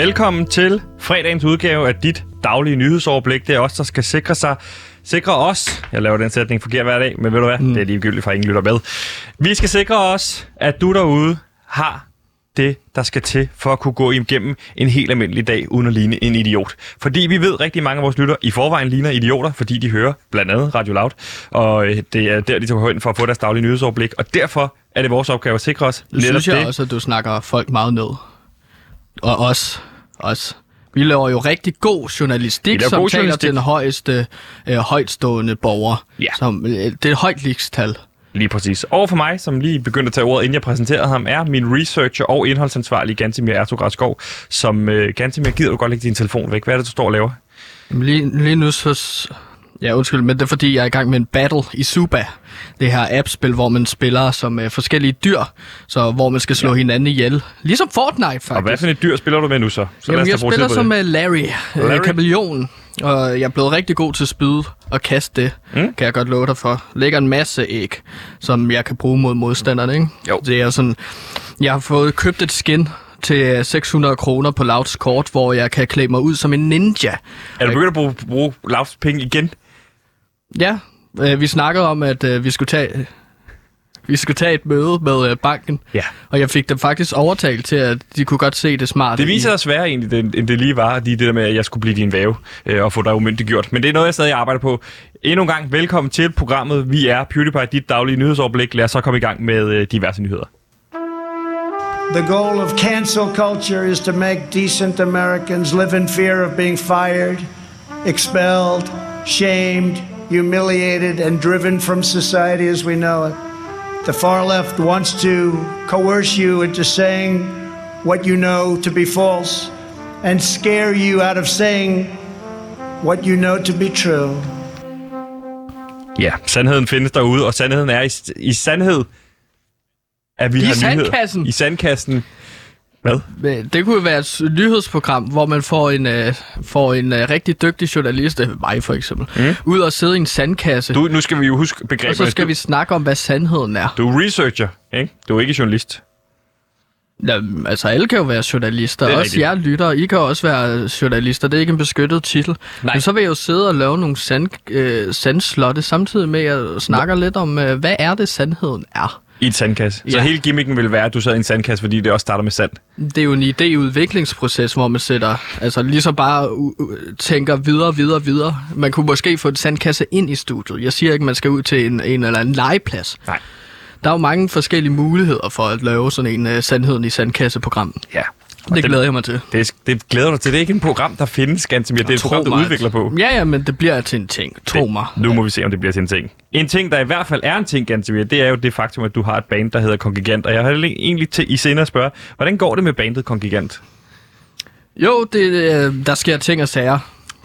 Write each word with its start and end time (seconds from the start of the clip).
Velkommen 0.00 0.46
til 0.46 0.82
fredagens 0.98 1.44
udgave 1.44 1.88
af 1.88 1.94
dit 1.94 2.24
daglige 2.44 2.76
nyhedsoverblik. 2.76 3.46
Det 3.46 3.54
er 3.54 3.60
os, 3.60 3.72
der 3.72 3.84
skal 3.84 4.04
sikre 4.04 4.34
sig 4.34 4.56
Sikre 5.04 5.36
os, 5.36 5.82
jeg 5.92 6.02
laver 6.02 6.16
den 6.16 6.30
sætning 6.30 6.62
forkert 6.62 6.84
hver 6.84 6.98
dag, 6.98 7.14
men 7.18 7.32
ved 7.32 7.40
du 7.40 7.46
hvad, 7.46 7.58
mm. 7.58 7.74
det 7.74 7.80
er 7.80 7.84
ligegyldigt 7.84 8.24
for 8.24 8.30
ingen 8.30 8.48
lytter 8.48 8.60
med. 8.60 8.78
Vi 9.38 9.54
skal 9.54 9.68
sikre 9.68 9.98
os, 9.98 10.48
at 10.56 10.80
du 10.80 10.92
derude 10.92 11.38
har 11.66 12.06
det, 12.56 12.76
der 12.94 13.02
skal 13.02 13.22
til 13.22 13.48
for 13.56 13.72
at 13.72 13.78
kunne 13.78 13.94
gå 13.94 14.10
igennem 14.10 14.56
en 14.76 14.88
helt 14.88 15.10
almindelig 15.10 15.46
dag 15.46 15.72
uden 15.72 15.86
at 15.86 15.92
ligne 15.92 16.24
en 16.24 16.34
idiot. 16.34 16.74
Fordi 17.00 17.20
vi 17.20 17.40
ved, 17.40 17.60
rigtig 17.60 17.82
mange 17.82 17.98
af 17.98 18.02
vores 18.02 18.18
lytter 18.18 18.36
i 18.42 18.50
forvejen 18.50 18.88
ligner 18.88 19.10
idioter, 19.10 19.52
fordi 19.52 19.78
de 19.78 19.90
hører 19.90 20.12
blandt 20.30 20.50
andet 20.50 20.74
Radio 20.74 20.94
Loud, 20.94 21.10
og 21.50 21.86
øh, 21.86 22.02
det 22.12 22.30
er 22.30 22.40
der, 22.40 22.58
de 22.58 22.66
tager 22.66 22.88
hen 22.88 23.00
for 23.00 23.10
at 23.10 23.16
få 23.16 23.26
deres 23.26 23.38
daglige 23.38 23.62
nyhedsoverblik, 23.62 24.14
og 24.18 24.34
derfor 24.34 24.76
er 24.94 25.02
det 25.02 25.10
vores 25.10 25.28
opgave 25.28 25.54
at 25.54 25.60
sikre 25.60 25.86
os. 25.86 26.04
Det 26.10 26.22
synes 26.22 26.48
jeg 26.48 26.56
det. 26.56 26.66
også, 26.66 26.82
at 26.82 26.90
du 26.90 27.00
snakker 27.00 27.40
folk 27.40 27.70
meget 27.70 27.94
ned. 27.94 28.10
Og 29.22 29.38
os. 29.38 29.82
Os. 30.24 30.56
Vi 30.94 31.04
laver 31.04 31.28
jo 31.28 31.38
rigtig 31.38 31.74
god 31.80 32.08
journalistik, 32.08 32.82
som 32.82 33.00
god 33.00 33.10
taler 33.10 33.22
journalistik. 33.22 33.40
til 33.40 33.48
den 33.48 33.58
højeste, 33.58 34.26
øh, 34.68 34.76
højtstående 34.76 35.56
borger. 35.56 36.04
Ja. 36.20 36.26
Som, 36.38 36.66
øh, 36.66 36.72
det 36.72 37.04
er 37.04 37.10
et 37.10 37.16
højt 37.16 37.42
likstal. 37.42 37.96
Lige 38.32 38.48
præcis. 38.48 38.84
Og 38.90 39.08
for 39.08 39.16
mig, 39.16 39.40
som 39.40 39.60
lige 39.60 39.80
begyndte 39.80 40.08
at 40.08 40.12
tage 40.12 40.24
ordet, 40.24 40.44
inden 40.44 40.54
jeg 40.54 40.62
præsenterede 40.62 41.08
ham, 41.08 41.26
er 41.28 41.44
min 41.44 41.74
researcher 41.80 42.24
og 42.24 42.48
indholdsansvarlig 42.48 43.16
Gantimir 43.16 43.54
Ertug 43.54 44.20
som 44.48 44.88
øh, 44.88 45.12
Gantimir, 45.16 45.50
gider 45.50 45.70
du 45.70 45.76
godt 45.76 45.90
lægge 45.90 46.02
din 46.02 46.14
telefon 46.14 46.52
væk? 46.52 46.64
Hvad 46.64 46.74
er 46.74 46.78
det, 46.78 46.86
du 46.86 46.90
står 46.90 47.04
og 47.04 47.12
laver? 47.12 47.30
Lige, 47.90 48.38
lige 48.38 48.56
nu 48.56 48.70
så 48.70 49.28
Ja, 49.82 49.96
undskyld, 49.96 50.22
men 50.22 50.36
det 50.36 50.42
er 50.42 50.46
fordi, 50.46 50.74
jeg 50.74 50.82
er 50.82 50.84
i 50.84 50.88
gang 50.88 51.10
med 51.10 51.18
en 51.18 51.26
battle 51.26 51.62
i 51.72 51.82
Suba. 51.82 52.24
Det 52.80 52.92
her 52.92 53.06
app-spil, 53.10 53.52
hvor 53.52 53.68
man 53.68 53.86
spiller 53.86 54.30
som 54.30 54.58
uh, 54.58 54.68
forskellige 54.68 55.12
dyr, 55.12 55.40
så 55.88 56.10
hvor 56.10 56.28
man 56.28 56.40
skal 56.40 56.56
slå 56.56 56.70
ja. 56.70 56.76
hinanden 56.76 57.06
ihjel. 57.06 57.42
Ligesom 57.62 57.88
Fortnite, 57.88 58.30
faktisk. 58.30 58.50
Og 58.50 58.62
hvad 58.62 58.76
for 58.76 58.86
et 58.86 59.02
dyr 59.02 59.16
spiller 59.16 59.40
du 59.40 59.48
med 59.48 59.58
nu 59.58 59.68
så? 59.68 59.86
så 60.00 60.12
Jamen, 60.12 60.28
jeg 60.28 60.38
spiller 60.38 60.68
som 60.68 60.86
uh, 60.86 60.98
Larry, 61.00 61.48
øh, 61.76 61.88
Larry? 61.88 61.98
Kameleon. 61.98 62.70
Og 63.02 63.40
jeg 63.40 63.44
er 63.44 63.48
blevet 63.48 63.72
rigtig 63.72 63.96
god 63.96 64.12
til 64.12 64.24
at 64.24 64.28
spyde 64.28 64.62
og 64.90 65.02
kaste 65.02 65.42
det, 65.42 65.52
mm. 65.74 65.94
kan 65.94 66.04
jeg 66.04 66.12
godt 66.12 66.28
love 66.28 66.46
dig 66.46 66.56
for. 66.56 66.84
Lægger 66.94 67.18
en 67.18 67.28
masse 67.28 67.66
æg, 67.68 68.00
som 68.40 68.70
jeg 68.70 68.84
kan 68.84 68.96
bruge 68.96 69.18
mod 69.18 69.34
modstanderne, 69.34 69.94
ikke? 69.94 70.06
Jo. 70.28 70.40
Det 70.46 70.60
er 70.60 70.70
sådan... 70.70 70.96
Jeg 71.60 71.72
har 71.72 71.78
fået 71.78 72.16
købt 72.16 72.42
et 72.42 72.52
skin, 72.52 72.88
til 73.22 73.64
600 73.64 74.16
kroner 74.16 74.50
på 74.50 74.64
Louds 74.64 74.96
kort, 74.96 75.28
hvor 75.32 75.52
jeg 75.52 75.70
kan 75.70 75.86
klæde 75.86 76.08
mig 76.08 76.20
ud 76.20 76.34
som 76.34 76.52
en 76.52 76.68
ninja. 76.68 77.14
Er 77.60 77.66
du 77.66 77.72
begyndt 77.72 77.86
at 77.86 77.92
bruge, 77.92 78.14
bruge 78.28 78.52
Louds 78.68 78.96
penge 79.00 79.22
igen? 79.22 79.50
Ja, 80.60 80.78
øh, 81.20 81.40
vi 81.40 81.46
snakkede 81.46 81.88
om, 81.88 82.02
at 82.02 82.24
øh, 82.24 82.44
vi 82.44 82.50
skulle 82.50 82.66
tage... 82.66 83.06
Vi 84.06 84.16
skulle 84.16 84.34
tage 84.34 84.54
et 84.54 84.66
møde 84.66 84.98
med 85.02 85.30
øh, 85.30 85.36
banken, 85.36 85.80
ja. 85.94 86.02
og 86.30 86.40
jeg 86.40 86.50
fik 86.50 86.68
dem 86.68 86.78
faktisk 86.78 87.12
overtalt 87.16 87.66
til, 87.66 87.76
at 87.76 87.98
de 88.16 88.24
kunne 88.24 88.38
godt 88.38 88.56
se 88.56 88.76
det 88.76 88.88
smart. 88.88 89.18
Det 89.18 89.26
viser 89.26 89.50
sig 89.50 89.60
sværere 89.60 89.88
egentlig, 89.88 90.18
end 90.18 90.48
det 90.48 90.58
lige 90.58 90.76
var, 90.76 90.98
det 90.98 91.18
der 91.18 91.32
med, 91.32 91.42
at 91.42 91.54
jeg 91.54 91.64
skulle 91.64 91.80
blive 91.80 91.94
din 91.94 92.12
væve 92.12 92.34
øh, 92.66 92.84
og 92.84 92.92
få 92.92 93.02
dig 93.02 93.14
umyndiggjort. 93.14 93.72
Men 93.72 93.82
det 93.82 93.88
er 93.88 93.92
noget, 93.92 94.06
jeg 94.06 94.14
stadig 94.14 94.32
arbejder 94.32 94.60
på. 94.60 94.80
Endnu 95.22 95.42
en 95.42 95.48
gang, 95.48 95.72
velkommen 95.72 96.10
til 96.10 96.32
programmet. 96.32 96.92
Vi 96.92 97.08
er 97.08 97.24
PewDiePie, 97.24 97.66
dit 97.72 97.88
daglige 97.88 98.16
nyhedsoverblik. 98.16 98.74
Lad 98.74 98.84
os 98.84 98.90
så 98.90 99.00
komme 99.00 99.18
i 99.18 99.20
gang 99.20 99.44
med 99.44 99.68
øh, 99.68 99.86
diverse 99.92 100.22
nyheder. 100.22 100.44
The 102.14 102.26
goal 102.26 102.58
of 102.58 102.78
cancel 102.78 103.22
culture 103.34 103.90
is 103.90 104.00
to 104.00 104.12
make 104.12 104.40
decent 104.52 105.00
Americans 105.00 105.72
live 105.72 105.96
in 105.96 106.08
fear 106.08 106.44
of 106.44 106.56
being 106.56 106.78
fired, 106.78 107.38
expelled, 108.06 108.90
shamed, 109.26 109.96
humiliated, 110.30 111.20
and 111.20 111.40
driven 111.40 111.80
from 111.80 112.02
society 112.02 112.68
as 112.68 112.84
we 112.84 112.94
know 112.94 113.24
it. 113.24 113.34
The 114.06 114.12
far 114.12 114.46
left 114.46 114.78
wants 114.78 115.22
to 115.22 115.52
coerce 115.88 116.38
you 116.38 116.62
into 116.62 116.84
saying 116.84 117.40
what 118.04 118.26
you 118.26 118.36
know 118.36 118.80
to 118.82 118.90
be 118.90 119.04
false 119.04 119.70
and 120.24 120.40
scare 120.42 120.94
you 120.94 121.20
out 121.20 121.36
of 121.36 121.46
saying 121.48 122.04
what 123.02 123.26
you 123.26 123.36
know 123.36 123.58
to 123.58 123.72
be 123.72 123.88
true. 123.88 124.30
Ja, 126.18 126.32
sandheden 126.46 126.86
findes 126.86 127.12
derude, 127.12 127.46
og 127.46 127.54
sandheden 127.54 127.90
er 127.90 128.00
i, 128.02 128.10
i 128.36 128.52
sandhed, 128.52 129.04
at 130.38 130.52
vi 130.52 130.60
I 130.60 130.64
har 130.64 130.74
sandkassen. 130.74 131.40
nyheder. 131.40 131.48
I 131.48 131.52
sandkassen. 131.52 132.24
Hvad? 133.02 133.64
Det 133.64 133.84
kunne 133.84 134.04
være 134.04 134.18
et 134.18 134.52
nyhedsprogram, 134.56 135.24
hvor 135.24 135.46
man 135.46 135.62
får 135.62 135.90
en, 135.90 136.06
uh, 136.06 136.12
får 136.62 136.94
en 136.94 137.12
uh, 137.12 137.18
rigtig 137.18 137.62
dygtig 137.62 137.96
journalist, 137.96 138.40
mig 138.60 138.82
for 138.82 138.94
eksempel, 138.94 139.26
mm. 139.36 139.54
ud 139.64 139.80
og 139.80 139.92
sidde 139.92 140.16
i 140.16 140.16
en 140.16 140.26
sandkasse. 140.26 140.94
Du, 140.94 141.08
nu 141.10 141.20
skal 141.20 141.40
vi 141.40 141.46
jo 141.46 141.56
huske 141.56 141.86
begrebet. 141.86 142.20
Og 142.20 142.26
så 142.26 142.30
skal 142.30 142.44
du, 142.44 142.48
vi 142.48 142.54
snakke 142.54 142.94
om, 142.94 143.02
hvad 143.02 143.14
sandheden 143.14 143.76
er. 143.76 143.94
Du 143.96 144.08
er 144.08 144.20
researcher, 144.24 144.68
ikke? 144.92 145.12
Du 145.28 145.36
er 145.36 145.40
ikke 145.40 145.54
journalist. 145.58 146.02
Ja, 147.28 147.40
altså 147.66 147.88
alle 147.88 148.08
kan 148.08 148.18
jo 148.18 148.24
være 148.24 148.42
journalister. 148.52 149.06
Også 149.06 149.18
rigtigt. 149.18 149.40
jer 149.40 149.54
lytter, 149.54 149.90
I 149.90 150.06
kan 150.06 150.18
også 150.18 150.46
være 150.46 150.88
journalister. 151.02 151.48
Det 151.48 151.56
er 151.56 151.60
ikke 151.60 151.70
en 151.70 151.78
beskyttet 151.78 152.22
titel. 152.22 152.56
Nej. 152.82 152.94
Men 152.94 153.00
så 153.00 153.12
vil 153.12 153.20
jeg 153.20 153.28
jo 153.28 153.34
sidde 153.34 153.68
og 153.68 153.74
lave 153.74 153.98
nogle 153.98 154.16
sand, 154.16 154.48
øh, 154.70 155.14
sandslotte, 155.14 155.82
samtidig 155.82 156.28
med 156.28 156.40
at 156.40 156.46
jeg 156.46 156.80
snakker 156.80 157.14
Nå. 157.14 157.20
lidt 157.20 157.36
om, 157.36 157.58
øh, 157.58 157.78
hvad 157.78 157.96
er 157.98 158.14
det 158.14 158.28
sandheden 158.28 158.84
er. 158.94 159.22
I 159.40 159.46
et 159.46 159.54
sandkasse. 159.54 160.02
Ja. 160.06 160.10
Så 160.10 160.20
hele 160.20 160.38
gimmicken 160.38 160.76
vil 160.76 160.92
være, 160.92 161.04
at 161.04 161.14
du 161.14 161.20
sad 161.20 161.32
i 161.32 161.36
en 161.36 161.44
sandkasse, 161.44 161.82
fordi 161.82 162.00
det 162.00 162.12
også 162.12 162.24
starter 162.24 162.42
med 162.42 162.50
sand. 162.50 162.70
Det 162.96 163.18
er 163.18 163.22
jo 163.22 163.32
en 163.32 163.42
idéudviklingsproces, 163.42 164.74
hvor 164.74 164.88
man 164.88 165.00
sætter, 165.00 165.36
altså 165.60 165.82
ligesom 165.82 166.16
bare 166.16 166.48
tænker 167.18 167.56
videre, 167.56 167.96
videre, 167.96 168.24
videre. 168.24 168.56
Man 168.74 168.92
kunne 168.92 169.06
måske 169.06 169.38
få 169.38 169.48
en 169.48 169.56
sandkasse 169.56 170.06
ind 170.10 170.30
i 170.30 170.34
studiet. 170.34 170.82
Jeg 170.82 170.92
siger 170.92 171.12
ikke, 171.12 171.22
at 171.22 171.26
man 171.26 171.34
skal 171.34 171.50
ud 171.50 171.62
til 171.62 171.86
en, 171.86 172.00
en 172.00 172.24
eller 172.24 172.38
anden 172.38 172.54
legeplads. 172.54 173.16
Nej. 173.26 173.38
Der 174.04 174.10
er 174.10 174.14
jo 174.14 174.18
mange 174.18 174.48
forskellige 174.48 174.92
muligheder 174.92 175.48
for 175.48 175.62
at 175.62 175.82
lave 175.82 176.12
sådan 176.12 176.40
en 176.40 176.56
uh, 176.56 176.60
sandheden 176.62 177.04
i 177.04 177.10
sandkasse-program. 177.10 177.94
Ja. 178.14 178.22
Det, 178.68 178.74
det 178.74 178.84
glæder 178.84 179.02
jeg 179.02 179.12
mig 179.12 179.24
til. 179.24 179.40
Det, 179.52 179.72
det 179.86 180.08
glæder 180.08 180.30
du 180.30 180.36
til. 180.36 180.52
Det 180.52 180.58
er 180.58 180.60
ikke 180.60 180.74
et 180.74 180.82
program, 180.82 181.16
der 181.16 181.24
findes, 181.24 181.66
ganske 181.66 181.94
mere. 181.94 182.02
Det 182.02 182.10
er 182.10 182.14
et 182.14 182.22
program, 182.22 182.44
der 182.44 182.56
udvikler 182.56 182.88
på. 182.88 183.12
Ja, 183.18 183.36
ja, 183.36 183.44
men 183.44 183.62
det 183.62 183.78
bliver 183.78 184.00
til 184.00 184.20
en 184.20 184.28
ting. 184.28 184.56
Tro 184.66 184.84
det, 184.84 184.92
mig. 184.92 185.06
Nu 185.16 185.32
må 185.32 185.42
vi 185.42 185.50
se, 185.50 185.64
om 185.64 185.70
det 185.70 185.80
bliver 185.80 185.92
til 185.92 186.00
en 186.00 186.06
ting. 186.06 186.30
En 186.52 186.68
ting, 186.68 186.92
der 186.92 186.98
i 186.98 187.04
hvert 187.04 187.26
fald 187.26 187.40
er 187.44 187.56
en 187.56 187.64
ting, 187.64 187.86
Gantemir, 187.86 188.24
det 188.24 188.42
er 188.42 188.48
jo 188.48 188.54
det 188.54 188.74
faktum, 188.74 189.04
at 189.04 189.14
du 189.14 189.22
har 189.22 189.36
et 189.36 189.44
band, 189.44 189.70
der 189.70 189.80
hedder 189.80 189.96
Kongigant. 189.96 190.46
Og 190.46 190.54
jeg 190.54 190.62
har 190.62 190.70
egentlig 190.70 191.30
til 191.30 191.52
i 191.52 191.56
senere 191.56 191.82
at 191.82 191.88
spørge, 191.88 192.10
hvordan 192.36 192.56
går 192.56 192.74
det 192.74 192.84
med 192.84 192.92
bandet 192.92 193.24
Kongigant? 193.24 193.80
Jo, 194.96 195.26
det, 195.32 195.40
øh, 195.40 196.06
der 196.06 196.14
sker 196.14 196.36
ting 196.36 196.62
og 196.62 196.68
sager 196.68 196.98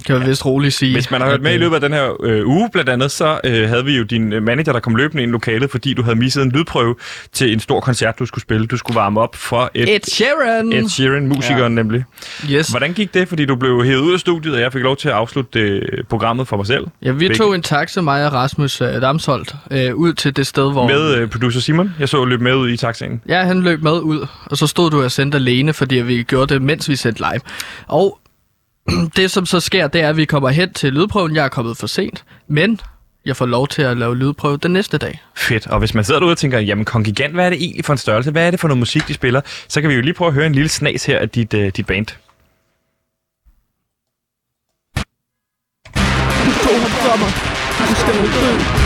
kan 0.06 0.16
jeg 0.16 0.28
vist 0.28 0.46
roligt 0.46 0.74
sige. 0.74 0.94
Hvis 0.94 1.12
man 1.12 1.22
har 1.22 1.30
hørt 1.30 1.42
med 1.42 1.54
i 1.54 1.58
løbet 1.58 1.76
af 1.76 1.82
den 1.82 1.94
her 1.94 2.24
øh, 2.24 2.48
uge 2.48 2.70
blandt 2.72 2.90
andet, 2.90 3.12
så 3.12 3.40
øh, 3.44 3.70
havde 3.70 3.86
vi 3.86 3.98
jo 3.98 4.04
din 4.04 4.34
øh, 4.34 4.44
manager, 4.44 4.74
der 4.74 4.80
kom 4.80 4.96
løbende 4.96 5.24
ind 5.24 5.30
i 5.30 5.34
lokalet, 5.34 5.72
fordi 5.72 5.94
du 5.94 6.04
havde 6.04 6.16
misset 6.16 6.44
en 6.44 6.52
lydprøve 6.52 6.96
til 7.34 7.54
en 7.54 7.60
stor 7.60 7.80
koncert, 7.80 8.20
du 8.20 8.26
skulle 8.26 8.42
spille. 8.42 8.68
Du 8.68 8.78
skulle 8.78 8.96
varme 8.96 9.22
op 9.22 9.36
for 9.36 9.72
et... 9.74 9.96
Ed 9.96 10.00
Sheeran! 10.04 10.74
Ed 10.74 10.90
Sheeran, 10.90 11.28
musikeren 11.28 11.78
ja. 11.78 11.84
nemlig. 11.84 12.04
Yes. 12.50 12.70
Hvordan 12.70 12.94
gik 12.94 13.14
det? 13.14 13.28
Fordi 13.28 13.46
du 13.46 13.56
blev 13.56 13.84
hævet 13.84 14.02
ud 14.02 14.14
af 14.14 14.20
studiet, 14.20 14.56
og 14.56 14.62
jeg 14.62 14.74
fik 14.74 14.82
lov 14.82 14.98
til 14.98 15.10
at 15.10 15.16
afslutte 15.16 15.60
øh, 15.60 16.04
programmet 16.10 16.48
for 16.48 16.58
mig 16.58 16.68
selv. 16.68 16.88
Ja, 17.02 17.12
vi 17.12 17.18
Begge. 17.18 17.36
tog 17.36 17.56
en 17.56 17.62
taxa, 17.62 18.02
mig 18.02 18.26
og 18.26 18.34
Rasmus 18.34 18.82
øh, 18.82 18.88
Damsholdt, 18.88 19.56
øh, 19.72 19.96
ud 19.96 20.14
til 20.14 20.36
det 20.38 20.48
sted, 20.48 20.72
hvor... 20.72 20.88
Med 20.88 21.16
øh, 21.16 21.30
producer 21.30 21.60
Simon. 21.60 21.94
Jeg 22.00 22.10
så 22.10 22.26
løb 22.26 22.42
med 22.42 22.56
ud 22.56 22.70
i 22.70 22.78
taxaen. 22.78 23.22
Ja, 23.30 23.44
han 23.44 23.62
løb 23.62 23.84
med 23.84 24.00
ud, 24.00 24.28
og 24.46 24.58
så 24.58 24.68
stod 24.68 24.92
du 24.92 25.04
og 25.04 25.12
sendte 25.12 25.36
alene, 25.36 25.74
fordi 25.74 25.96
vi 25.96 26.24
gjorde 26.24 26.54
det, 26.54 26.62
mens 26.62 26.90
vi 26.90 26.96
sendte 26.96 27.22
live. 27.32 27.42
Og 27.88 28.20
det, 29.18 29.32
som 29.32 29.46
så 29.46 29.60
sker, 29.60 29.88
det 29.88 30.02
er, 30.02 30.10
at 30.10 30.18
vi 30.18 30.26
kommer 30.26 30.50
hen 30.50 30.74
til 30.74 30.94
lydprøven. 30.94 31.36
Jeg 31.36 31.46
er 31.46 31.50
kommet 31.50 31.78
for 31.78 31.88
sent, 31.88 32.24
men 32.48 32.80
jeg 33.26 33.36
får 33.36 33.46
lov 33.46 33.68
til 33.68 33.82
at 33.82 33.98
lave 33.98 34.16
lydprøve 34.18 34.58
den 34.58 34.74
næste 34.74 34.98
dag. 34.98 35.22
Fedt. 35.36 35.68
Og 35.68 35.80
hvis 35.80 35.94
man 35.94 36.04
sidder 36.04 36.20
derude 36.20 36.34
og 36.34 36.38
tænker, 36.38 36.60
jamen 36.60 36.86
Kongigant, 36.86 37.34
hvad 37.34 37.46
er 37.46 37.50
det 37.50 37.62
egentlig 37.62 37.86
for 37.86 37.94
en 37.94 37.98
størrelse? 37.98 38.32
Hvad 38.32 38.48
er 38.48 38.52
det 38.52 38.60
for 38.60 38.68
noget 38.68 38.80
musik, 38.80 39.08
de 39.08 39.14
spiller? 39.14 39.42
Så 39.68 39.82
kan 39.82 39.90
vi 39.90 39.96
jo 39.96 40.02
lige 40.02 40.14
prøve 40.14 40.28
at 40.28 40.34
høre 40.34 40.46
en 40.46 40.56
lille 40.56 40.70
snas 40.70 41.06
her 41.06 41.20
af 41.20 41.30
dit, 41.30 41.54
uh, 41.54 41.68
dit 41.68 41.86
band. 41.86 42.06
Du 47.90 47.96
skal 47.96 48.14
dø. 48.14 48.86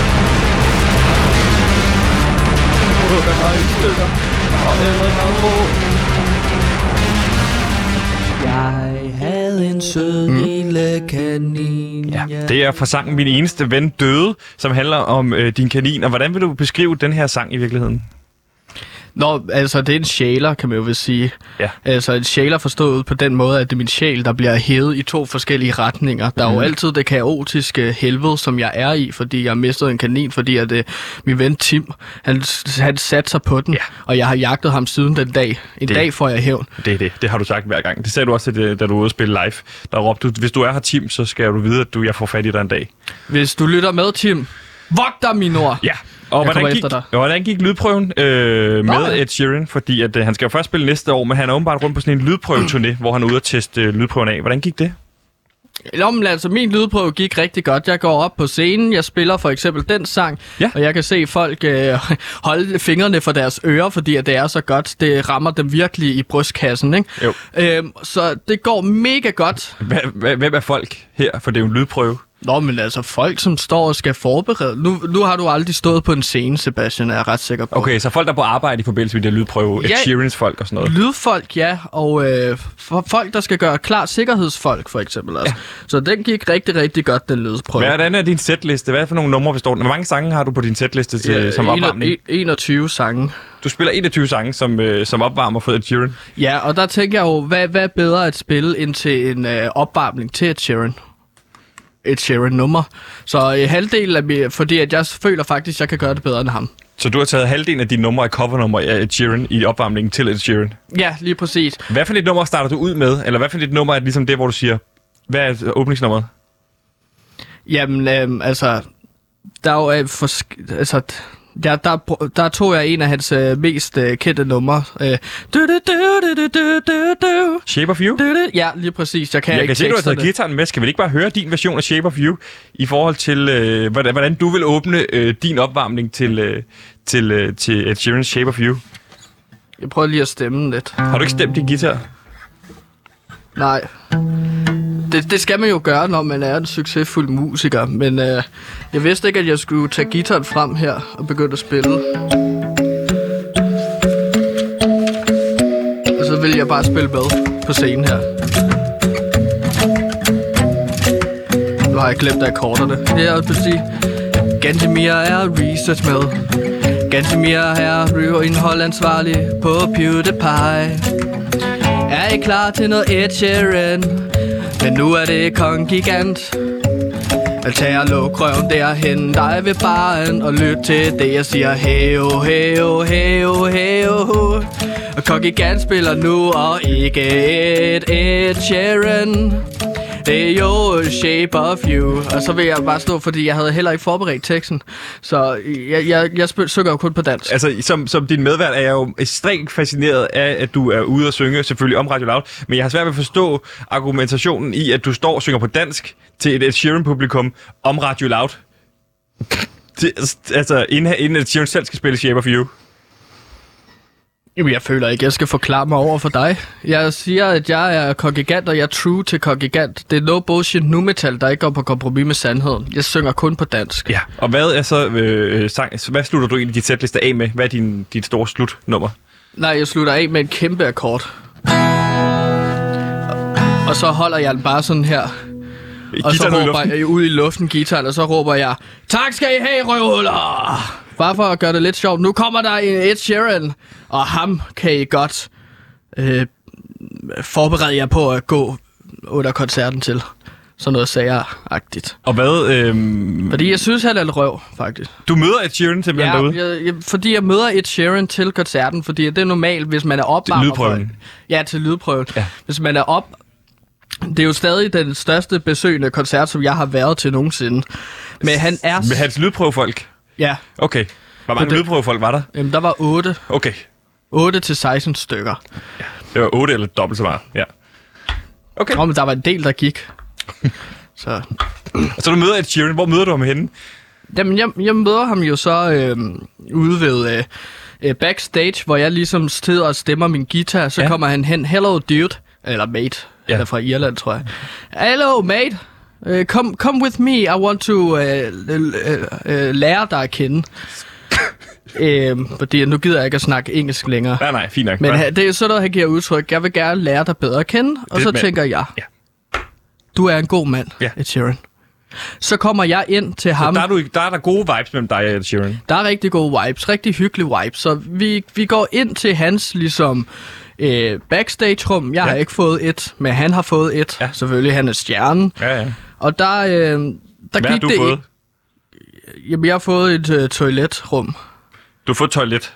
Jeg 8.44 8.54
havde 8.54 9.09
en 9.80 9.84
sød 9.84 10.30
mm. 10.30 10.44
lille 10.44 11.04
kanin. 11.08 12.10
Ja, 12.10 12.26
det 12.48 12.64
er 12.64 12.72
fra 12.72 12.86
sangen 12.86 13.16
Min 13.16 13.28
eneste 13.28 13.72
ven 13.72 13.90
døde, 13.90 14.36
som 14.58 14.72
handler 14.72 14.98
om 14.98 15.34
øh, 15.34 15.54
din 15.58 15.70
kanin. 15.70 16.04
Og 16.04 16.10
hvordan 16.10 16.34
vil 16.34 16.42
du 16.42 16.54
beskrive 16.54 16.96
den 16.96 17.14
her 17.14 17.28
sang 17.28 17.54
i 17.54 17.58
virkeligheden? 17.58 18.04
Nå, 19.16 19.42
altså 19.54 19.82
det 19.82 19.96
er 19.96 20.00
en 20.00 20.06
sjæler, 20.06 20.54
kan 20.54 20.70
man 20.70 20.78
jo 20.78 20.82
vil 20.82 20.96
sige. 20.96 21.32
Ja. 21.60 21.70
Altså 21.86 22.14
en 22.14 22.24
sjæler 22.24 22.58
forstået 22.58 23.06
på 23.06 23.14
den 23.14 23.36
måde, 23.36 23.60
at 23.60 23.70
det 23.70 23.76
er 23.76 23.78
min 23.78 23.88
sjæl, 23.88 24.26
der 24.26 24.34
bliver 24.34 24.56
hævet 24.56 24.98
i 24.98 25.04
to 25.04 25.26
forskellige 25.26 25.72
retninger. 25.72 26.30
Der 26.30 26.44
er 26.44 26.48
mm. 26.48 26.54
jo 26.54 26.60
mhm. 26.60 26.66
altid 26.66 26.92
det 26.92 27.06
kaotiske 27.06 27.92
helvede, 27.92 28.38
som 28.38 28.60
jeg 28.60 28.72
er 28.74 28.94
i, 28.94 29.12
fordi 29.12 29.46
jeg 29.46 29.58
mistede 29.58 29.92
en 29.92 29.98
kanin, 29.98 30.32
fordi 30.32 30.58
at 30.58 30.72
uh, 30.72 30.80
min 31.26 31.40
ven 31.40 31.56
Tim, 31.56 31.92
han, 32.24 32.44
han 32.78 32.98
satte 32.98 33.32
sig 33.32 33.42
på 33.42 33.62
den, 33.62 33.74
ja. 33.74 33.80
og 34.06 34.18
jeg 34.18 34.28
har 34.28 34.36
jagtet 34.36 34.72
ham 34.72 34.88
siden 34.88 35.16
den 35.16 35.32
dag. 35.32 35.60
En 35.78 35.88
det, 35.88 35.96
dag 35.96 36.14
får 36.14 36.30
jeg 36.30 36.40
hævn. 36.40 36.66
Det 36.86 36.94
er 36.94 36.98
det. 36.98 37.12
Det 37.22 37.30
har 37.30 37.38
du 37.38 37.44
sagt 37.44 37.66
hver 37.66 37.82
gang. 37.82 38.04
Det 38.04 38.14
sagde 38.14 38.26
du 38.26 38.34
også, 38.34 38.52
da 38.52 38.76
du 38.76 38.88
var 38.88 38.96
ude 38.96 39.06
og 39.06 39.10
spille 39.10 39.34
live. 39.34 39.54
Der 39.92 40.00
råbte 40.00 40.28
du, 40.28 40.40
hvis 40.40 40.52
du 40.52 40.62
er 40.62 40.72
her 40.72 40.80
Tim, 40.80 41.10
så 41.10 41.26
skal 41.26 41.46
du 41.46 41.60
vide, 41.60 41.82
at 41.82 41.94
du, 41.94 42.04
jeg 42.04 42.16
får 42.16 42.26
fat 42.26 42.46
i 42.46 42.52
dig 42.52 42.62
en 42.62 42.68
dag. 42.68 42.90
Hvis 43.28 43.56
du 43.56 43.66
lytter 43.66 43.92
med, 43.92 44.14
Tim, 44.14 44.48
vogt 44.90 45.22
dig, 45.22 45.36
min 45.36 45.56
ord. 45.56 45.78
Ja, 45.84 45.94
Og 46.32 46.46
Jeg 46.46 46.52
hvordan 46.54 46.70
gik, 46.74 46.78
efter 46.84 46.90
dig. 46.90 47.02
og 47.12 47.18
hvordan 47.20 47.44
gik 47.44 47.62
lydprøven 47.62 48.14
øh, 48.18 48.86
med. 48.86 49.20
Ed 49.22 49.28
Sheeran? 49.28 49.68
Fordi 49.68 50.02
at, 50.02 50.16
øh, 50.16 50.26
han 50.26 50.34
skal 50.34 50.46
jo 50.46 50.50
først 50.50 50.66
spille 50.66 50.86
næste 50.86 51.14
år, 51.14 51.24
men 51.24 51.38
han 51.38 51.50
er 51.50 51.54
åbenbart 51.54 51.84
rundt 51.84 51.96
på 51.96 52.02
sådan 52.02 52.20
en 52.22 52.28
lydprøveturné, 52.28 52.96
hvor 53.00 53.14
han 53.14 53.24
er 53.24 53.28
ude 53.28 53.36
og 53.36 53.44
teste 53.44 53.82
øh, 53.82 53.94
lydprøven 53.96 54.30
af. 54.30 54.42
Hvordan 54.42 54.60
gik 54.60 54.80
det? 54.80 54.94
Nå, 55.98 56.12
men 56.12 56.28
altså, 56.28 56.50
min 56.50 56.72
lydprøve 56.72 57.12
gik 57.12 57.38
rigtig 57.38 57.64
godt. 57.64 57.88
Jeg 57.88 58.00
går 58.00 58.24
op 58.24 58.38
på 58.38 58.48
scenen, 58.48 58.94
jeg 58.94 59.04
spiller 59.04 59.38
for 59.38 59.50
eksempel 59.50 59.90
den 59.90 60.06
sang, 60.06 60.40
Ja. 60.60 60.72
og 60.76 60.82
jeg 60.82 60.94
kan 60.94 61.04
se 61.04 61.28
folk 61.28 61.64
øh, 61.64 61.94
holde 62.50 62.80
fingrene 62.80 63.22
for 63.22 63.32
deres 63.32 63.60
ører, 63.66 63.90
fordi 63.90 64.16
at 64.16 64.26
det 64.26 64.36
er 64.36 64.48
så 64.48 64.62
godt. 64.62 64.96
Det 65.00 65.30
rammer 65.30 65.52
dem 65.52 65.72
virkelig 65.74 66.16
i 66.16 66.24
brystkassen, 66.24 66.94
ikke? 66.94 67.10
Jo. 67.24 67.34
Øhm, 67.58 67.92
så 68.04 68.36
det 68.48 68.64
går 68.64 68.82
mega 68.82 69.30
godt. 69.30 69.78
Hvem 70.14 70.54
er 70.54 70.60
folk 70.60 70.98
her? 71.14 71.40
For 71.40 71.52
det 71.52 71.58
er 71.58 71.62
jo 71.62 71.68
en 71.68 71.74
lydprøve. 71.74 72.18
Nå, 72.42 72.60
men 72.60 72.80
altså, 72.80 73.02
folk, 73.02 73.40
som 73.40 73.58
står 73.58 73.88
og 73.88 73.96
skal 73.96 74.14
forberede... 74.14 74.84
Nu, 74.84 75.02
nu 75.10 75.24
har 75.24 75.36
du 75.36 75.48
aldrig 75.48 75.76
stået 75.76 76.04
på 76.04 76.12
en 76.14 76.24
scene, 76.24 76.58
Sebastian, 76.58 77.10
er 77.12 77.16
jeg 77.16 77.28
ret 77.28 77.40
sikker 77.40 77.66
på. 77.66 77.76
Okay, 77.78 78.00
så 78.00 78.10
folk, 78.10 78.28
der 78.28 78.32
er 78.34 78.36
på 78.36 78.42
arbejde 78.42 78.80
i 78.80 78.84
forbindelse 78.84 79.18
med 79.18 79.24
det 79.24 79.34
lydprøve, 79.34 79.84
Ed 79.86 79.90
Ja. 80.08 80.28
Folk 80.30 80.62
og 80.62 80.68
sådan 80.68 80.76
noget. 80.76 80.92
Lydfolk, 80.92 81.58
ja, 81.58 81.78
og 81.92 82.32
øh, 82.32 82.58
for 82.78 83.04
folk, 83.08 83.34
der 83.34 83.40
skal 83.40 83.58
gøre 83.58 83.78
klar 83.78 84.06
sikkerhedsfolk, 84.06 84.90
for 84.90 85.00
eksempel 85.00 85.38
også. 85.38 85.54
Ja. 85.58 85.62
Så 85.88 86.00
den 86.00 86.24
gik 86.24 86.50
rigtig, 86.50 86.76
rigtig 86.76 87.06
godt, 87.06 87.30
den 87.30 87.40
lydprøve. 87.40 87.86
Hvordan 87.86 88.16
er 88.16 88.22
din 88.22 88.38
setliste? 88.38 88.92
Hvad 88.92 89.08
for 89.08 89.16
nogle 89.16 89.32
numre 89.32 89.54
består 89.54 89.74
den? 89.76 89.82
Hvor 89.82 89.90
mange 89.94 90.06
sange 90.06 90.32
har 90.32 90.44
du 90.44 90.52
på 90.52 90.62
din 90.62 90.76
setliste 90.76 91.20
til, 91.20 91.34
Ja, 91.34 91.52
som 91.52 91.68
opvarmning? 91.70 92.12
en- 92.12 92.18
21 92.40 92.90
sange. 92.90 93.32
Du 93.64 93.70
spiller 93.70 93.92
21 93.92 94.28
sange 94.28 94.54
som, 94.54 94.80
øh, 94.80 95.06
som 95.06 95.22
opvarmer 95.22 95.60
for 95.60 95.72
Ed 95.72 95.82
Sheeran. 95.82 96.16
Ja, 96.38 96.58
og 96.58 96.76
der 96.76 96.86
tænker 96.86 97.18
jeg 97.20 97.26
jo, 97.26 97.42
hvad, 97.42 97.68
hvad 97.68 97.84
er 97.84 97.88
bedre 97.88 98.28
at 98.28 98.36
spille 98.38 98.78
ind 98.78 98.94
til 98.94 99.32
en 99.38 99.46
øh, 99.46 99.70
opvarmning 99.76 100.34
til 100.34 100.50
et 100.50 100.62
Sheeran? 100.62 100.94
Et 102.12 102.22
Sheeran-nummer. 102.22 102.84
Så 103.26 103.56
øh, 103.58 103.70
halvdelen 103.70 104.16
af 104.16 104.22
mi- 104.22 104.50
fordi 104.50 104.80
at 104.80 104.94
jeg 104.94 105.06
føler 105.06 105.44
faktisk, 105.44 105.76
at 105.78 105.80
jeg 105.82 105.90
kan 105.90 105.98
gøre 105.98 106.14
det 106.14 106.24
bedre 106.24 106.42
end 106.42 106.50
ham. 106.50 106.70
Så 106.98 107.10
du 107.10 107.18
har 107.18 107.26
taget 107.26 107.48
halvdelen 107.48 107.80
af 107.80 107.88
dine 107.88 108.02
numre 108.02 108.24
af 108.24 108.30
covernumre 108.30 108.84
af 108.84 109.02
Ed 109.02 109.10
Sheeran 109.10 109.48
i 109.50 109.66
opvarmningen 109.66 110.12
til 110.12 110.28
Ed 110.28 110.38
Sheeran. 110.38 110.74
Ja, 111.00 111.16
lige 111.22 111.36
præcis. 111.36 111.74
Hvad 111.90 112.06
for 112.06 112.14
et 112.14 112.26
nummer 112.26 112.46
starter 112.46 112.70
du 112.70 112.78
ud 112.78 112.94
med? 112.96 113.24
Eller 113.26 113.38
hvad 113.38 113.50
for 113.50 113.58
et 113.58 113.74
nummer 113.74 113.96
er 113.96 114.00
ligesom 114.00 114.26
det, 114.26 114.36
hvor 114.36 114.46
du 114.46 114.52
siger, 114.52 114.78
hvad 115.28 115.42
er 115.42 115.72
åbningsnummeret? 115.76 116.26
Jamen, 117.68 118.08
øh, 118.08 118.48
altså, 118.48 118.82
der 119.64 119.72
er 119.72 119.76
jo 119.76 119.92
øh, 119.92 120.06
forsk- 120.10 120.78
altså, 120.78 121.02
Ja, 121.66 121.76
der, 121.84 122.28
der 122.36 122.50
tog 122.50 122.74
jeg 122.76 122.88
en 122.88 123.02
af 123.02 123.08
hans 123.08 123.32
øh, 123.32 123.58
mest 123.58 123.98
øh, 123.98 124.18
kendte 124.18 124.46
numre. 124.46 124.84
Øh. 125.02 125.18
Shape 127.66 127.92
of 127.92 128.02
You? 128.02 128.18
Du, 128.18 128.24
du. 128.24 128.50
Ja, 128.54 128.70
lige 128.76 128.92
præcis. 128.92 129.34
Jeg 129.34 129.44
kan, 129.44 129.54
jeg 129.54 129.62
ikke 129.62 129.70
kan 129.70 129.76
se, 129.76 129.90
du 129.90 129.96
har 129.96 130.02
taget 130.02 130.20
gitaren 130.20 130.54
med. 130.56 130.66
Skal 130.66 130.82
vi 130.82 130.88
ikke 130.88 130.98
bare 130.98 131.10
høre 131.10 131.30
din 131.30 131.52
version 131.52 131.78
af 131.78 131.84
Shape 131.84 132.08
of 132.08 132.18
You 132.18 132.38
i 132.74 132.86
forhold 132.86 133.16
til, 133.16 133.50
øh, 133.50 133.92
hvordan, 133.92 134.14
hvordan 134.14 134.36
du 134.36 134.50
vil 134.50 134.66
åbne 134.66 135.06
øh, 135.14 135.36
din 135.44 135.60
opvarmning 135.60 136.12
til, 136.12 136.40
øh, 136.40 136.64
til, 137.06 137.32
øh, 137.32 137.56
til 137.56 137.88
Ed 137.88 137.96
Sheeran's 137.96 138.24
Shape 138.24 138.48
of 138.48 138.60
You? 138.60 138.76
Jeg 139.82 139.90
prøver 139.90 140.08
lige 140.08 140.22
at 140.22 140.28
stemme 140.28 140.72
lidt. 140.72 140.92
Har 140.98 141.18
du 141.18 141.24
ikke 141.24 141.32
stemt 141.32 141.56
din 141.56 141.66
guitar? 141.66 142.00
Nej. 143.60 143.88
Det, 145.12 145.32
det 145.32 145.40
skal 145.42 145.60
man 145.60 145.70
jo 145.70 145.82
gøre, 145.84 146.08
når 146.08 146.22
man 146.22 146.44
er 146.44 146.58
en 146.58 146.66
succesfuld 146.66 147.30
musiker. 147.30 147.86
Men 147.86 148.20
øh, 148.20 148.44
jeg 148.94 149.04
vidste 149.04 149.28
ikke, 149.28 149.40
at 149.40 149.48
jeg 149.48 149.60
skulle 149.60 149.90
tage 149.90 150.10
gitaren 150.10 150.44
frem 150.44 150.76
her 150.76 151.16
og 151.18 151.28
begynde 151.28 151.54
at 151.54 151.60
spille. 151.60 151.94
Og 156.20 156.26
så 156.26 156.40
vil 156.42 156.56
jeg 156.56 156.68
bare 156.68 156.84
spille 156.84 157.08
med 157.08 157.22
på 157.66 157.74
scenen 157.74 158.06
her. 158.06 158.20
Nu 161.92 161.98
har 161.98 162.08
jeg 162.08 162.18
glemt 162.18 162.44
akkorderne. 162.44 162.96
Det 162.96 163.30
er 163.30 163.34
at 163.34 163.56
sige, 163.56 163.84
mere 164.94 165.26
er 165.26 165.50
research 165.52 166.06
med. 166.06 166.22
Gantemir 167.12 167.60
er 167.60 168.08
indhold 168.42 168.82
ansvarlig 168.82 169.50
på 169.62 169.70
PewDiePie. 169.96 171.19
Er 172.30 172.38
klar 172.42 172.72
til 172.72 172.90
noget 172.90 173.24
Ed 173.24 173.30
Sheeran? 173.30 174.04
Men 174.84 174.94
nu 174.94 175.14
er 175.14 175.26
det 175.26 175.56
Kong 175.56 175.90
Gigant. 175.90 176.56
Jeg 177.64 177.74
tager 177.74 178.06
lukrøven 178.06 178.70
derhen, 178.70 179.34
dig 179.34 179.62
ved 179.64 179.76
baren 179.76 180.42
Og 180.42 180.54
lyt 180.54 180.78
til 180.86 181.20
det, 181.20 181.34
jeg 181.34 181.46
siger 181.46 181.74
Heyo, 181.74 182.40
heyo, 182.40 183.02
heyo, 183.02 183.66
heyo 183.66 184.18
Og 185.18 185.24
Kong 185.26 185.42
Gigant 185.42 185.82
spiller 185.82 186.16
nu, 186.16 186.52
og 186.52 186.84
ikke 186.84 187.22
et 187.96 188.04
Ed 188.10 188.56
Sheeran 188.56 189.54
det 190.26 190.50
er 190.50 190.60
jo 190.60 191.04
Shape 191.04 191.60
of 191.60 191.80
You 191.88 192.18
Og 192.36 192.42
så 192.42 192.54
vil 192.54 192.66
jeg 192.66 192.78
bare 192.86 193.00
stå, 193.00 193.20
fordi 193.20 193.46
jeg 193.46 193.56
havde 193.56 193.72
heller 193.72 193.92
ikke 193.92 194.04
forberedt 194.04 194.44
teksten 194.44 194.82
Så 195.22 195.62
jeg, 195.90 196.08
jeg, 196.08 196.30
jeg 196.38 196.50
spil, 196.50 196.70
synger 196.70 196.92
jo 196.92 196.98
kun 196.98 197.14
på 197.14 197.22
dansk 197.22 197.52
Altså, 197.52 197.76
som, 197.82 198.08
som 198.08 198.28
din 198.28 198.44
medvært 198.44 198.74
er 198.74 198.80
jeg 198.80 198.92
jo 198.92 199.14
ekstremt 199.18 199.72
fascineret 199.72 200.28
af, 200.34 200.56
at 200.60 200.74
du 200.74 200.90
er 200.92 201.02
ude 201.02 201.28
og 201.28 201.34
synge, 201.34 201.64
selvfølgelig 201.64 201.98
om 201.98 202.08
Radio 202.08 202.28
Loud. 202.28 202.42
Men 202.68 202.78
jeg 202.78 202.84
har 202.84 202.90
svært 202.90 203.06
ved 203.06 203.12
at 203.12 203.16
forstå 203.16 203.66
argumentationen 203.88 204.74
i, 204.74 204.92
at 204.92 205.06
du 205.06 205.14
står 205.14 205.36
og 205.36 205.42
synger 205.42 205.60
på 205.60 205.68
dansk 205.68 206.16
til 206.40 206.56
et 206.56 206.64
Ed 206.64 206.72
Sheeran-publikum 206.72 207.54
om 207.84 207.98
Radio 207.98 208.28
Loud. 208.28 208.50
Det, 210.02 210.14
altså, 210.56 210.86
inden, 210.90 211.14
inden 211.18 211.36
Ed 211.36 211.46
Sheeran 211.46 211.68
selv 211.68 211.86
skal 211.86 211.98
spille 211.98 212.18
Shape 212.18 212.38
of 212.38 212.46
You. 212.48 212.68
Jamen, 214.60 214.74
jeg 214.74 214.82
føler 214.82 215.08
ikke, 215.08 215.26
jeg 215.26 215.34
skal 215.34 215.48
forklare 215.48 215.86
mig 215.86 215.98
over 215.98 216.18
for 216.18 216.30
dig. 216.30 216.58
Jeg 216.84 217.14
siger, 217.14 217.48
at 217.48 217.70
jeg 217.70 217.96
er 217.96 218.14
kongigant, 218.14 218.70
og 218.70 218.78
jeg 218.78 218.84
er 218.84 218.88
true 218.88 219.24
til 219.24 219.40
kongigant. 219.40 220.04
Det 220.12 220.18
er 220.18 220.22
no 220.22 220.40
bullshit 220.40 220.84
nu 220.84 221.02
metal, 221.02 221.42
der 221.42 221.50
ikke 221.50 221.62
går 221.62 221.70
på 221.70 221.82
kompromis 221.82 222.26
med 222.26 222.36
sandheden. 222.36 222.88
Jeg 222.96 223.06
synger 223.06 223.32
kun 223.32 223.56
på 223.56 223.66
dansk. 223.66 224.10
Ja. 224.10 224.20
Og 224.38 224.50
hvad 224.50 224.72
er 224.72 224.82
så 224.82 225.08
øh, 225.08 225.70
sang, 225.70 225.94
hvad 226.10 226.24
slutter 226.24 226.48
du 226.48 226.56
egentlig 226.56 226.76
dit 226.76 226.86
sætliste 226.86 227.24
af 227.24 227.36
med? 227.36 227.50
Hvad 227.50 227.66
er 227.66 227.70
din, 227.70 228.06
dit 228.14 228.26
store 228.26 228.48
slutnummer? 228.48 229.10
Nej, 229.54 229.70
jeg 229.70 229.88
slutter 229.88 230.14
af 230.14 230.30
med 230.30 230.42
en 230.42 230.48
kæmpe 230.48 230.88
akkord. 230.88 231.34
Og 233.90 233.96
så 233.96 234.08
holder 234.08 234.38
jeg 234.38 234.54
den 234.54 234.64
bare 234.64 234.84
sådan 234.84 235.06
her. 235.06 235.22
Og 236.24 236.34
så 236.34 236.50
råber 236.50 236.96
jeg 236.96 237.06
ud 237.06 237.24
i 237.24 237.30
luften 237.30 237.70
guitaren, 237.70 238.06
og 238.06 238.14
så 238.14 238.26
råber 238.26 238.56
jeg, 238.56 238.76
Tak 239.08 239.34
skal 239.34 239.48
I 239.60 239.66
have, 239.66 239.86
røvhuller! 239.86 241.09
Bare 241.20 241.36
for 241.36 241.44
at 241.44 241.60
gøre 241.60 241.74
det 241.74 241.82
lidt 241.82 241.96
sjovt. 241.96 242.22
Nu 242.22 242.32
kommer 242.32 242.62
der 242.62 242.72
en 242.72 243.02
Ed 243.02 243.16
Sheeran, 243.16 243.74
og 244.10 244.26
ham 244.26 244.62
kan 244.76 244.94
I 244.94 245.06
godt 245.06 245.50
øh, 246.18 246.46
forberede 247.42 247.96
jer 247.96 248.06
på 248.06 248.32
at 248.32 248.48
gå 248.48 248.78
under 249.28 249.52
koncerten 249.52 250.02
til. 250.02 250.22
Sådan 250.78 250.94
noget 250.94 251.10
sager-agtigt. 251.10 252.18
Og 252.24 252.34
hvad? 252.34 252.68
Øh, 252.72 252.96
Fordi 253.50 253.72
jeg 253.72 253.80
synes, 253.80 254.04
han 254.04 254.18
er 254.18 254.22
en 254.22 254.32
røv, 254.32 254.60
faktisk. 254.78 255.10
du 255.28 255.36
møder 255.36 255.60
Ed 255.64 255.70
Sheeran 255.70 256.04
simpelthen 256.04 256.34
Ja, 256.36 256.40
derude? 256.42 256.66
jeg, 256.78 256.86
jeg, 256.86 256.94
fordi 257.02 257.34
jeg 257.34 257.44
møder 257.44 257.70
Ed 257.74 257.84
Sheeran 257.86 258.28
til 258.28 258.52
koncerten, 258.52 259.04
fordi 259.04 259.26
det 259.26 259.38
er 259.38 259.46
normalt, 259.46 259.88
hvis 259.88 260.06
man 260.06 260.20
er 260.20 260.24
opvarmer... 260.24 260.64
lydprøven. 260.64 261.12
For, 261.20 261.26
ja, 261.50 261.64
til 261.68 261.82
lydprøven. 261.82 262.26
Ja. 262.36 262.46
Hvis 262.66 262.80
man 262.80 262.98
er 262.98 263.02
op... 263.02 263.26
Det 264.30 264.40
er 264.40 264.44
jo 264.44 264.54
stadig 264.54 264.94
den 264.94 265.16
største 265.16 265.60
besøgende 265.60 266.10
koncert, 266.10 266.50
som 266.50 266.64
jeg 266.64 266.76
har 266.76 266.86
været 266.86 267.18
til 267.18 267.32
nogensinde. 267.32 267.82
Men 268.44 268.60
han 268.60 268.78
er... 268.84 269.02
Med 269.02 269.16
hans 269.16 269.40
lydprøvefolk? 269.40 270.09
Ja, 270.40 270.56
Okay. 270.78 271.06
Hvor 271.46 271.56
mange 271.56 271.76
lydprøvefolk 271.76 272.22
var 272.22 272.32
der? 272.32 272.42
jamen, 272.56 272.72
der 272.74 272.80
var 272.80 272.96
8. 273.00 273.36
Okay. 273.50 273.74
8 274.32 274.60
til 274.60 274.76
16 274.76 275.16
stykker. 275.16 275.56
Det 276.34 276.42
var 276.42 276.50
8 276.54 276.74
eller 276.74 276.88
dobbelt 276.88 277.18
så 277.18 277.24
meget. 277.24 277.40
Ja. 277.56 277.64
Okay. 278.76 278.96
Nå, 278.96 279.06
men 279.06 279.16
der 279.16 279.22
var 279.24 279.32
en 279.32 279.42
del, 279.42 279.64
der 279.64 279.72
gik. 279.72 280.08
Så... 281.16 281.42
Så 282.20 282.32
du 282.32 282.36
møder 282.36 282.56
Ed 282.56 282.64
Sheeran. 282.64 282.94
Hvor 282.94 283.06
møder 283.06 283.26
du 283.26 283.32
ham 283.32 283.42
henne? 283.42 283.70
Jamen, 284.38 284.58
jeg, 284.58 284.70
jeg 284.80 284.96
møder 284.96 285.26
ham 285.26 285.40
jo 285.44 285.56
så 285.56 285.92
øh, 285.92 286.18
ude 286.74 287.02
ved 287.02 287.38
øh, 287.38 287.44
øh, 288.04 288.16
backstage, 288.16 288.74
hvor 288.86 288.96
jeg 288.96 289.12
ligesom 289.12 289.50
sidder 289.50 289.88
og 289.88 289.96
stemmer 289.96 290.28
min 290.28 290.46
guitar. 290.52 290.90
Så 290.90 291.02
Ja. 291.02 291.06
ja. 291.06 291.10
kommer 291.12 291.28
han 291.28 291.46
hen, 291.46 291.66
hello 291.66 292.00
dude, 292.00 292.30
eller 292.64 292.86
mate, 292.86 293.02
Ja. 293.10 293.14
ja. 293.50 293.54
han 293.54 293.62
er 293.62 293.66
fra 293.66 293.78
Irland, 293.78 294.16
tror 294.18 294.34
jeg. 294.34 294.46
Hello 295.10 295.42
mate, 295.42 295.78
uh, 296.22 296.44
come, 296.44 296.74
come 296.76 297.04
with 297.04 297.22
me, 297.22 297.32
I 297.42 297.48
want 297.56 297.82
to 297.82 297.94
uh, 297.94 298.20
uh, 298.70 298.76
uh, 299.46 299.76
lære 299.76 300.08
dig 300.12 300.24
at 300.24 300.32
kende. 300.32 300.64
øhm, 302.00 302.48
fordi 302.60 302.86
nu 302.86 302.98
gider 302.98 303.18
jeg 303.18 303.26
ikke 303.26 303.36
at 303.36 303.42
snakke 303.42 303.74
engelsk 303.74 304.08
længere. 304.08 304.38
Nej, 304.42 304.52
nej, 304.52 304.70
fint 304.70 304.86
nok. 304.86 305.02
Men 305.02 305.12
han- 305.14 305.36
det 305.36 305.48
er 305.48 305.52
sådan 305.52 305.70
noget, 305.70 305.82
han 305.82 305.92
giver 305.92 306.06
udtryk. 306.06 306.52
Jeg 306.52 306.64
vil 306.64 306.74
gerne 306.74 307.02
lære 307.02 307.24
dig 307.24 307.38
bedre 307.38 307.60
at 307.60 307.68
kende. 307.68 307.96
Og 308.12 308.16
Det 308.16 308.24
så 308.24 308.28
mand. 308.32 308.42
tænker 308.42 308.64
jeg, 308.64 308.84
Ja. 308.98 309.04
du 310.18 310.26
er 310.26 310.38
en 310.38 310.48
god 310.48 310.68
mand, 310.68 310.88
Ja. 311.02 311.10
Ed 311.18 311.24
Sheeran. 311.24 311.58
Så 312.40 312.58
kommer 312.58 312.84
jeg 312.84 313.06
ind 313.08 313.34
til 313.34 313.54
ham. 313.54 313.74
der, 313.74 313.82
er 313.82 313.88
du, 313.88 314.02
der 314.14 314.22
er 314.22 314.30
der 314.30 314.38
gode 314.38 314.58
vibes 314.78 314.94
mellem 314.94 315.08
dig 315.08 315.18
og 315.18 315.26
Ed 315.32 315.44
Sheeran. 315.44 315.80
Der 315.90 315.96
er 315.96 316.04
rigtig 316.04 316.32
gode 316.32 316.60
vibes, 316.66 316.90
rigtig 316.90 317.16
hyggelige 317.16 317.50
vibes. 317.64 317.80
Så 317.80 317.94
vi, 318.06 318.44
vi 318.56 318.66
går 318.66 318.88
ind 318.92 319.16
til 319.16 319.36
hans 319.36 319.76
ligesom 319.76 320.28
øh, 320.80 321.20
backstage-rum. 321.30 322.14
Jeg 322.14 322.24
ja. 322.24 322.30
har 322.30 322.36
ikke 322.36 322.52
fået 322.52 322.86
et, 322.90 323.14
men 323.18 323.34
han 323.34 323.54
har 323.54 323.62
fået 323.62 324.00
et. 324.00 324.18
Ja. 324.22 324.30
Selvfølgelig, 324.34 324.74
han 324.74 324.88
er 324.88 324.94
stjernen. 324.94 325.52
Ja, 325.62 325.80
ja. 325.80 325.86
Og 326.20 326.40
der, 326.40 326.60
øh, 326.60 326.72
der 326.74 327.14
Hvad 327.52 327.62
gik 327.62 327.70
har 327.70 327.78
du 327.80 327.88
det 327.88 327.98
fået? 327.98 328.20
Jamen, 329.50 329.66
jeg 329.66 329.74
har 329.74 329.80
fået 329.80 330.16
et 330.16 330.30
øh, 330.30 330.50
toiletrum. 330.50 331.26
Du 332.08 332.12
har 332.12 332.14
fået 332.14 332.28
et 332.28 332.32
toilet. 332.32 332.74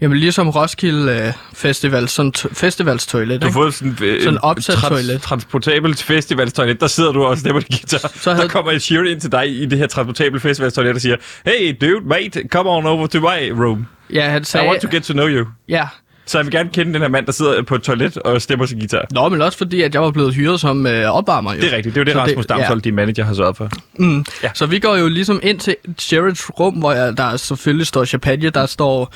Jamen 0.00 0.18
ligesom 0.18 0.48
Roskilde 0.50 1.12
øh, 1.26 1.32
Festival, 1.54 2.08
sådan 2.08 2.32
t- 2.38 2.54
festivalstoilet, 2.54 3.42
Du 3.42 3.44
har 3.44 3.48
ikke? 3.48 3.54
fået 3.54 3.74
sådan, 3.74 3.96
øh, 4.02 4.22
Sådan 4.22 4.38
opsat 4.42 4.74
trans- 4.76 4.88
toilet. 4.88 5.22
transportabelt 5.22 6.02
festivalstoilet. 6.02 6.80
Der 6.80 6.86
sidder 6.86 7.12
du 7.12 7.24
og 7.24 7.38
stemmer 7.38 7.60
din 7.60 7.68
guitar. 7.78 8.10
Så 8.14 8.30
havde- 8.30 8.42
Der 8.42 8.48
kommer 8.52 8.72
en 8.72 8.80
Sheeran 8.80 9.06
ind 9.06 9.20
til 9.20 9.32
dig 9.32 9.62
i 9.62 9.66
det 9.66 9.78
her 9.78 9.86
transportable 9.86 10.40
festivalstoilet 10.40 10.94
og 10.94 11.00
siger, 11.00 11.16
Hey 11.46 11.76
dude, 11.80 12.00
mate, 12.08 12.42
come 12.52 12.70
on 12.70 12.86
over 12.86 13.06
to 13.06 13.20
my 13.20 13.50
room. 13.64 13.86
Ja, 14.12 14.28
han 14.28 14.42
I 14.42 14.44
sagde... 14.44 14.68
want 14.68 14.82
to 14.82 14.88
get 14.90 15.02
to 15.02 15.12
know 15.12 15.28
you. 15.28 15.46
Ja. 15.68 15.88
Så 16.32 16.38
jeg 16.38 16.44
vil 16.46 16.52
gerne 16.52 16.70
kende 16.72 16.92
den 16.92 17.02
her 17.02 17.08
mand, 17.08 17.26
der 17.26 17.32
sidder 17.32 17.62
på 17.62 17.74
et 17.74 17.82
toilet 17.82 18.16
og 18.16 18.42
stemmer 18.42 18.66
sin 18.66 18.78
guitar. 18.78 19.04
Nå, 19.10 19.28
men 19.28 19.42
også 19.42 19.58
fordi, 19.58 19.82
at 19.82 19.94
jeg 19.94 20.02
var 20.02 20.10
blevet 20.10 20.34
hyret 20.34 20.60
som 20.60 20.86
øh, 20.86 21.04
opvarmer, 21.10 21.54
jo. 21.54 21.60
Det 21.60 21.72
er 21.72 21.76
rigtigt. 21.76 21.94
Det 21.94 22.00
er 22.00 22.02
jo 22.02 22.04
det, 22.04 22.12
Så 22.12 22.20
Rasmus 22.20 22.46
Damshold, 22.46 22.78
ja. 22.78 22.82
din 22.82 22.94
manager, 22.94 23.24
har 23.24 23.34
sørget 23.34 23.56
for. 23.56 23.68
Mm. 23.98 24.24
Ja. 24.42 24.50
Så 24.54 24.66
vi 24.66 24.78
går 24.78 24.96
jo 24.96 25.08
ligesom 25.08 25.40
ind 25.42 25.58
til 25.60 25.76
Sherrods 25.98 26.50
rum, 26.60 26.74
hvor 26.74 26.92
jeg, 26.92 27.16
der 27.16 27.36
selvfølgelig 27.36 27.86
står 27.86 28.04
champagne, 28.04 28.50
der 28.50 28.66
står 28.66 29.14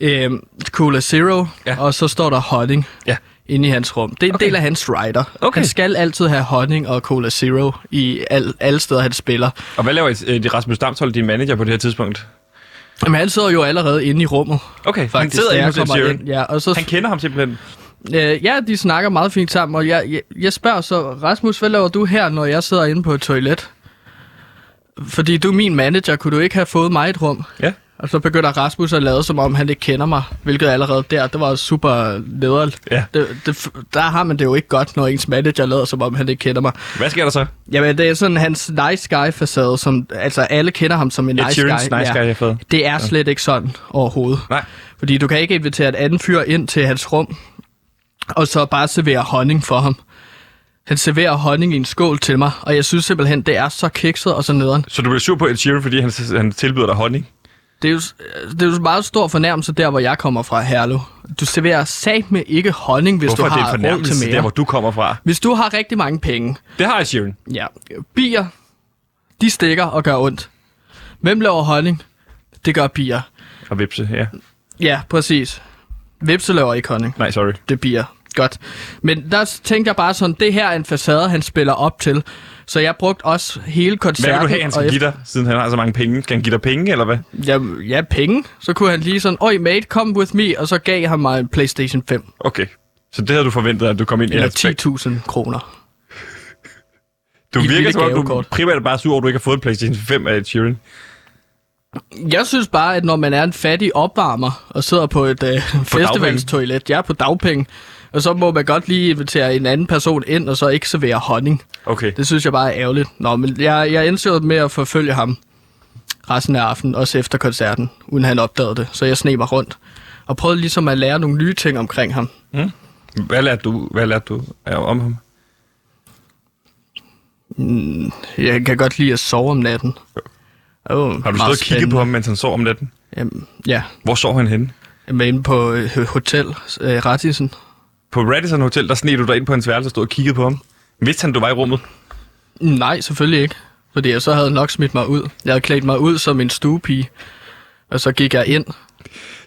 øh, 0.00 0.30
Cola 0.70 1.00
Zero, 1.00 1.46
Ja. 1.66 1.76
og 1.78 1.94
så 1.94 2.08
står 2.08 2.30
der 2.30 2.40
honning 2.40 2.86
Ja. 3.06 3.16
inde 3.46 3.68
i 3.68 3.70
hans 3.70 3.96
rum. 3.96 4.10
Det 4.10 4.22
er 4.22 4.26
en 4.30 4.34
Okay. 4.34 4.46
del 4.46 4.56
af 4.56 4.62
hans 4.62 4.88
rider. 4.90 5.24
Okay. 5.40 5.58
Han 5.60 5.68
skal 5.68 5.96
altid 5.96 6.26
have 6.26 6.42
honning 6.42 6.88
og 6.88 7.00
Cola 7.00 7.30
Zero 7.30 7.72
i 7.90 8.24
al, 8.30 8.54
alle 8.60 8.80
steder, 8.80 9.00
han 9.00 9.12
spiller. 9.12 9.50
Og 9.76 9.84
hvad 9.84 9.94
laver 9.94 10.22
øh, 10.26 10.42
de 10.42 10.48
Rasmus 10.48 10.78
Damshold, 10.78 11.12
din 11.12 11.26
manager, 11.26 11.56
på 11.56 11.64
det 11.64 11.70
her 11.70 11.78
tidspunkt? 11.78 12.26
Men 13.06 13.14
han 13.14 13.28
sidder 13.30 13.50
jo 13.50 13.62
allerede 13.62 14.04
inde 14.04 14.22
i 14.22 14.26
rummet, 14.26 14.58
Okay, 14.84 15.00
han 15.00 15.10
faktisk. 15.10 15.34
sidder 15.36 15.50
da 15.50 15.56
inde 15.56 15.66
hos 15.66 15.78
Ed 15.78 15.86
Sheeran. 15.86 16.10
ind. 16.20 16.28
Ja, 16.28 16.42
og 16.42 16.62
så, 16.62 16.72
Han 16.74 16.84
kender 16.84 17.08
ham 17.08 17.18
simpelthen. 17.18 17.58
øh, 18.14 18.44
ja, 18.44 18.60
de 18.66 18.76
snakker 18.76 19.10
meget 19.10 19.32
fint 19.32 19.50
sammen, 19.50 19.76
og 19.76 19.88
jeg, 19.88 20.04
jeg, 20.08 20.20
jeg 20.40 20.52
spørger 20.52 20.80
så, 20.80 21.02
Rasmus, 21.12 21.58
hvad 21.58 21.68
laver 21.68 21.88
du 21.88 22.04
her, 22.04 22.28
når 22.28 22.44
jeg 22.44 22.62
sidder 22.62 22.84
inde 22.84 23.02
på 23.02 23.14
et 23.14 23.20
toilet? 23.20 23.70
Fordi 25.08 25.36
du 25.36 25.48
er 25.48 25.52
min 25.52 25.74
manager, 25.74 26.16
kunne 26.16 26.36
du 26.36 26.40
ikke 26.42 26.54
have 26.54 26.66
fået 26.66 26.92
mig 26.92 27.10
et 27.10 27.22
rum? 27.22 27.42
Ja. 27.60 27.72
Og 28.02 28.08
så 28.08 28.18
begynder 28.18 28.48
Rasmus 28.50 28.92
at 28.92 29.02
lade, 29.02 29.22
som 29.22 29.38
om 29.38 29.54
han 29.54 29.68
ikke 29.68 29.80
kender 29.80 30.06
mig, 30.06 30.22
hvilket 30.42 30.68
allerede 30.68 31.04
der, 31.10 31.26
det 31.26 31.40
var 31.40 31.54
super 31.54 32.20
nederligt. 32.26 32.78
Ja. 32.90 33.04
Det, 33.14 33.26
det, 33.46 33.68
der 33.94 34.00
har 34.00 34.22
man 34.24 34.36
det 34.36 34.44
jo 34.44 34.54
ikke 34.54 34.68
godt, 34.68 34.96
når 34.96 35.06
ens 35.06 35.28
manager 35.28 35.66
lader, 35.66 35.84
som 35.84 36.02
om 36.02 36.14
han 36.14 36.28
ikke 36.28 36.40
kender 36.40 36.60
mig. 36.60 36.72
Hvad 36.98 37.10
sker 37.10 37.22
der 37.22 37.30
så? 37.30 37.46
Jamen, 37.72 37.98
det 37.98 38.08
er 38.08 38.14
sådan 38.14 38.36
hans 38.36 38.70
nice 38.90 39.08
guy-facade, 39.16 39.76
som, 39.76 40.06
altså 40.14 40.42
alle 40.42 40.70
kender 40.70 40.96
ham 40.96 41.10
som 41.10 41.28
en 41.28 41.38
Ed 41.38 41.44
nice 41.44 41.62
Sheeran's 41.62 41.88
guy. 41.88 41.98
nice 41.98 42.12
guy, 42.12 42.34
fået. 42.34 42.58
Det 42.70 42.86
er 42.86 42.98
slet 42.98 43.28
ikke 43.28 43.42
sådan 43.42 43.70
overhovedet. 43.90 44.40
Nej. 44.50 44.64
Fordi 44.98 45.18
du 45.18 45.26
kan 45.26 45.40
ikke 45.40 45.54
invitere 45.54 45.88
et 45.88 45.94
andet 45.96 46.22
fyr 46.22 46.40
ind 46.40 46.68
til 46.68 46.86
hans 46.86 47.12
rum, 47.12 47.36
og 48.28 48.48
så 48.48 48.66
bare 48.66 48.88
servere 48.88 49.20
honning 49.20 49.64
for 49.64 49.78
ham. 49.78 49.96
Han 50.86 50.96
serverer 50.96 51.32
honning 51.32 51.74
i 51.74 51.76
en 51.76 51.84
skål 51.84 52.18
til 52.18 52.38
mig, 52.38 52.50
og 52.62 52.76
jeg 52.76 52.84
synes 52.84 53.04
simpelthen, 53.04 53.42
det 53.42 53.56
er 53.56 53.68
så 53.68 53.88
kikset 53.88 54.34
og 54.34 54.44
så 54.44 54.52
nederen. 54.52 54.84
Så 54.88 55.02
du 55.02 55.08
bliver 55.10 55.20
sur 55.20 55.36
på 55.36 55.46
Ed 55.46 55.56
Sheeran, 55.56 55.82
fordi 55.82 56.00
han, 56.00 56.12
han 56.36 56.52
tilbyder 56.52 56.86
dig 56.86 56.94
honning? 56.94 57.28
Det 57.82 57.88
er, 57.88 57.92
jo, 57.92 58.00
det 58.50 58.62
er 58.62 58.66
jo 58.66 58.74
en 58.76 58.82
meget 58.82 59.04
stor 59.04 59.28
fornærmelse 59.28 59.72
der, 59.72 59.90
hvor 59.90 59.98
jeg 59.98 60.18
kommer 60.18 60.42
fra, 60.42 60.60
Herlev. 60.62 61.00
Du 61.40 61.46
serverer 61.46 61.84
sat 61.84 62.30
med 62.30 62.42
ikke 62.46 62.70
honning, 62.70 63.18
hvis 63.18 63.28
Hvorfor 63.28 63.42
du 63.42 63.48
er 63.54 63.56
det 63.76 63.86
har 63.86 63.96
råd 63.96 64.02
til 64.04 64.14
mere. 64.26 64.34
der, 64.34 64.40
hvor 64.40 64.50
du 64.50 64.64
kommer 64.64 64.90
fra? 64.90 65.16
Hvis 65.24 65.40
du 65.40 65.54
har 65.54 65.74
rigtig 65.74 65.98
mange 65.98 66.18
penge, 66.20 66.56
Det 66.78 66.86
har 66.86 67.00
Ed 67.00 67.04
Sheeran. 67.04 67.36
ja, 67.54 67.66
bier, 68.14 68.46
de 69.40 69.50
stikker 69.50 69.84
og 69.84 70.02
gør 70.04 70.16
ondt. 70.16 70.48
Hvem 71.20 71.40
laver 71.40 71.62
honning? 71.62 72.02
Det 72.64 72.74
gør 72.74 72.86
bier. 72.86 73.20
Og 73.70 73.78
vipse, 73.78 74.08
ja. 74.12 74.26
Ja, 74.80 75.00
præcis. 75.08 75.62
Vipse 76.20 76.52
laver 76.52 76.74
ikke 76.74 76.88
honning. 76.88 77.14
Nej, 77.18 77.30
sorry. 77.30 77.52
det 77.68 77.80
bliver 77.80 78.04
godt. 78.34 78.58
Men 79.02 79.30
der 79.30 79.44
tænkte 79.64 79.88
jeg 79.88 79.96
bare 79.96 80.14
sådan, 80.14 80.36
det 80.40 80.52
her 80.54 80.68
er 80.68 80.76
en 80.76 80.84
facade, 80.84 81.28
han 81.28 81.42
spiller 81.42 81.72
op 81.72 82.00
til. 82.00 82.22
Så 82.72 82.80
jeg 82.80 82.96
brugte 82.98 83.24
også 83.24 83.60
hele 83.60 83.90
Hvad 83.90 83.98
koncerten. 83.98 84.32
vil 84.32 84.42
du 84.42 84.48
have, 84.48 84.62
han 84.62 84.72
skal 84.72 84.90
give 84.90 85.00
dig, 85.00 85.12
siden 85.24 85.46
han 85.46 85.56
har 85.56 85.70
så 85.70 85.76
mange 85.76 85.92
penge? 85.92 86.22
Skal 86.22 86.36
han 86.36 86.42
give 86.42 86.50
dig 86.50 86.62
penge, 86.62 86.92
eller 86.92 87.04
hvad? 87.04 87.18
Ja, 87.46 87.58
ja, 87.88 88.02
penge. 88.10 88.44
Så 88.60 88.72
kunne 88.72 88.90
han 88.90 89.00
lige 89.00 89.20
sådan, 89.20 89.38
oj 89.40 89.58
mate, 89.58 89.86
come 89.88 90.16
with 90.16 90.36
me, 90.36 90.58
og 90.58 90.68
så 90.68 90.78
gav 90.78 91.08
han 91.08 91.20
mig 91.20 91.40
en 91.40 91.48
Playstation 91.48 92.02
5. 92.08 92.32
Okay. 92.40 92.66
Så 93.12 93.22
det 93.22 93.30
havde 93.30 93.44
du 93.44 93.50
forventet, 93.50 93.86
at 93.86 93.98
du 93.98 94.04
kom 94.04 94.22
ind 94.22 94.30
i 94.30 94.34
Eller 94.34 95.18
10.000 95.18 95.26
kroner. 95.26 95.78
Du 97.54 97.60
i 97.60 97.66
virker 97.68 97.90
som 97.90 98.02
om, 98.02 98.26
du 98.26 98.42
primært 98.50 98.82
bare 98.82 98.98
sur 98.98 99.10
over, 99.10 99.18
at 99.18 99.22
du 99.22 99.28
ikke 99.28 99.38
har 99.38 99.42
fået 99.42 99.54
en 99.54 99.60
PlayStation 99.60 99.96
5 99.96 100.26
af 100.26 100.44
Sheeran. 100.44 100.78
Jeg 102.32 102.46
synes 102.46 102.68
bare, 102.68 102.96
at 102.96 103.04
når 103.04 103.16
man 103.16 103.32
er 103.34 103.42
en 103.42 103.52
fattig 103.52 103.96
opvarmer, 103.96 104.64
og 104.68 104.84
sidder 104.84 105.06
på 105.06 105.24
et 105.24 105.42
øh, 105.42 105.62
festivalstoilet, 105.84 106.90
jeg 106.90 106.98
er 106.98 107.02
på 107.02 107.12
dagpenge, 107.12 107.66
og 108.12 108.22
så 108.22 108.32
må 108.34 108.52
man 108.52 108.64
godt 108.64 108.88
lige 108.88 109.10
invitere 109.10 109.56
en 109.56 109.66
anden 109.66 109.86
person 109.86 110.22
ind, 110.26 110.48
og 110.48 110.56
så 110.56 110.68
ikke 110.68 110.88
servere 110.88 111.18
honning. 111.18 111.62
Okay. 111.86 112.12
Det 112.16 112.26
synes 112.26 112.44
jeg 112.44 112.52
bare 112.52 112.74
er 112.74 112.80
ærgerligt. 112.80 113.08
Nå, 113.18 113.36
men 113.36 113.60
jeg, 113.60 113.92
jeg 113.92 114.08
endte 114.08 114.28
jo 114.28 114.38
med 114.38 114.56
at 114.56 114.70
forfølge 114.70 115.12
ham 115.12 115.36
resten 116.30 116.56
af 116.56 116.62
aftenen, 116.62 116.94
også 116.94 117.18
efter 117.18 117.38
koncerten, 117.38 117.90
uden 118.08 118.24
han 118.24 118.38
opdagede 118.38 118.74
det. 118.74 118.88
Så 118.92 119.04
jeg 119.04 119.16
sneg 119.16 119.38
mig 119.38 119.52
rundt 119.52 119.78
og 120.26 120.36
prøvede 120.36 120.60
ligesom 120.60 120.88
at 120.88 120.98
lære 120.98 121.18
nogle 121.18 121.36
nye 121.38 121.54
ting 121.54 121.78
omkring 121.78 122.14
ham. 122.14 122.28
Hvad 123.26 123.42
lærte 123.42 123.62
du, 123.62 123.88
hvad 123.90 124.06
lærte 124.06 124.24
du 124.28 124.42
om 124.66 125.00
ham? 125.00 125.16
Jeg 128.38 128.66
kan 128.66 128.76
godt 128.76 128.98
lide 128.98 129.12
at 129.12 129.18
sove 129.18 129.50
om 129.50 129.56
natten. 129.56 129.94
Oh, 130.84 131.22
Har 131.24 131.30
du 131.30 131.36
stået 131.38 131.50
og 131.50 131.56
kigget 131.58 131.90
på 131.90 131.98
ham, 131.98 132.06
mens 132.08 132.26
han 132.26 132.36
sov 132.36 132.54
om 132.54 132.60
natten? 132.60 132.92
Jamen, 133.16 133.46
ja, 133.66 133.82
Hvor 134.04 134.14
sov 134.14 134.36
han 134.36 134.46
henne? 134.46 134.70
er 135.06 135.22
inde 135.22 135.42
på 135.42 135.72
øh, 135.72 136.06
hotel 136.08 136.46
øh, 136.80 137.04
Rattisen. 137.06 137.50
På 138.12 138.20
Radisson 138.20 138.60
Hotel, 138.60 138.88
der 138.88 138.94
sned 138.94 139.16
du 139.16 139.24
dig 139.24 139.36
ind 139.36 139.46
på 139.46 139.52
hans 139.52 139.68
værelse 139.68 139.86
og 139.86 139.90
stod 139.90 140.02
og 140.02 140.08
kiggede 140.08 140.34
på 140.34 140.42
ham. 140.42 140.60
Vidste 141.00 141.22
han, 141.22 141.32
du 141.32 141.40
var 141.40 141.48
i 141.48 141.52
rummet? 141.52 141.80
Nej, 142.60 143.00
selvfølgelig 143.00 143.40
ikke. 143.42 143.54
Fordi 143.92 144.10
jeg 144.10 144.22
så 144.22 144.34
havde 144.34 144.50
nok 144.50 144.70
smidt 144.70 144.94
mig 144.94 145.08
ud. 145.08 145.28
Jeg 145.44 145.52
havde 145.52 145.60
klædt 145.60 145.84
mig 145.84 145.98
ud 145.98 146.18
som 146.18 146.40
en 146.40 146.50
stuepige. 146.50 147.10
Og 147.90 148.00
så 148.00 148.12
gik 148.12 148.34
jeg 148.34 148.46
ind. 148.46 148.64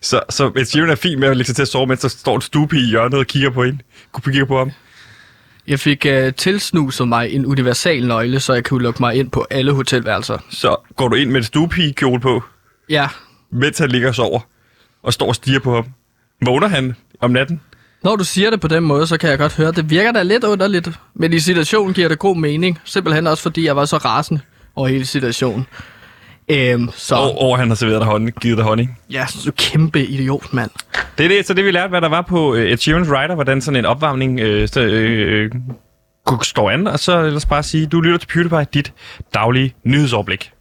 Så, 0.01 0.21
så 0.29 0.51
Ed 0.55 0.65
Sheeran 0.65 0.89
er 0.89 0.95
fint 0.95 1.19
med 1.19 1.27
at 1.27 1.37
lægge 1.37 1.47
sig 1.47 1.55
til 1.55 1.61
at 1.61 1.67
sove, 1.67 1.87
mens 1.87 1.99
der 1.99 2.07
står 2.07 2.35
en 2.35 2.41
stupe 2.41 2.77
i 2.77 2.85
hjørnet 2.89 3.19
og 3.19 3.25
kigger 3.27 3.49
på 3.49 3.63
en. 3.63 3.81
Kunne 4.11 4.33
kigger 4.33 4.45
på 4.45 4.57
ham. 4.57 4.71
Jeg 5.67 5.79
fik 5.79 6.05
øh, 6.05 6.33
tilsnuset 6.33 7.07
mig 7.07 7.31
en 7.31 7.45
universal 7.45 8.07
nøgle, 8.07 8.39
så 8.39 8.53
jeg 8.53 8.63
kunne 8.63 8.83
lukke 8.83 8.99
mig 8.99 9.15
ind 9.15 9.31
på 9.31 9.47
alle 9.49 9.71
hotelværelser. 9.71 10.37
Så 10.49 10.75
går 10.95 11.07
du 11.07 11.15
ind 11.15 11.31
med 11.31 11.39
et 11.39 11.45
stuepigekjole 11.45 12.19
på, 12.19 12.43
Ja, 12.89 13.07
mens 13.51 13.77
han 13.77 13.89
ligger 13.89 14.07
og 14.07 14.15
sover, 14.15 14.39
og 15.03 15.13
står 15.13 15.27
og 15.27 15.35
stiger 15.35 15.59
på 15.59 15.75
ham. 15.75 15.85
Vågner 16.45 16.67
han 16.67 16.95
om 17.21 17.31
natten? 17.31 17.61
Når 18.05 18.15
du 18.15 18.23
siger 18.23 18.49
det 18.49 18.61
på 18.61 18.67
den 18.67 18.83
måde, 18.83 19.07
så 19.07 19.17
kan 19.17 19.29
jeg 19.29 19.37
godt 19.37 19.55
høre, 19.55 19.71
det 19.71 19.89
virker 19.89 20.11
da 20.11 20.23
lidt 20.23 20.43
underligt, 20.43 20.89
men 21.13 21.33
i 21.33 21.39
situationen 21.39 21.93
giver 21.93 22.07
det 22.07 22.19
god 22.19 22.35
mening. 22.37 22.79
Simpelthen 22.83 23.27
også 23.27 23.43
fordi 23.43 23.65
jeg 23.65 23.75
var 23.75 23.85
så 23.85 23.97
rasende 23.97 24.41
over 24.75 24.87
hele 24.87 25.05
situationen. 25.05 25.65
Øhm, 26.51 26.89
så 26.95 27.15
Og, 27.15 27.41
og 27.41 27.57
han 27.57 27.67
har 27.67 27.75
serveret 27.75 28.01
dig 28.01 28.07
honning, 28.07 28.35
givet 28.39 28.57
dig 28.57 28.65
honning. 28.65 28.97
ja, 29.11 29.25
du 29.45 29.51
kæmpe 29.51 30.05
idiot, 30.05 30.53
mand. 30.53 30.71
Det 31.17 31.23
er 31.23 31.27
det, 31.27 31.47
så 31.47 31.53
det 31.53 31.65
vi 31.65 31.71
lærte, 31.71 31.89
hvad 31.89 32.01
der 32.01 32.09
var 32.09 32.21
på 32.21 32.55
øh, 32.55 32.71
Ed 32.71 32.77
Sheeran's 32.77 33.11
Rider, 33.11 33.35
hvordan 33.35 33.61
sådan 33.61 33.75
en 33.79 33.85
opvarmning 33.85 34.39
øh, 34.39 34.67
så, 34.67 34.81
øh, 34.81 35.43
øh, 35.43 35.51
kunne 36.25 36.45
stå 36.45 36.67
an. 36.69 36.87
Og 36.87 36.99
så 36.99 37.21
lad 37.21 37.35
os 37.35 37.45
bare 37.45 37.63
sige, 37.63 37.85
du 37.85 38.01
lytter 38.01 38.17
til 38.17 38.27
PewDiePie, 38.27 38.65
dit 38.73 38.93
daglige 39.33 39.73
nyhedsoverblik. 39.83 40.51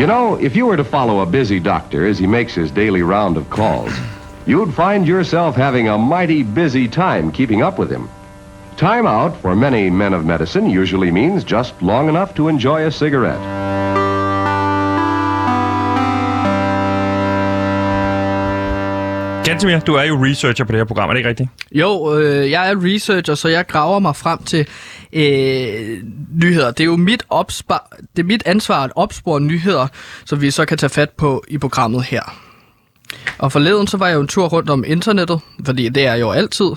You 0.00 0.06
know, 0.06 0.38
if 0.40 0.56
you 0.56 0.66
were 0.68 0.76
to 0.76 0.84
follow 0.84 1.22
a 1.22 1.26
busy 1.26 1.58
doctor 1.64 2.06
as 2.10 2.18
he 2.18 2.26
makes 2.26 2.54
his 2.54 2.70
daily 2.70 3.00
round 3.00 3.36
of 3.36 3.44
calls, 3.50 4.17
you'd 4.48 4.72
find 4.74 5.06
yourself 5.06 5.56
having 5.56 5.88
a 5.88 5.96
mighty 5.98 6.42
busy 6.42 6.88
time 6.88 7.30
keeping 7.30 7.62
up 7.62 7.78
with 7.78 7.90
him. 7.90 8.08
Time 8.76 9.06
out 9.06 9.36
for 9.42 9.54
many 9.54 9.90
men 9.90 10.14
of 10.14 10.24
medicine 10.24 10.70
usually 10.70 11.10
means 11.10 11.44
just 11.44 11.74
long 11.82 12.08
enough 12.08 12.34
to 12.34 12.48
enjoy 12.48 12.86
a 12.86 12.90
cigarette. 12.90 13.40
Gantemir, 19.44 19.78
du 19.78 19.94
er 19.94 20.02
jo 20.02 20.24
researcher 20.24 20.64
på 20.64 20.72
det 20.72 20.78
her 20.80 20.84
program, 20.84 21.08
er 21.08 21.12
det 21.12 21.18
ikke 21.18 21.28
rigtigt? 21.28 21.48
Jo, 21.72 22.18
øh, 22.18 22.50
jeg 22.50 22.70
er 22.70 22.74
researcher, 22.84 23.34
så 23.34 23.48
jeg 23.48 23.66
graver 23.66 23.98
mig 23.98 24.16
frem 24.16 24.42
til 24.42 24.66
øh, 25.12 25.98
nyheder. 26.42 26.70
Det 26.70 26.80
er 26.80 26.84
jo 26.84 26.96
mit, 26.96 27.22
opspar- 27.34 27.96
det 28.16 28.22
er 28.22 28.26
mit 28.26 28.42
ansvar 28.46 28.84
at 28.84 28.92
opspore 28.96 29.40
nyheder, 29.40 29.86
som 30.24 30.40
vi 30.40 30.50
så 30.50 30.64
kan 30.64 30.78
tage 30.78 30.90
fat 30.90 31.10
på 31.10 31.44
i 31.48 31.58
programmet 31.58 32.04
her. 32.04 32.47
Og 33.38 33.52
forleden 33.52 33.86
så 33.86 33.96
var 33.96 34.06
jeg 34.06 34.14
jo 34.14 34.20
en 34.20 34.28
tur 34.28 34.46
rundt 34.46 34.70
om 34.70 34.84
internettet, 34.86 35.40
fordi 35.64 35.88
det 35.88 36.06
er 36.06 36.14
jo 36.14 36.30
altid. 36.30 36.70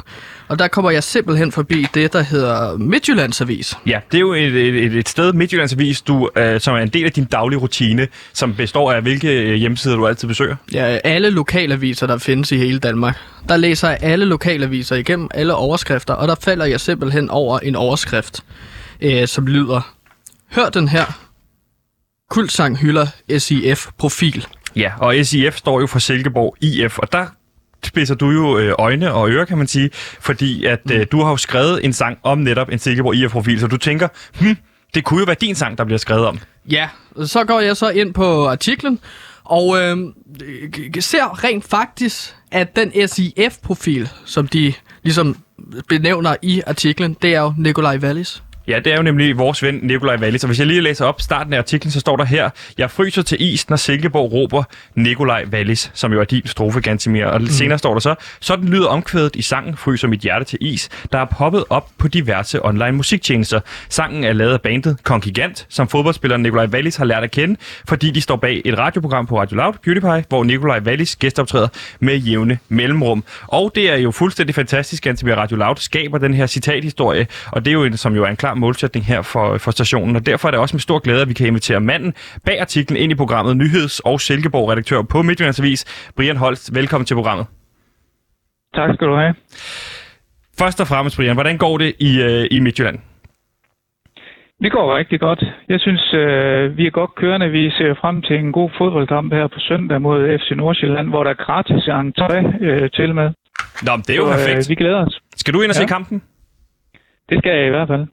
Og 0.48 0.60
der 0.60 0.68
kommer 0.68 0.92
jeg 0.92 1.04
simpelthen 1.04 1.52
forbi 1.52 1.88
det, 1.94 2.14
der 2.14 2.22
hedder 2.22 2.78
Midtjyllandsavis. 2.78 3.78
Ja, 3.86 4.00
det 4.12 4.18
er 4.18 4.22
jo 4.22 4.34
et, 4.34 4.56
et, 4.56 4.96
et 4.96 5.10
sted, 5.10 5.34
Midtjyllands 5.34 5.74
Avis, 5.74 6.02
du, 6.02 6.30
øh, 6.36 6.62
som 6.62 6.76
er 6.76 6.80
en 6.80 6.90
del 6.90 7.06
af 7.06 7.12
din 7.12 7.26
daglige 7.26 7.60
rutine, 7.60 8.08
som 8.34 8.56
består 8.56 8.92
af 8.92 9.02
hvilke 9.02 9.42
øh, 9.42 9.54
hjemmesider 9.54 9.96
du 9.96 10.08
altid 10.08 10.28
besøger. 10.28 10.56
Ja, 10.74 10.98
alle 11.04 11.30
lokalaviser, 11.30 12.08
der 12.08 12.18
findes 12.18 12.52
i 12.52 12.58
hele 12.58 12.80
Danmark. 12.80 13.18
Der 13.50 13.58
læser 13.58 13.90
jeg 13.90 13.98
alle 14.02 14.26
lokalaviser 14.26 14.96
igennem 14.96 15.30
alle 15.34 15.56
overskrifter, 15.56 16.14
og 16.14 16.28
der 16.28 16.36
falder 16.42 16.66
jeg 16.66 16.80
simpelthen 16.80 17.30
over 17.30 17.60
en 17.60 17.76
overskrift, 17.76 18.44
øh, 19.02 19.28
som 19.28 19.48
lyder, 19.48 19.96
Hør 20.52 20.70
den 20.70 20.88
her. 20.88 21.06
Kultsang 22.30 22.78
hylder 22.78 23.08
SIF-profil. 23.38 24.48
Ja, 24.76 24.92
og 24.98 25.16
SIF 25.24 25.58
står 25.58 25.80
jo 25.82 25.88
for 25.88 26.00
Silkeborg 26.00 26.56
IF, 26.62 27.00
og 27.00 27.12
der 27.12 27.26
spidser 27.84 28.16
du 28.16 28.30
jo 28.30 28.58
øh, 28.58 28.74
øjne 28.80 29.14
og 29.14 29.30
ører, 29.30 29.46
kan 29.46 29.58
man 29.58 29.68
sige, 29.68 29.90
fordi 30.20 30.66
at 30.66 30.80
øh, 30.92 31.06
du 31.12 31.22
har 31.22 31.30
jo 31.30 31.38
skrevet 31.38 31.86
en 31.86 31.94
sang 31.94 32.18
om 32.24 32.38
netop 32.38 32.70
en 32.70 32.80
Silkeborg 32.80 33.16
IF-profil, 33.16 33.60
så 33.60 33.68
du 33.68 33.78
tænker, 33.78 34.08
hm, 34.40 34.58
Det 34.94 35.04
kunne 35.04 35.20
jo 35.20 35.26
være 35.26 35.36
din 35.42 35.56
sang, 35.56 35.78
der 35.78 35.84
bliver 35.84 35.98
skrevet 35.98 36.26
om. 36.26 36.40
Ja, 36.70 36.90
så 37.26 37.44
går 37.44 37.60
jeg 37.60 37.78
så 37.78 37.90
ind 37.90 38.14
på 38.14 38.48
artiklen, 38.48 39.00
og 39.44 39.78
øh, 39.82 39.98
ser 41.00 41.44
rent 41.44 41.66
faktisk, 41.70 42.36
at 42.52 42.76
den 42.76 43.08
SIF-profil, 43.08 44.10
som 44.26 44.48
de 44.48 44.74
ligesom 45.04 45.38
benævner 45.90 46.36
i 46.42 46.62
artiklen, 46.68 47.16
det 47.22 47.36
er 47.36 47.42
jo 47.42 47.54
Nikolaj 47.58 47.98
Wallis. 47.98 48.44
Ja, 48.72 48.80
det 48.80 48.94
er 48.94 48.98
jo 48.98 49.04
nemlig 49.04 49.38
vores 49.38 49.64
ven 49.64 49.80
Nikolaj 49.82 50.16
Wallis. 50.16 50.42
Så 50.42 50.48
hvis 50.48 50.60
jeg 50.60 50.68
lige 50.68 50.82
læser 50.82 51.06
op 51.06 51.22
starten 51.22 51.54
af 51.54 51.58
artiklen, 51.58 51.92
så 51.92 52.00
står 52.00 52.16
der 52.16 52.26
her, 52.26 52.50
jeg 52.78 52.92
fryser 52.92 53.22
til 53.22 53.38
is, 53.42 53.70
når 53.70 53.78
Silkeborg 53.78 54.32
råber 54.34 54.64
Nikolaj 54.96 55.46
Wallis, 55.54 55.92
som 55.94 56.14
jo 56.14 56.20
er 56.20 56.24
din 56.24 56.48
strofe, 56.48 56.82
Gantimir. 56.82 57.26
Og 57.26 57.42
mm. 57.42 57.48
senere 57.48 57.78
står 57.78 57.94
der 57.94 58.00
så, 58.00 58.16
sådan 58.40 58.66
lyder 58.66 58.88
omkvædet 58.88 59.36
i 59.36 59.42
sangen 59.42 59.78
Fryser 59.78 60.08
mit 60.08 60.20
hjerte 60.20 60.46
til 60.46 60.58
is, 60.62 60.90
der 61.12 61.20
er 61.20 61.26
poppet 61.26 61.64
op 61.70 61.90
på 61.98 62.08
diverse 62.08 62.66
online 62.66 62.92
musiktjenester. 62.92 63.60
Sangen 63.90 64.24
er 64.24 64.34
lavet 64.34 64.54
af 64.54 64.62
bandet 64.62 64.98
Kongigant, 65.04 65.66
som 65.70 65.88
fodboldspilleren 65.88 66.42
Nikolaj 66.42 66.66
Wallis 66.66 66.96
har 66.96 67.06
lært 67.06 67.24
at 67.24 67.32
kende, 67.32 67.56
fordi 67.88 68.12
de 68.12 68.22
står 68.22 68.36
bag 68.36 68.62
et 68.66 68.78
radioprogram 68.78 69.28
på 69.28 69.40
Radio 69.40 69.58
Loud, 69.58 69.74
PewDiePie, 69.84 70.26
hvor 70.30 70.44
Nikolaj 70.44 70.80
Wallis 70.80 71.16
gæstoptræder 71.16 71.68
med 72.00 72.18
jævne 72.18 72.60
mellemrum. 72.70 73.24
Og 73.48 73.72
det 73.76 73.92
er 73.92 73.98
jo 73.98 74.12
fuldstændig 74.12 74.56
fantastisk, 74.56 75.04
Gantimir 75.04 75.36
Radio 75.36 75.58
Loud 75.58 75.76
skaber 75.76 76.18
den 76.18 76.34
her 76.34 76.48
citathistorie, 76.48 77.28
og 77.52 77.66
det 77.66 77.72
er 77.72 77.74
jo 77.74 77.84
en, 77.84 77.98
som 77.98 78.16
jo 78.16 78.24
er 78.24 78.28
en 78.28 78.36
klar 78.36 78.54
målsætning 78.66 79.06
her 79.06 79.22
for, 79.22 79.58
for 79.58 79.72
stationen, 79.72 80.16
og 80.16 80.26
derfor 80.26 80.48
er 80.48 80.52
det 80.52 80.60
også 80.60 80.76
med 80.76 80.82
stor 80.82 81.00
glæde, 81.00 81.22
at 81.22 81.30
vi 81.30 81.34
kan 81.34 81.48
invitere 81.48 81.80
manden 81.80 82.14
bag 82.46 82.58
artiklen 82.62 82.98
ind 83.04 83.12
i 83.12 83.16
programmet, 83.16 83.58
nyheds- 83.58 84.02
og 84.10 84.22
Silkeborg-redaktør 84.22 85.02
på 85.02 85.22
Midtjyllands 85.22 85.60
Avis, 85.60 86.12
Brian 86.16 86.38
Holst. 86.38 86.76
Velkommen 86.76 87.06
til 87.06 87.16
programmet. 87.16 87.46
Tak 88.76 88.90
skal 88.96 89.08
du 89.08 89.16
have. 89.16 89.34
Først 90.60 90.82
og 90.82 90.88
fremmest, 90.88 91.18
Brian, 91.18 91.36
hvordan 91.36 91.58
går 91.58 91.78
det 91.78 91.94
i, 92.00 92.22
øh, 92.22 92.48
i 92.52 92.60
Midtjylland? 92.60 93.00
Det 94.64 94.72
går 94.72 94.98
rigtig 94.98 95.20
godt. 95.20 95.44
Jeg 95.70 95.80
synes, 95.80 96.14
øh, 96.14 96.78
vi 96.78 96.84
er 96.88 96.92
godt 96.92 97.16
kørende. 97.16 97.50
Vi 97.50 97.70
ser 97.70 97.94
frem 98.02 98.22
til 98.22 98.36
en 98.36 98.52
god 98.52 98.70
fodboldkamp 98.78 99.34
her 99.34 99.48
på 99.48 99.60
søndag 99.60 100.02
mod 100.02 100.40
FC 100.40 100.50
Nordsjælland, 100.56 101.08
hvor 101.10 101.24
der 101.24 101.32
er 101.32 101.40
gratis 101.46 101.84
entré 102.04 102.38
øh, 102.66 102.90
til 102.98 103.16
med. 103.16 103.30
Nå, 103.88 103.92
det 104.08 104.10
er 104.10 104.20
jo 104.24 104.28
Så, 104.28 104.34
perfekt. 104.38 104.58
Øh, 104.58 104.70
vi 104.70 104.76
glæder 104.76 105.06
os. 105.06 105.20
Skal 105.36 105.54
du 105.54 105.62
ind 105.62 105.72
og 105.72 105.76
ja. 105.76 105.82
se 105.82 105.88
kampen? 105.96 106.22
Det 107.30 107.38
skal 107.40 107.52
jeg 107.58 107.68
i 107.68 107.70
hvert 107.70 107.88
fald. 107.88 108.06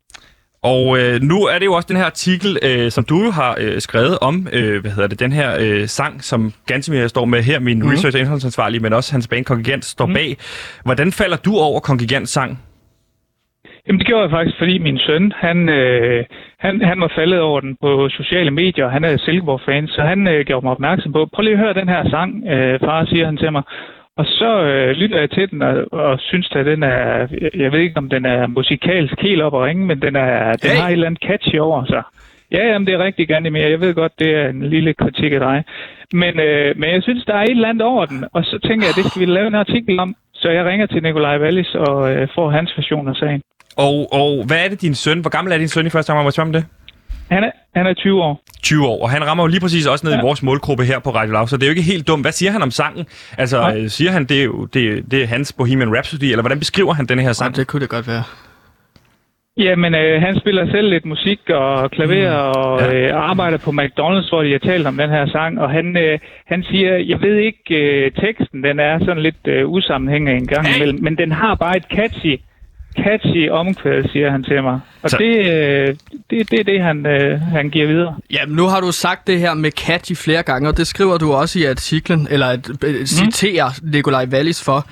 Og 0.62 0.98
øh, 0.98 1.20
nu 1.22 1.38
er 1.42 1.58
det 1.58 1.66
jo 1.66 1.72
også 1.72 1.88
den 1.88 1.96
her 1.96 2.04
artikel, 2.04 2.58
øh, 2.62 2.90
som 2.90 3.04
du 3.04 3.30
har 3.30 3.56
øh, 3.60 3.80
skrevet 3.80 4.18
om, 4.20 4.48
øh, 4.52 4.80
hvad 4.80 4.90
hedder 4.90 5.08
det, 5.08 5.20
den 5.20 5.32
her 5.32 5.56
øh, 5.60 5.86
sang, 5.86 6.24
som 6.24 6.52
Gansimir 6.66 7.06
står 7.06 7.24
med 7.24 7.42
her, 7.42 7.58
min 7.60 7.78
mm. 7.78 7.88
research- 7.88 8.16
og 8.16 8.20
indholdsansvarlig, 8.20 8.82
men 8.82 8.92
også 8.92 9.12
hans 9.12 9.28
band 9.28 9.44
Kongigant 9.44 9.84
står 9.84 10.06
mm. 10.06 10.14
bag. 10.14 10.36
Hvordan 10.84 11.12
falder 11.12 11.36
du 11.36 11.52
over 11.56 11.80
Kongigants 11.80 12.30
sang? 12.30 12.58
Jamen 13.86 13.98
det 13.98 14.06
gjorde 14.06 14.22
jeg 14.22 14.30
faktisk, 14.30 14.58
fordi 14.58 14.78
min 14.78 14.98
søn, 14.98 15.32
han, 15.36 15.68
øh, 15.68 16.24
han, 16.58 16.80
han 16.80 17.00
var 17.00 17.12
faldet 17.18 17.40
over 17.40 17.60
den 17.60 17.76
på 17.80 18.08
sociale 18.08 18.50
medier. 18.50 18.88
Han 18.88 19.04
er 19.04 19.16
Silkeborg-fan, 19.18 19.86
så 19.88 20.00
han 20.02 20.26
øh, 20.26 20.46
gjorde 20.46 20.64
mig 20.66 20.72
opmærksom 20.72 21.12
på, 21.12 21.28
prøv 21.34 21.42
lige 21.42 21.52
at 21.54 21.58
høre 21.58 21.74
den 21.74 21.88
her 21.88 22.10
sang, 22.10 22.30
øh, 22.52 22.80
far, 22.80 23.04
siger 23.04 23.26
han 23.26 23.36
til 23.36 23.52
mig. 23.52 23.62
Og 24.18 24.26
så 24.26 24.50
øh, 24.62 24.90
lytter 24.90 25.18
jeg 25.20 25.30
til 25.30 25.50
den 25.50 25.62
og, 25.62 25.74
og 25.92 26.18
synes, 26.20 26.48
at 26.52 26.66
den 26.66 26.82
er, 26.82 27.26
jeg 27.54 27.72
ved 27.72 27.80
ikke 27.80 27.96
om 27.96 28.08
den 28.08 28.24
er 28.26 28.46
musikalsk 28.46 29.14
helt 29.20 29.42
op 29.42 29.52
og 29.52 29.62
ringe, 29.62 29.86
men 29.86 30.02
den, 30.02 30.16
er, 30.16 30.52
den 30.52 30.70
hey. 30.70 30.78
har 30.80 30.88
et 30.88 30.92
eller 30.92 31.06
andet 31.06 31.22
catchy 31.28 31.58
over 31.58 31.84
sig. 31.84 32.02
Ja, 32.52 32.62
jamen, 32.70 32.86
det 32.86 32.94
er 32.94 33.04
rigtig 33.04 33.28
gerne 33.28 33.50
mere. 33.50 33.70
Jeg 33.70 33.80
ved 33.80 33.94
godt, 33.94 34.12
det 34.18 34.30
er 34.34 34.48
en 34.48 34.68
lille 34.68 34.94
kritik 34.94 35.32
af 35.32 35.40
dig. 35.40 35.64
Men, 36.12 36.40
øh, 36.40 36.78
men 36.78 36.90
jeg 36.90 37.02
synes, 37.02 37.24
der 37.24 37.34
er 37.34 37.42
et 37.42 37.50
eller 37.50 37.68
andet 37.68 37.82
over 37.82 38.06
den, 38.06 38.24
og 38.32 38.44
så 38.44 38.58
tænker 38.68 38.86
jeg, 38.86 38.92
at 38.92 39.02
det 39.02 39.10
skal 39.10 39.20
vi 39.20 39.26
lave 39.26 39.46
en 39.46 39.54
artikel 39.54 40.00
om. 40.00 40.14
Så 40.34 40.48
jeg 40.50 40.64
ringer 40.64 40.86
til 40.86 41.02
Nikolaj 41.02 41.38
Wallis 41.38 41.74
og 41.74 42.12
øh, 42.12 42.28
får 42.34 42.50
hans 42.50 42.72
version 42.76 43.08
af 43.08 43.14
sagen. 43.14 43.42
Og, 43.76 43.96
og 44.12 44.30
hvad 44.46 44.64
er 44.64 44.68
det, 44.68 44.80
din 44.80 44.94
søn? 44.94 45.20
Hvor 45.20 45.30
gammel 45.30 45.52
er 45.52 45.58
din 45.58 45.68
søn 45.68 45.86
i 45.86 45.90
første 45.90 46.12
gang, 46.12 46.24
må 46.24 46.30
jeg 46.36 46.46
om 46.46 46.52
det? 46.52 46.64
Han 47.30 47.44
er, 47.44 47.50
han 47.74 47.86
er 47.86 47.94
20 47.94 48.22
år. 48.22 48.40
20 48.62 48.86
år, 48.86 49.02
og 49.02 49.10
han 49.10 49.26
rammer 49.26 49.44
jo 49.44 49.46
lige 49.46 49.60
præcis 49.60 49.86
også 49.86 50.06
ned 50.06 50.12
ja. 50.12 50.20
i 50.20 50.22
vores 50.22 50.42
målgruppe 50.42 50.84
her 50.84 50.98
på 50.98 51.10
Radio 51.10 51.32
Lav, 51.32 51.46
så 51.46 51.56
det 51.56 51.62
er 51.62 51.66
jo 51.66 51.70
ikke 51.70 51.82
helt 51.82 52.08
dumt. 52.08 52.24
Hvad 52.24 52.32
siger 52.32 52.52
han 52.52 52.62
om 52.62 52.70
sangen? 52.70 53.06
Altså, 53.38 53.58
ja. 53.58 53.76
Øh, 53.76 53.88
siger 53.88 54.10
han, 54.10 54.24
det 54.24 54.40
er, 54.40 54.44
jo, 54.44 54.64
det, 54.64 55.10
det 55.10 55.22
er 55.22 55.26
hans 55.26 55.52
Bohemian 55.52 55.94
Rhapsody, 55.94 56.24
eller 56.24 56.42
hvordan 56.42 56.58
beskriver 56.58 56.92
han 56.92 57.06
den 57.06 57.18
her 57.18 57.32
sang? 57.32 57.56
Ja, 57.56 57.60
det 57.60 57.66
kunne 57.66 57.80
det 57.80 57.88
godt 57.88 58.08
være. 58.08 58.22
Jamen, 59.58 59.94
øh, 59.94 60.22
han 60.22 60.40
spiller 60.40 60.70
selv 60.70 60.88
lidt 60.90 61.04
musik 61.04 61.40
og 61.50 61.90
klaver 61.90 62.30
mm. 62.30 62.60
og 62.60 62.80
ja. 62.80 62.94
øh, 62.94 63.30
arbejder 63.30 63.58
på 63.58 63.70
McDonald's, 63.70 64.28
hvor 64.28 64.42
de 64.42 64.52
har 64.52 64.58
talt 64.58 64.86
om 64.86 64.96
den 64.96 65.10
her 65.10 65.26
sang, 65.26 65.60
og 65.60 65.70
han, 65.70 65.96
øh, 65.96 66.18
han 66.46 66.62
siger, 66.62 66.96
jeg 66.96 67.20
ved 67.20 67.36
ikke, 67.36 67.74
øh, 67.82 68.12
teksten, 68.12 68.64
den 68.64 68.80
er 68.80 68.98
sådan 68.98 69.22
lidt 69.22 69.46
øh, 69.46 69.68
usammenhængende 69.68 70.32
en 70.32 70.46
gang 70.46 70.66
hey. 70.66 70.76
imellem, 70.76 71.02
men 71.02 71.18
den 71.18 71.32
har 71.32 71.54
bare 71.54 71.76
et 71.76 71.86
catchy 71.96 72.40
catchy 72.96 73.50
omkvæd, 73.50 74.02
siger 74.12 74.30
han 74.30 74.44
til 74.44 74.62
mig. 74.62 74.80
Og 75.02 75.10
så... 75.10 75.16
det, 75.16 75.36
øh, 75.52 75.96
det, 76.30 76.50
det 76.50 76.60
er 76.60 76.64
det, 76.64 76.82
han, 76.82 77.06
øh, 77.06 77.40
han 77.40 77.70
giver 77.70 77.86
videre. 77.86 78.16
Jamen, 78.30 78.56
nu 78.56 78.66
har 78.66 78.80
du 78.80 78.92
sagt 78.92 79.26
det 79.26 79.40
her 79.40 79.54
med 79.54 79.70
catchy 79.70 80.16
flere 80.16 80.42
gange, 80.42 80.68
og 80.68 80.76
det 80.76 80.86
skriver 80.86 81.18
du 81.18 81.32
også 81.32 81.58
i 81.58 81.64
artiklen, 81.64 82.28
eller 82.30 82.46
at, 82.46 82.70
øh, 82.84 83.06
citerer 83.06 83.70
mm. 83.82 83.90
Nikolaj 83.90 84.26
Wallis 84.32 84.64
for. 84.64 84.86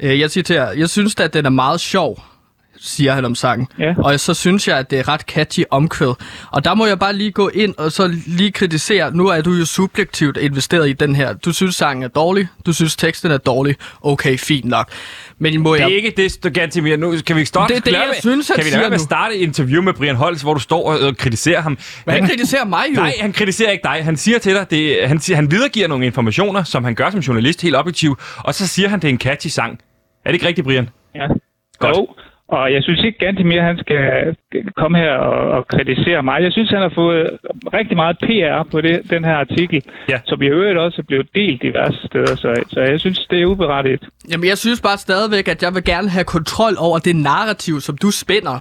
Øh, 0.00 0.20
jeg 0.20 0.30
citerer, 0.30 0.72
jeg 0.72 0.88
synes 0.90 1.20
at 1.20 1.34
den 1.34 1.46
er 1.46 1.50
meget 1.50 1.80
sjov, 1.80 2.22
siger 2.80 3.12
han 3.12 3.24
om 3.24 3.34
sangen. 3.34 3.68
Ja. 3.78 3.94
Og 3.98 4.20
så 4.20 4.34
synes 4.34 4.68
jeg, 4.68 4.78
at 4.78 4.90
det 4.90 4.98
er 4.98 5.08
ret 5.08 5.20
catchy 5.20 5.64
omkvæd. 5.70 6.14
Og 6.50 6.64
der 6.64 6.74
må 6.74 6.86
jeg 6.86 6.98
bare 6.98 7.12
lige 7.12 7.30
gå 7.30 7.48
ind 7.48 7.74
og 7.78 7.92
så 7.92 8.16
lige 8.26 8.52
kritisere. 8.52 9.16
Nu 9.16 9.26
er 9.26 9.40
du 9.40 9.52
jo 9.52 9.64
subjektivt 9.64 10.36
investeret 10.36 10.88
i 10.88 10.92
den 10.92 11.16
her. 11.16 11.32
Du 11.32 11.52
synes, 11.52 11.74
sangen 11.74 12.02
er 12.02 12.08
dårlig. 12.08 12.48
Du 12.66 12.72
synes, 12.72 12.96
teksten 12.96 13.30
er 13.30 13.38
dårlig. 13.38 13.76
Okay, 14.02 14.38
fint 14.38 14.64
nok. 14.64 14.88
Men 15.38 15.60
må 15.60 15.74
det 15.74 15.82
er 15.82 15.86
jeg... 15.86 15.96
ikke 15.96 16.12
det, 16.16 16.54
Gantimir. 16.54 16.96
Nu 16.96 17.14
kan 17.26 17.36
vi 17.36 17.44
stoppe. 17.44 17.74
Det 17.74 17.80
er 17.80 17.84
det, 17.84 17.92
jeg 17.92 18.06
med, 18.06 18.20
synes, 18.20 18.50
Kan 18.56 18.64
vi 18.64 18.70
lade 18.70 18.82
med 18.82 18.94
at 18.94 19.00
starte 19.00 19.36
et 19.36 19.40
interview 19.40 19.82
med 19.82 19.92
Brian 19.92 20.16
Holst, 20.16 20.42
hvor 20.42 20.54
du 20.54 20.60
står 20.60 20.90
og, 20.90 21.00
og 21.00 21.16
kritiserer 21.16 21.60
ham? 21.60 21.78
Men 22.06 22.12
han, 22.12 22.22
han 22.22 22.30
kritiserer 22.30 22.64
mig 22.64 22.84
jo. 22.90 23.00
Nej, 23.00 23.14
han 23.20 23.32
kritiserer 23.32 23.70
ikke 23.70 23.82
dig. 23.84 24.04
Han 24.04 24.16
siger 24.16 24.38
til 24.38 24.54
dig, 24.54 24.70
det, 24.70 25.08
han, 25.08 25.20
han 25.34 25.50
videregiver 25.50 25.88
nogle 25.88 26.06
informationer, 26.06 26.62
som 26.62 26.84
han 26.84 26.94
gør 26.94 27.10
som 27.10 27.20
journalist 27.20 27.62
helt 27.62 27.76
objektiv, 27.76 28.16
og 28.38 28.54
så 28.54 28.66
siger 28.66 28.88
han, 28.88 29.00
det 29.00 29.08
er 29.08 29.12
en 29.12 29.18
catchy 29.18 29.48
sang. 29.48 29.78
Er 30.24 30.30
det 30.30 30.34
ikke 30.34 30.46
rigtigt, 30.46 30.64
Brian? 30.64 30.88
Ja. 31.14 31.26
Godt. 31.78 31.96
Jo. 31.96 32.08
Og 32.48 32.72
jeg 32.72 32.82
synes 32.82 33.04
ikke 33.04 33.18
ganske 33.18 33.44
mere, 33.44 33.62
han 33.62 33.78
skal 33.78 34.36
komme 34.76 34.98
her 34.98 35.12
og, 35.12 35.50
og 35.56 35.66
kritisere 35.68 36.22
mig. 36.22 36.42
Jeg 36.42 36.52
synes, 36.52 36.70
han 36.70 36.82
har 36.82 36.92
fået 36.94 37.38
rigtig 37.78 37.96
meget 37.96 38.16
PR 38.18 38.70
på 38.70 38.80
det, 38.80 39.10
den 39.10 39.24
her 39.24 39.34
artikel, 39.34 39.82
ja. 40.08 40.18
som 40.24 40.42
i 40.42 40.46
øvrigt 40.46 40.78
også 40.78 41.00
er 41.00 41.06
blevet 41.06 41.28
delt 41.34 41.62
diverse 41.62 41.98
steder. 42.06 42.36
Så, 42.36 42.64
så 42.68 42.80
jeg 42.80 43.00
synes, 43.00 43.18
det 43.30 43.42
er 43.42 43.46
uberettiget. 43.46 44.08
Jamen, 44.30 44.48
jeg 44.48 44.58
synes 44.58 44.80
bare 44.80 44.98
stadigvæk, 44.98 45.48
at 45.48 45.62
jeg 45.62 45.74
vil 45.74 45.84
gerne 45.84 46.08
have 46.08 46.24
kontrol 46.24 46.74
over 46.78 46.98
det 46.98 47.16
narrativ, 47.16 47.80
som 47.80 47.98
du 47.98 48.10
spænder 48.10 48.58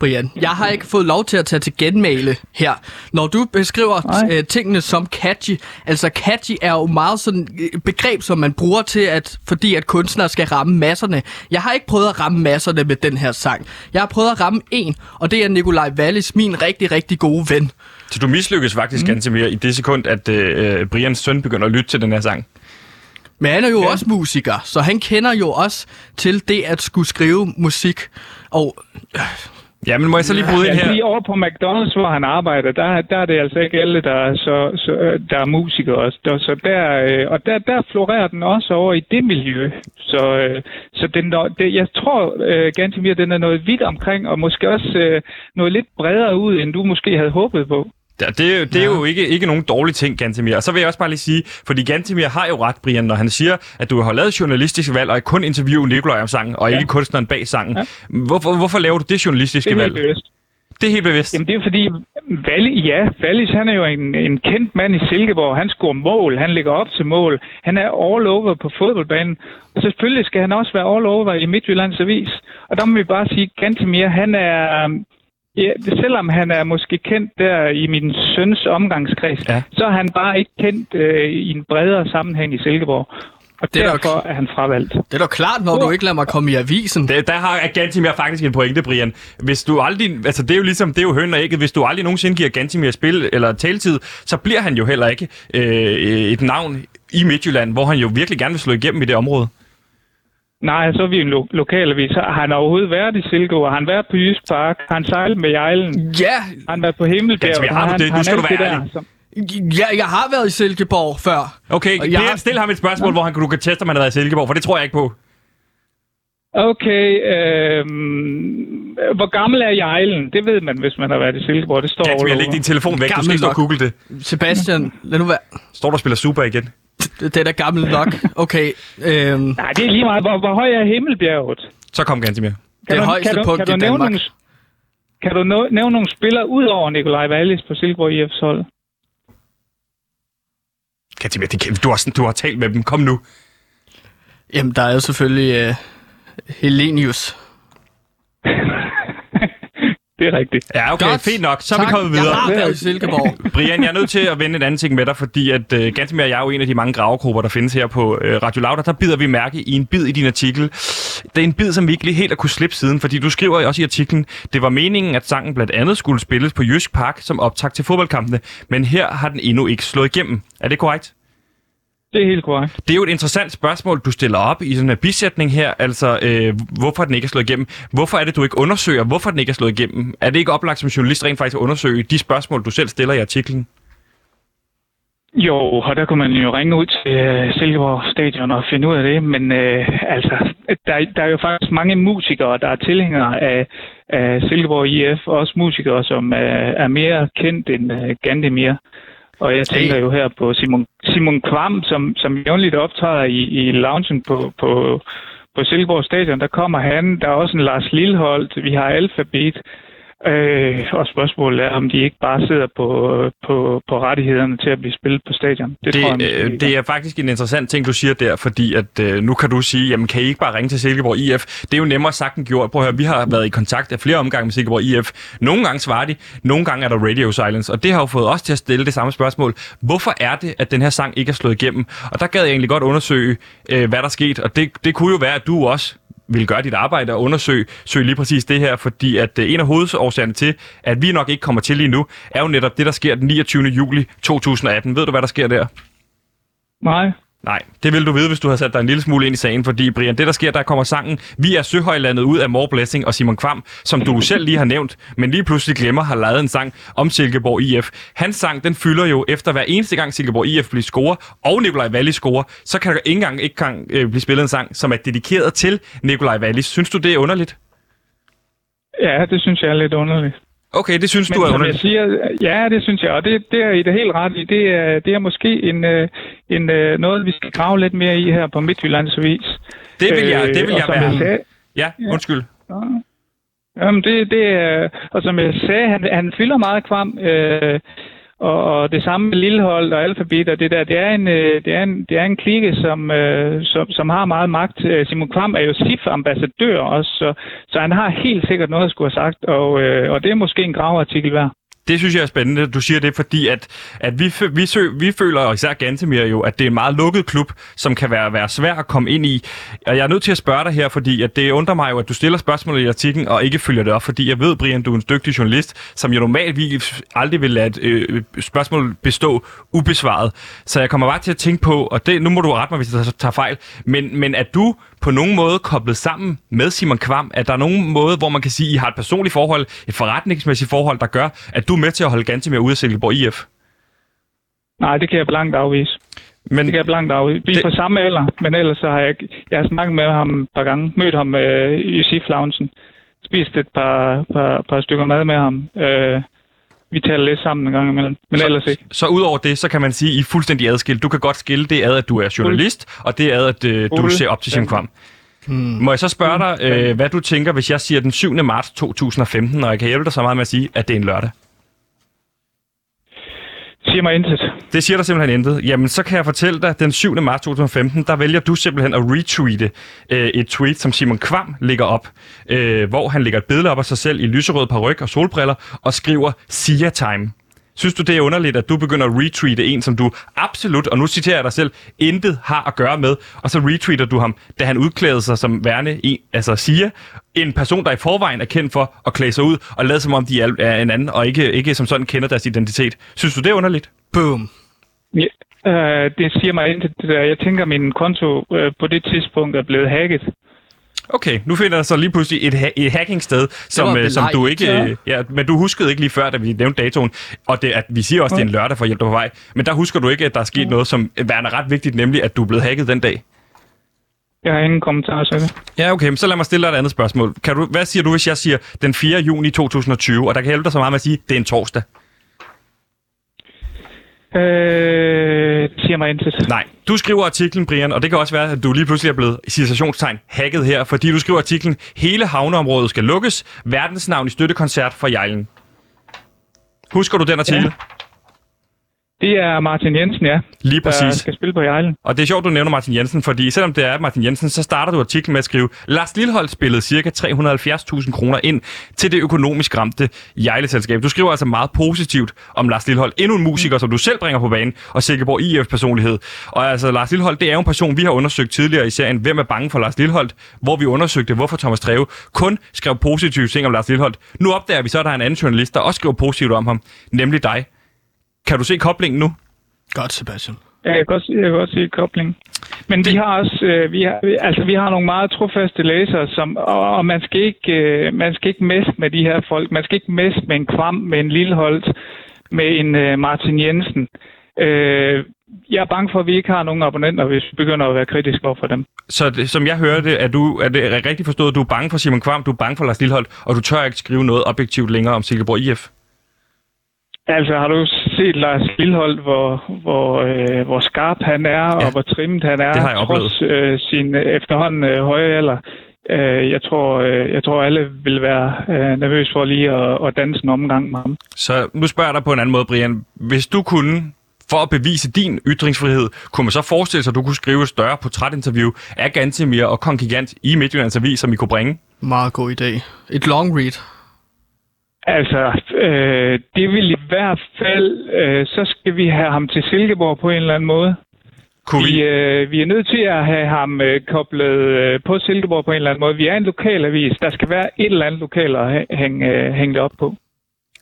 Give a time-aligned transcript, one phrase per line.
[0.00, 0.30] Brian.
[0.36, 2.74] Jeg har ikke fået lov til at tage til genmale her.
[3.12, 7.80] Når du beskriver øh, tingene som catchy, altså catchy er jo meget sådan et øh,
[7.80, 11.22] begreb, som man bruger til, at fordi at kunstnere skal ramme masserne.
[11.50, 13.66] Jeg har ikke prøvet at ramme masserne med den her sang.
[13.92, 17.50] Jeg har prøvet at ramme en, og det er Nikolaj Wallis, min rigtig, rigtig gode
[17.50, 17.70] ven.
[18.10, 19.06] Så du mislykkes faktisk mm.
[19.06, 22.20] ganske mere i det sekund, at øh, Brians søn begynder at lytte til den her
[22.20, 22.46] sang?
[23.38, 23.88] Men han er jo ja.
[23.88, 28.00] også musiker, så han kender jo også til det at skulle skrive musik.
[28.50, 28.76] Og
[29.16, 29.20] øh,
[29.86, 30.92] Ja, men må jeg så lige bryde ja, ind her?
[30.92, 34.14] Lige over på McDonald's, hvor han arbejder, der, der er det altså ikke alle, der
[34.14, 36.18] er, så, så, der er musikere også.
[36.24, 39.70] Der, så der, øh, og der, der florerer den også over i det miljø.
[39.98, 40.62] Så, øh,
[40.94, 44.70] så den, det, jeg tror øh, ganske mere, den er noget vidt omkring, og måske
[44.70, 45.22] også øh,
[45.54, 47.88] noget lidt bredere ud, end du måske havde håbet på.
[48.20, 48.84] Det, det er ja.
[48.84, 50.56] jo ikke, ikke nogen dårlig ting, Gantemir.
[50.56, 53.14] Og så vil jeg også bare lige sige, fordi Gantemir har jo ret, Brian, når
[53.14, 56.70] han siger, at du har lavet journalistiske valg, og kun interviewe Nikolaj om sangen, og
[56.70, 56.76] ja.
[56.76, 57.76] ikke kunstneren bag sangen.
[57.76, 57.84] Ja.
[58.26, 59.94] Hvorfor, hvorfor laver du det journalistiske valg?
[59.94, 60.18] Det er valg?
[60.80, 61.34] Det er helt bevidst.
[61.34, 61.88] Jamen det er fordi,
[62.46, 65.56] Wallis, ja, Wallis han er jo en, en kendt mand i Silkeborg.
[65.56, 67.40] Han scorer mål, han ligger op til mål.
[67.62, 69.36] Han er all over på fodboldbanen.
[69.74, 72.28] Og selvfølgelig skal han også være all over i Midtjyllands Avis.
[72.68, 74.88] Og der må vi bare sige, Gantemir, han er,
[75.62, 79.62] Ja, selvom han er måske kendt der i min søns omgangskreds, ja.
[79.72, 83.08] så er han bare ikke kendt øh, i en bredere sammenhæng i Silkeborg.
[83.62, 84.92] Og det er derfor er han fravalgt.
[84.92, 85.80] Det er da klart, når oh.
[85.80, 87.08] du ikke lader mig komme i avisen.
[87.08, 89.14] Det, der har Gantimir faktisk en pointe, Brian.
[89.38, 91.58] Hvis du aldrig, altså det er jo ligesom, det er jo høn og ægget.
[91.58, 95.28] Hvis du aldrig nogensinde giver Gantimir spil eller taletid, så bliver han jo heller ikke
[95.54, 95.62] øh,
[96.32, 99.48] et navn i Midtjylland, hvor han jo virkelig gerne vil slå igennem i det område.
[100.62, 102.10] Nej, så er vi en lo- lokalavis.
[102.10, 103.70] Har han overhovedet været i Silkeborg?
[103.70, 104.76] Har han været på Jysk Park?
[104.88, 106.14] Har han sejlet med Jejlen?
[106.20, 106.38] Ja!
[106.68, 107.50] Har han været på Himmelbjerg?
[107.54, 108.12] Gantimir, har du det?
[108.14, 108.80] Nu skal du være ærlig.
[108.84, 109.06] Der, som...
[109.80, 111.40] Ja, jeg har været i Silkeborg før.
[111.70, 112.36] Okay, jeg har...
[112.36, 113.12] stil ham et spørgsmål, ja.
[113.12, 114.84] hvor han, du kan teste, om han har været i Silkeborg, for det tror jeg
[114.84, 115.12] ikke på.
[116.54, 117.84] Okay, øh,
[119.18, 120.30] hvor gammel er Jejlen?
[120.32, 121.82] Det ved man, hvis man har været i Silkeborg.
[121.82, 123.10] Det står Ganske, jeg lægger din telefon væk.
[123.10, 123.92] Gammel du skal ikke stå og google det.
[124.26, 125.38] Sebastian, lad nu være.
[125.74, 126.68] Står du og spiller Super igen?
[127.20, 128.08] Det, er da gammel nok.
[128.36, 128.72] Okay.
[129.04, 129.40] Øhm.
[129.40, 130.22] Nej, det er lige meget.
[130.22, 131.68] Hvor, hvor høj er Himmelbjerget?
[131.92, 132.50] Så kom Gantimir.
[132.88, 134.10] Det er højeste kan punkt kan du, i Danmark.
[134.10, 134.20] Nogle,
[135.22, 138.64] kan du nævne nogle spillere ud over Nikolaj Wallis på Silkeborg IF's hold?
[141.20, 142.82] Katimir, det, du, har, du har talt med dem.
[142.82, 143.20] Kom nu.
[144.54, 145.74] Jamen, der er jo selvfølgelig uh,
[146.60, 147.36] Helenius.
[150.18, 150.72] det er rigtigt.
[150.74, 151.20] Ja, okay, Godt.
[151.20, 151.62] fint nok.
[151.62, 151.78] Så tak.
[151.78, 152.28] er vi kommet videre.
[152.28, 153.34] Jeg har været i Silkeborg.
[153.54, 155.86] Brian, jeg er nødt til at vende en anden ting med dig, fordi at uh,
[155.94, 158.20] ganske mere, jeg er jo en af de mange gravegrupper, der findes her på uh,
[158.20, 158.82] Radio Lauter.
[158.82, 160.70] Der bider vi mærke i en bid i din artikel.
[161.34, 163.30] Det er en bid, som vi ikke lige helt har kunne slippe siden, fordi du
[163.30, 166.92] skriver også i artiklen, det var meningen, at sangen blandt andet skulle spilles på Jysk
[166.92, 170.40] Park som optag til fodboldkampene, men her har den endnu ikke slået igennem.
[170.60, 171.14] Er det korrekt?
[172.12, 172.76] Det er helt korrekt.
[172.76, 175.74] Det er jo et interessant spørgsmål, du stiller op i sådan en bisætning her.
[175.78, 177.66] Altså, øh, hvorfor den ikke er slået igennem?
[177.92, 180.14] Hvorfor er det, du ikke undersøger, hvorfor den ikke er slået igennem?
[180.20, 183.14] Er det ikke oplagt som journalist rent faktisk at undersøge de spørgsmål, du selv stiller
[183.14, 183.66] i artiklen?
[185.34, 187.12] Jo, og der kunne man jo ringe ud til
[187.46, 190.54] uh, Silkeborg Stadion og finde ud af det, men uh, altså,
[190.86, 193.66] der, der er jo faktisk mange musikere, der er tilhængere af,
[194.08, 196.38] af Silkeborg IF, også musikere, som uh,
[196.84, 198.74] er mere kendt end uh, Gandemir.
[199.40, 203.72] Og jeg tænker jo her på Simon, Simon Kvam, som, som jævnligt optræder i, i
[203.72, 205.00] loungen på, på,
[205.54, 206.40] på Silkeborg Stadion.
[206.40, 207.18] Der kommer han.
[207.20, 208.64] Der er også en Lars Lilleholdt.
[208.64, 209.56] Vi har Alphabet.
[210.26, 212.86] Øh, og spørgsmålet er, om de ikke bare sidder på,
[213.46, 215.70] på, på rettighederne til at blive spillet på stadion.
[215.84, 218.74] Det, det, tror jeg, øh, det er faktisk en interessant ting, du siger der, fordi
[218.74, 221.62] at øh, nu kan du sige, jamen kan I ikke bare ringe til Silkeborg IF?
[221.62, 222.70] Det er jo nemmere sagt end gjort.
[222.70, 225.36] Prøv at høre, vi har været i kontakt af flere omgange med Silkeborg IF.
[225.40, 228.28] Nogle gange svarer de, nogle gange er der radio silence, og det har jo fået
[228.28, 229.54] os til at stille det samme spørgsmål.
[229.82, 231.84] Hvorfor er det, at den her sang ikke er slået igennem?
[232.12, 233.36] Og der gad jeg egentlig godt undersøge,
[233.72, 235.96] øh, hvad der skete, og det, det kunne jo være, at du også
[236.28, 239.60] vil gøre dit arbejde og undersøge søge lige præcis det her, fordi at øh, en
[239.60, 242.86] af hovedårsagerne til, at vi nok ikke kommer til lige nu, er jo netop det,
[242.86, 243.62] der sker den 29.
[243.62, 244.96] juli 2018.
[244.96, 245.66] Ved du, hvad der sker der?
[246.82, 247.10] Nej.
[247.44, 249.36] Nej, det vil du vide, hvis du har sat dig en lille smule ind i
[249.36, 252.68] sagen, fordi Brian, det der sker, der kommer sangen Vi er Søhøjlandet ud af More
[252.68, 256.16] Blessing og Simon Kvam, som du selv lige har nævnt, men lige pludselig glemmer har
[256.16, 257.90] lavet en sang om Silkeborg IF.
[258.16, 261.88] Hans sang, den fylder jo efter hver eneste gang Silkeborg IF bliver score, og Nikolaj
[261.88, 264.92] Valli scorer, så kan der ikke engang ikke kan, øh, blive spillet en sang, som
[264.92, 266.62] er dedikeret til Nikolaj Valli.
[266.62, 267.56] Synes du, det er underligt?
[269.02, 270.47] Ja, det synes jeg er lidt underligt.
[270.72, 271.74] Okay, det synes Men, du er underligt.
[271.74, 272.04] Jeg siger,
[272.40, 274.44] ja, det synes jeg, og det, det er i det helt ret i.
[274.44, 276.08] Det er, det er måske en, øh,
[276.48, 279.46] en, øh, noget, vi skal grave lidt mere i her på Midtjyllands Avis.
[280.00, 281.02] Det vil jeg, det vil jeg være.
[281.02, 281.38] Jeg sagde,
[281.76, 282.42] ja, undskyld.
[282.70, 282.74] Ja.
[283.76, 287.18] Jamen, det, det er, og som jeg sagde, han, han fylder meget kvam.
[287.18, 287.80] Øh,
[288.40, 291.64] og, og det samme med Lillehold og Alphabet og det der, det er en, øh,
[291.64, 294.84] det er en, det er en klike, som, øh, som, som har meget magt.
[294.84, 297.34] Øh, Simon Kvam er jo SIF-ambassadør også, så,
[297.68, 300.34] så han har helt sikkert noget at skulle have sagt, og, øh, og det er
[300.34, 301.57] måske en graveartikel værd.
[301.88, 303.66] Det synes jeg er spændende, du siger det, fordi at,
[304.00, 306.94] at vi, vi, sø, vi føler, og især Gantemir jo, at det er en meget
[306.94, 309.44] lukket klub, som kan være, være svær at komme ind i.
[309.86, 311.98] Og jeg er nødt til at spørge dig her, fordi at det undrer mig jo,
[311.98, 314.82] at du stiller spørgsmål i artiklen og ikke følger det op, fordi jeg ved, Brian,
[314.82, 316.58] du er en dygtig journalist, som jo normalt
[317.14, 320.32] aldrig vil lade et øh, spørgsmål bestå ubesvaret.
[320.66, 322.84] Så jeg kommer bare til at tænke på, og det, nu må du rette mig,
[322.84, 326.98] hvis jeg tager fejl, men, men at du på nogen måde koblet sammen med Simon
[326.98, 327.30] Kvam?
[327.34, 329.94] Er der nogen måde, hvor man kan sige, at I har et personligt forhold, et
[329.94, 332.76] forretningsmæssigt forhold, der gør, at du er med til at holde ganske mere ude af
[332.76, 333.44] Silkeborg IF?
[334.80, 335.98] Nej, det kan jeg blankt afvise.
[336.50, 337.42] Men det kan jeg blankt afvise.
[337.46, 337.64] Vi er det...
[337.64, 339.14] på samme alder, men ellers så har jeg,
[339.50, 342.22] jeg har snakket med ham et par gange, mødt ham øh, i sif
[343.24, 345.68] spist et par, par, par stykker mad med ham.
[345.76, 346.22] Øh,
[346.90, 348.84] vi taler lidt sammen en gang imellem, men så, ellers ikke.
[348.92, 351.02] Så udover det, så kan man sige, at I er fuldstændig adskilt.
[351.02, 353.90] Du kan godt skille det ad, at du er journalist, og det ad, at øh,
[353.96, 354.88] du ser op til Jim Kvam.
[355.46, 355.56] Hmm.
[355.56, 358.32] Må jeg så spørge dig, øh, hvad du tænker, hvis jeg siger den 7.
[358.32, 360.98] marts 2015, og jeg kan hjælpe dig så meget med at sige, at det er
[360.98, 361.30] en lørdag?
[363.90, 364.40] Siger mig intet.
[364.72, 365.64] Det siger der simpelthen intet.
[365.64, 367.22] Jamen, så kan jeg fortælle dig, at den 7.
[367.22, 369.70] marts 2015, der vælger du simpelthen at retweete
[370.10, 372.08] øh, et tweet, som Simon Kvam lægger op,
[372.50, 375.54] øh, hvor han lægger et billede op af sig selv i lyserød paryk og solbriller
[375.82, 377.32] og skriver Sia Time.
[377.78, 380.98] Synes du, det er underligt, at du begynder at retweete en, som du absolut, og
[380.98, 384.36] nu citerer jeg dig selv, intet har at gøre med, og så retweeter du ham,
[384.58, 386.90] da han udklæder sig som værende en, altså siger,
[387.34, 390.14] en person, der i forvejen er kendt for at klæde sig ud og lade som
[390.14, 392.96] om de er en anden, og ikke, ikke som sådan kender deres identitet.
[393.16, 393.90] Synes du, det er underligt?
[394.12, 394.48] Boom.
[395.14, 395.30] Ja,
[395.70, 396.66] øh, det siger mig
[397.02, 397.20] der.
[397.20, 400.22] Jeg tænker, at min konto øh, på det tidspunkt er blevet hacket.
[401.10, 404.46] Okay, nu finder der så lige pludselig et, ha- et hacking-sted, som, øh, som du
[404.46, 404.64] ikke...
[404.64, 404.94] Ja.
[405.06, 405.22] ja.
[405.28, 407.10] men du huskede ikke lige før, da vi nævnte datoen,
[407.46, 409.30] og det, at vi siger også, at det er en lørdag for hjælp på vej,
[409.54, 410.68] men der husker du ikke, at der er sket ja.
[410.68, 413.22] noget, som er ret vigtigt, nemlig at du er blevet hacket den dag.
[414.44, 415.54] Jeg har ingen kommentar til det.
[415.78, 417.34] Ja, okay, så lad mig stille dig et andet spørgsmål.
[417.44, 419.20] Kan du, hvad siger du, hvis jeg siger den 4.
[419.20, 421.38] juni 2020, og der kan hjælpe dig så meget med at sige, at det er
[421.38, 421.82] en torsdag?
[424.34, 426.48] Øh, siger mig intet.
[426.48, 426.64] Nej.
[426.88, 429.40] Du skriver artiklen, Brian, og det kan også være, at du lige pludselig er blevet
[429.48, 435.08] citationstegn hacket her, fordi du skriver artiklen, hele havneområdet skal lukkes, verdensnavn i støttekoncert for
[435.08, 435.48] Jejlen.
[436.92, 437.62] Husker du den artikel?
[437.64, 437.97] Ja.
[439.20, 440.40] Det er Martin Jensen, ja.
[440.62, 441.00] Lige præcis.
[441.00, 441.94] Der skal spille på Jejlen.
[442.04, 444.62] Og det er sjovt, du nævner Martin Jensen, fordi selvom det er Martin Jensen, så
[444.62, 447.10] starter du artiklen med at skrive, Lars Lilholdt spillede ca.
[447.26, 448.60] 370.000 kroner ind
[448.96, 451.02] til det økonomisk ramte Jejle-selskab.
[451.02, 453.14] Du skriver altså meget positivt om Lars Lilholdt.
[453.18, 456.18] Endnu en musiker, som du selv bringer på banen, og Silkeborg IF-personlighed.
[456.46, 459.16] Og altså, Lars Lilholdt, det er jo en person, vi har undersøgt tidligere i serien,
[459.16, 460.34] Hvem er bange for Lars Lilholdt?
[460.62, 464.18] Hvor vi undersøgte, hvorfor Thomas Treve kun skrev positive ting om Lars Lilholdt.
[464.40, 466.66] Nu opdager vi så, at der er en anden journalist, der også skriver positivt om
[466.66, 467.64] ham, nemlig dig.
[468.46, 469.28] Kan du se koblingen nu?
[469.94, 470.56] Godt, Sebastian.
[470.84, 472.36] Ja, jeg kan godt, jeg kan godt se koblingen.
[472.88, 476.56] Men vi har også, øh, vi har, altså vi har nogle meget trofaste læsere, som,
[476.56, 479.70] og, og man skal ikke, øh, man skal ikke messe med de her folk.
[479.70, 481.86] Man skal ikke messe med en kvam, med en lille holdt,
[482.50, 484.08] med en øh, Martin Jensen.
[484.58, 485.24] Øh,
[485.70, 488.06] jeg er bange for, at vi ikke har nogen abonnenter, hvis vi begynder at være
[488.06, 488.84] kritiske over for dem.
[489.08, 491.74] Så det, som jeg hører det, er, du, er det rigtigt forstået, at du er
[491.76, 494.24] bange for Simon Kvam, du er bange for Lars Lilleholdt, og du tør ikke skrive
[494.24, 495.88] noget objektivt længere om Silkeborg IF?
[497.26, 497.86] Altså, har du
[498.18, 499.46] set Lars Lilleholdt, hvor,
[499.82, 501.86] hvor, øh, hvor skarp han er, ja.
[501.86, 505.58] og hvor trimmet han er, det har jeg trods øh, sin efterhånden øh, høje alder?
[506.10, 510.16] Øh, jeg, tror, øh, jeg tror, alle vil være øh, nervøs for lige at, at
[510.16, 511.16] danse en omgang med ham.
[511.36, 513.04] Så nu spørger jeg dig på en anden måde, Brian.
[513.14, 514.12] Hvis du kunne
[514.50, 517.68] for at bevise din ytringsfrihed, kunne man så forestille sig, at du kunne skrive et
[517.68, 521.78] større portrætinterview af Gantemir og Kongigant i Midtjyllands Avis, som I kunne bringe?
[522.00, 522.70] Meget god idé.
[523.10, 523.97] Et long read.
[525.16, 530.18] Altså, øh, det vil i hvert fald, øh, så skal vi have ham til Silkeborg
[530.18, 530.94] på en eller anden måde.
[531.66, 531.92] Kunne vi?
[531.92, 535.70] Vi, øh, vi er nødt til at have ham øh, koblet øh, på Silkeborg på
[535.70, 536.16] en eller anden måde.
[536.16, 537.18] Vi er en lokalavis.
[537.18, 540.14] Der skal være et eller andet lokal at hænge, øh, hænge det op på.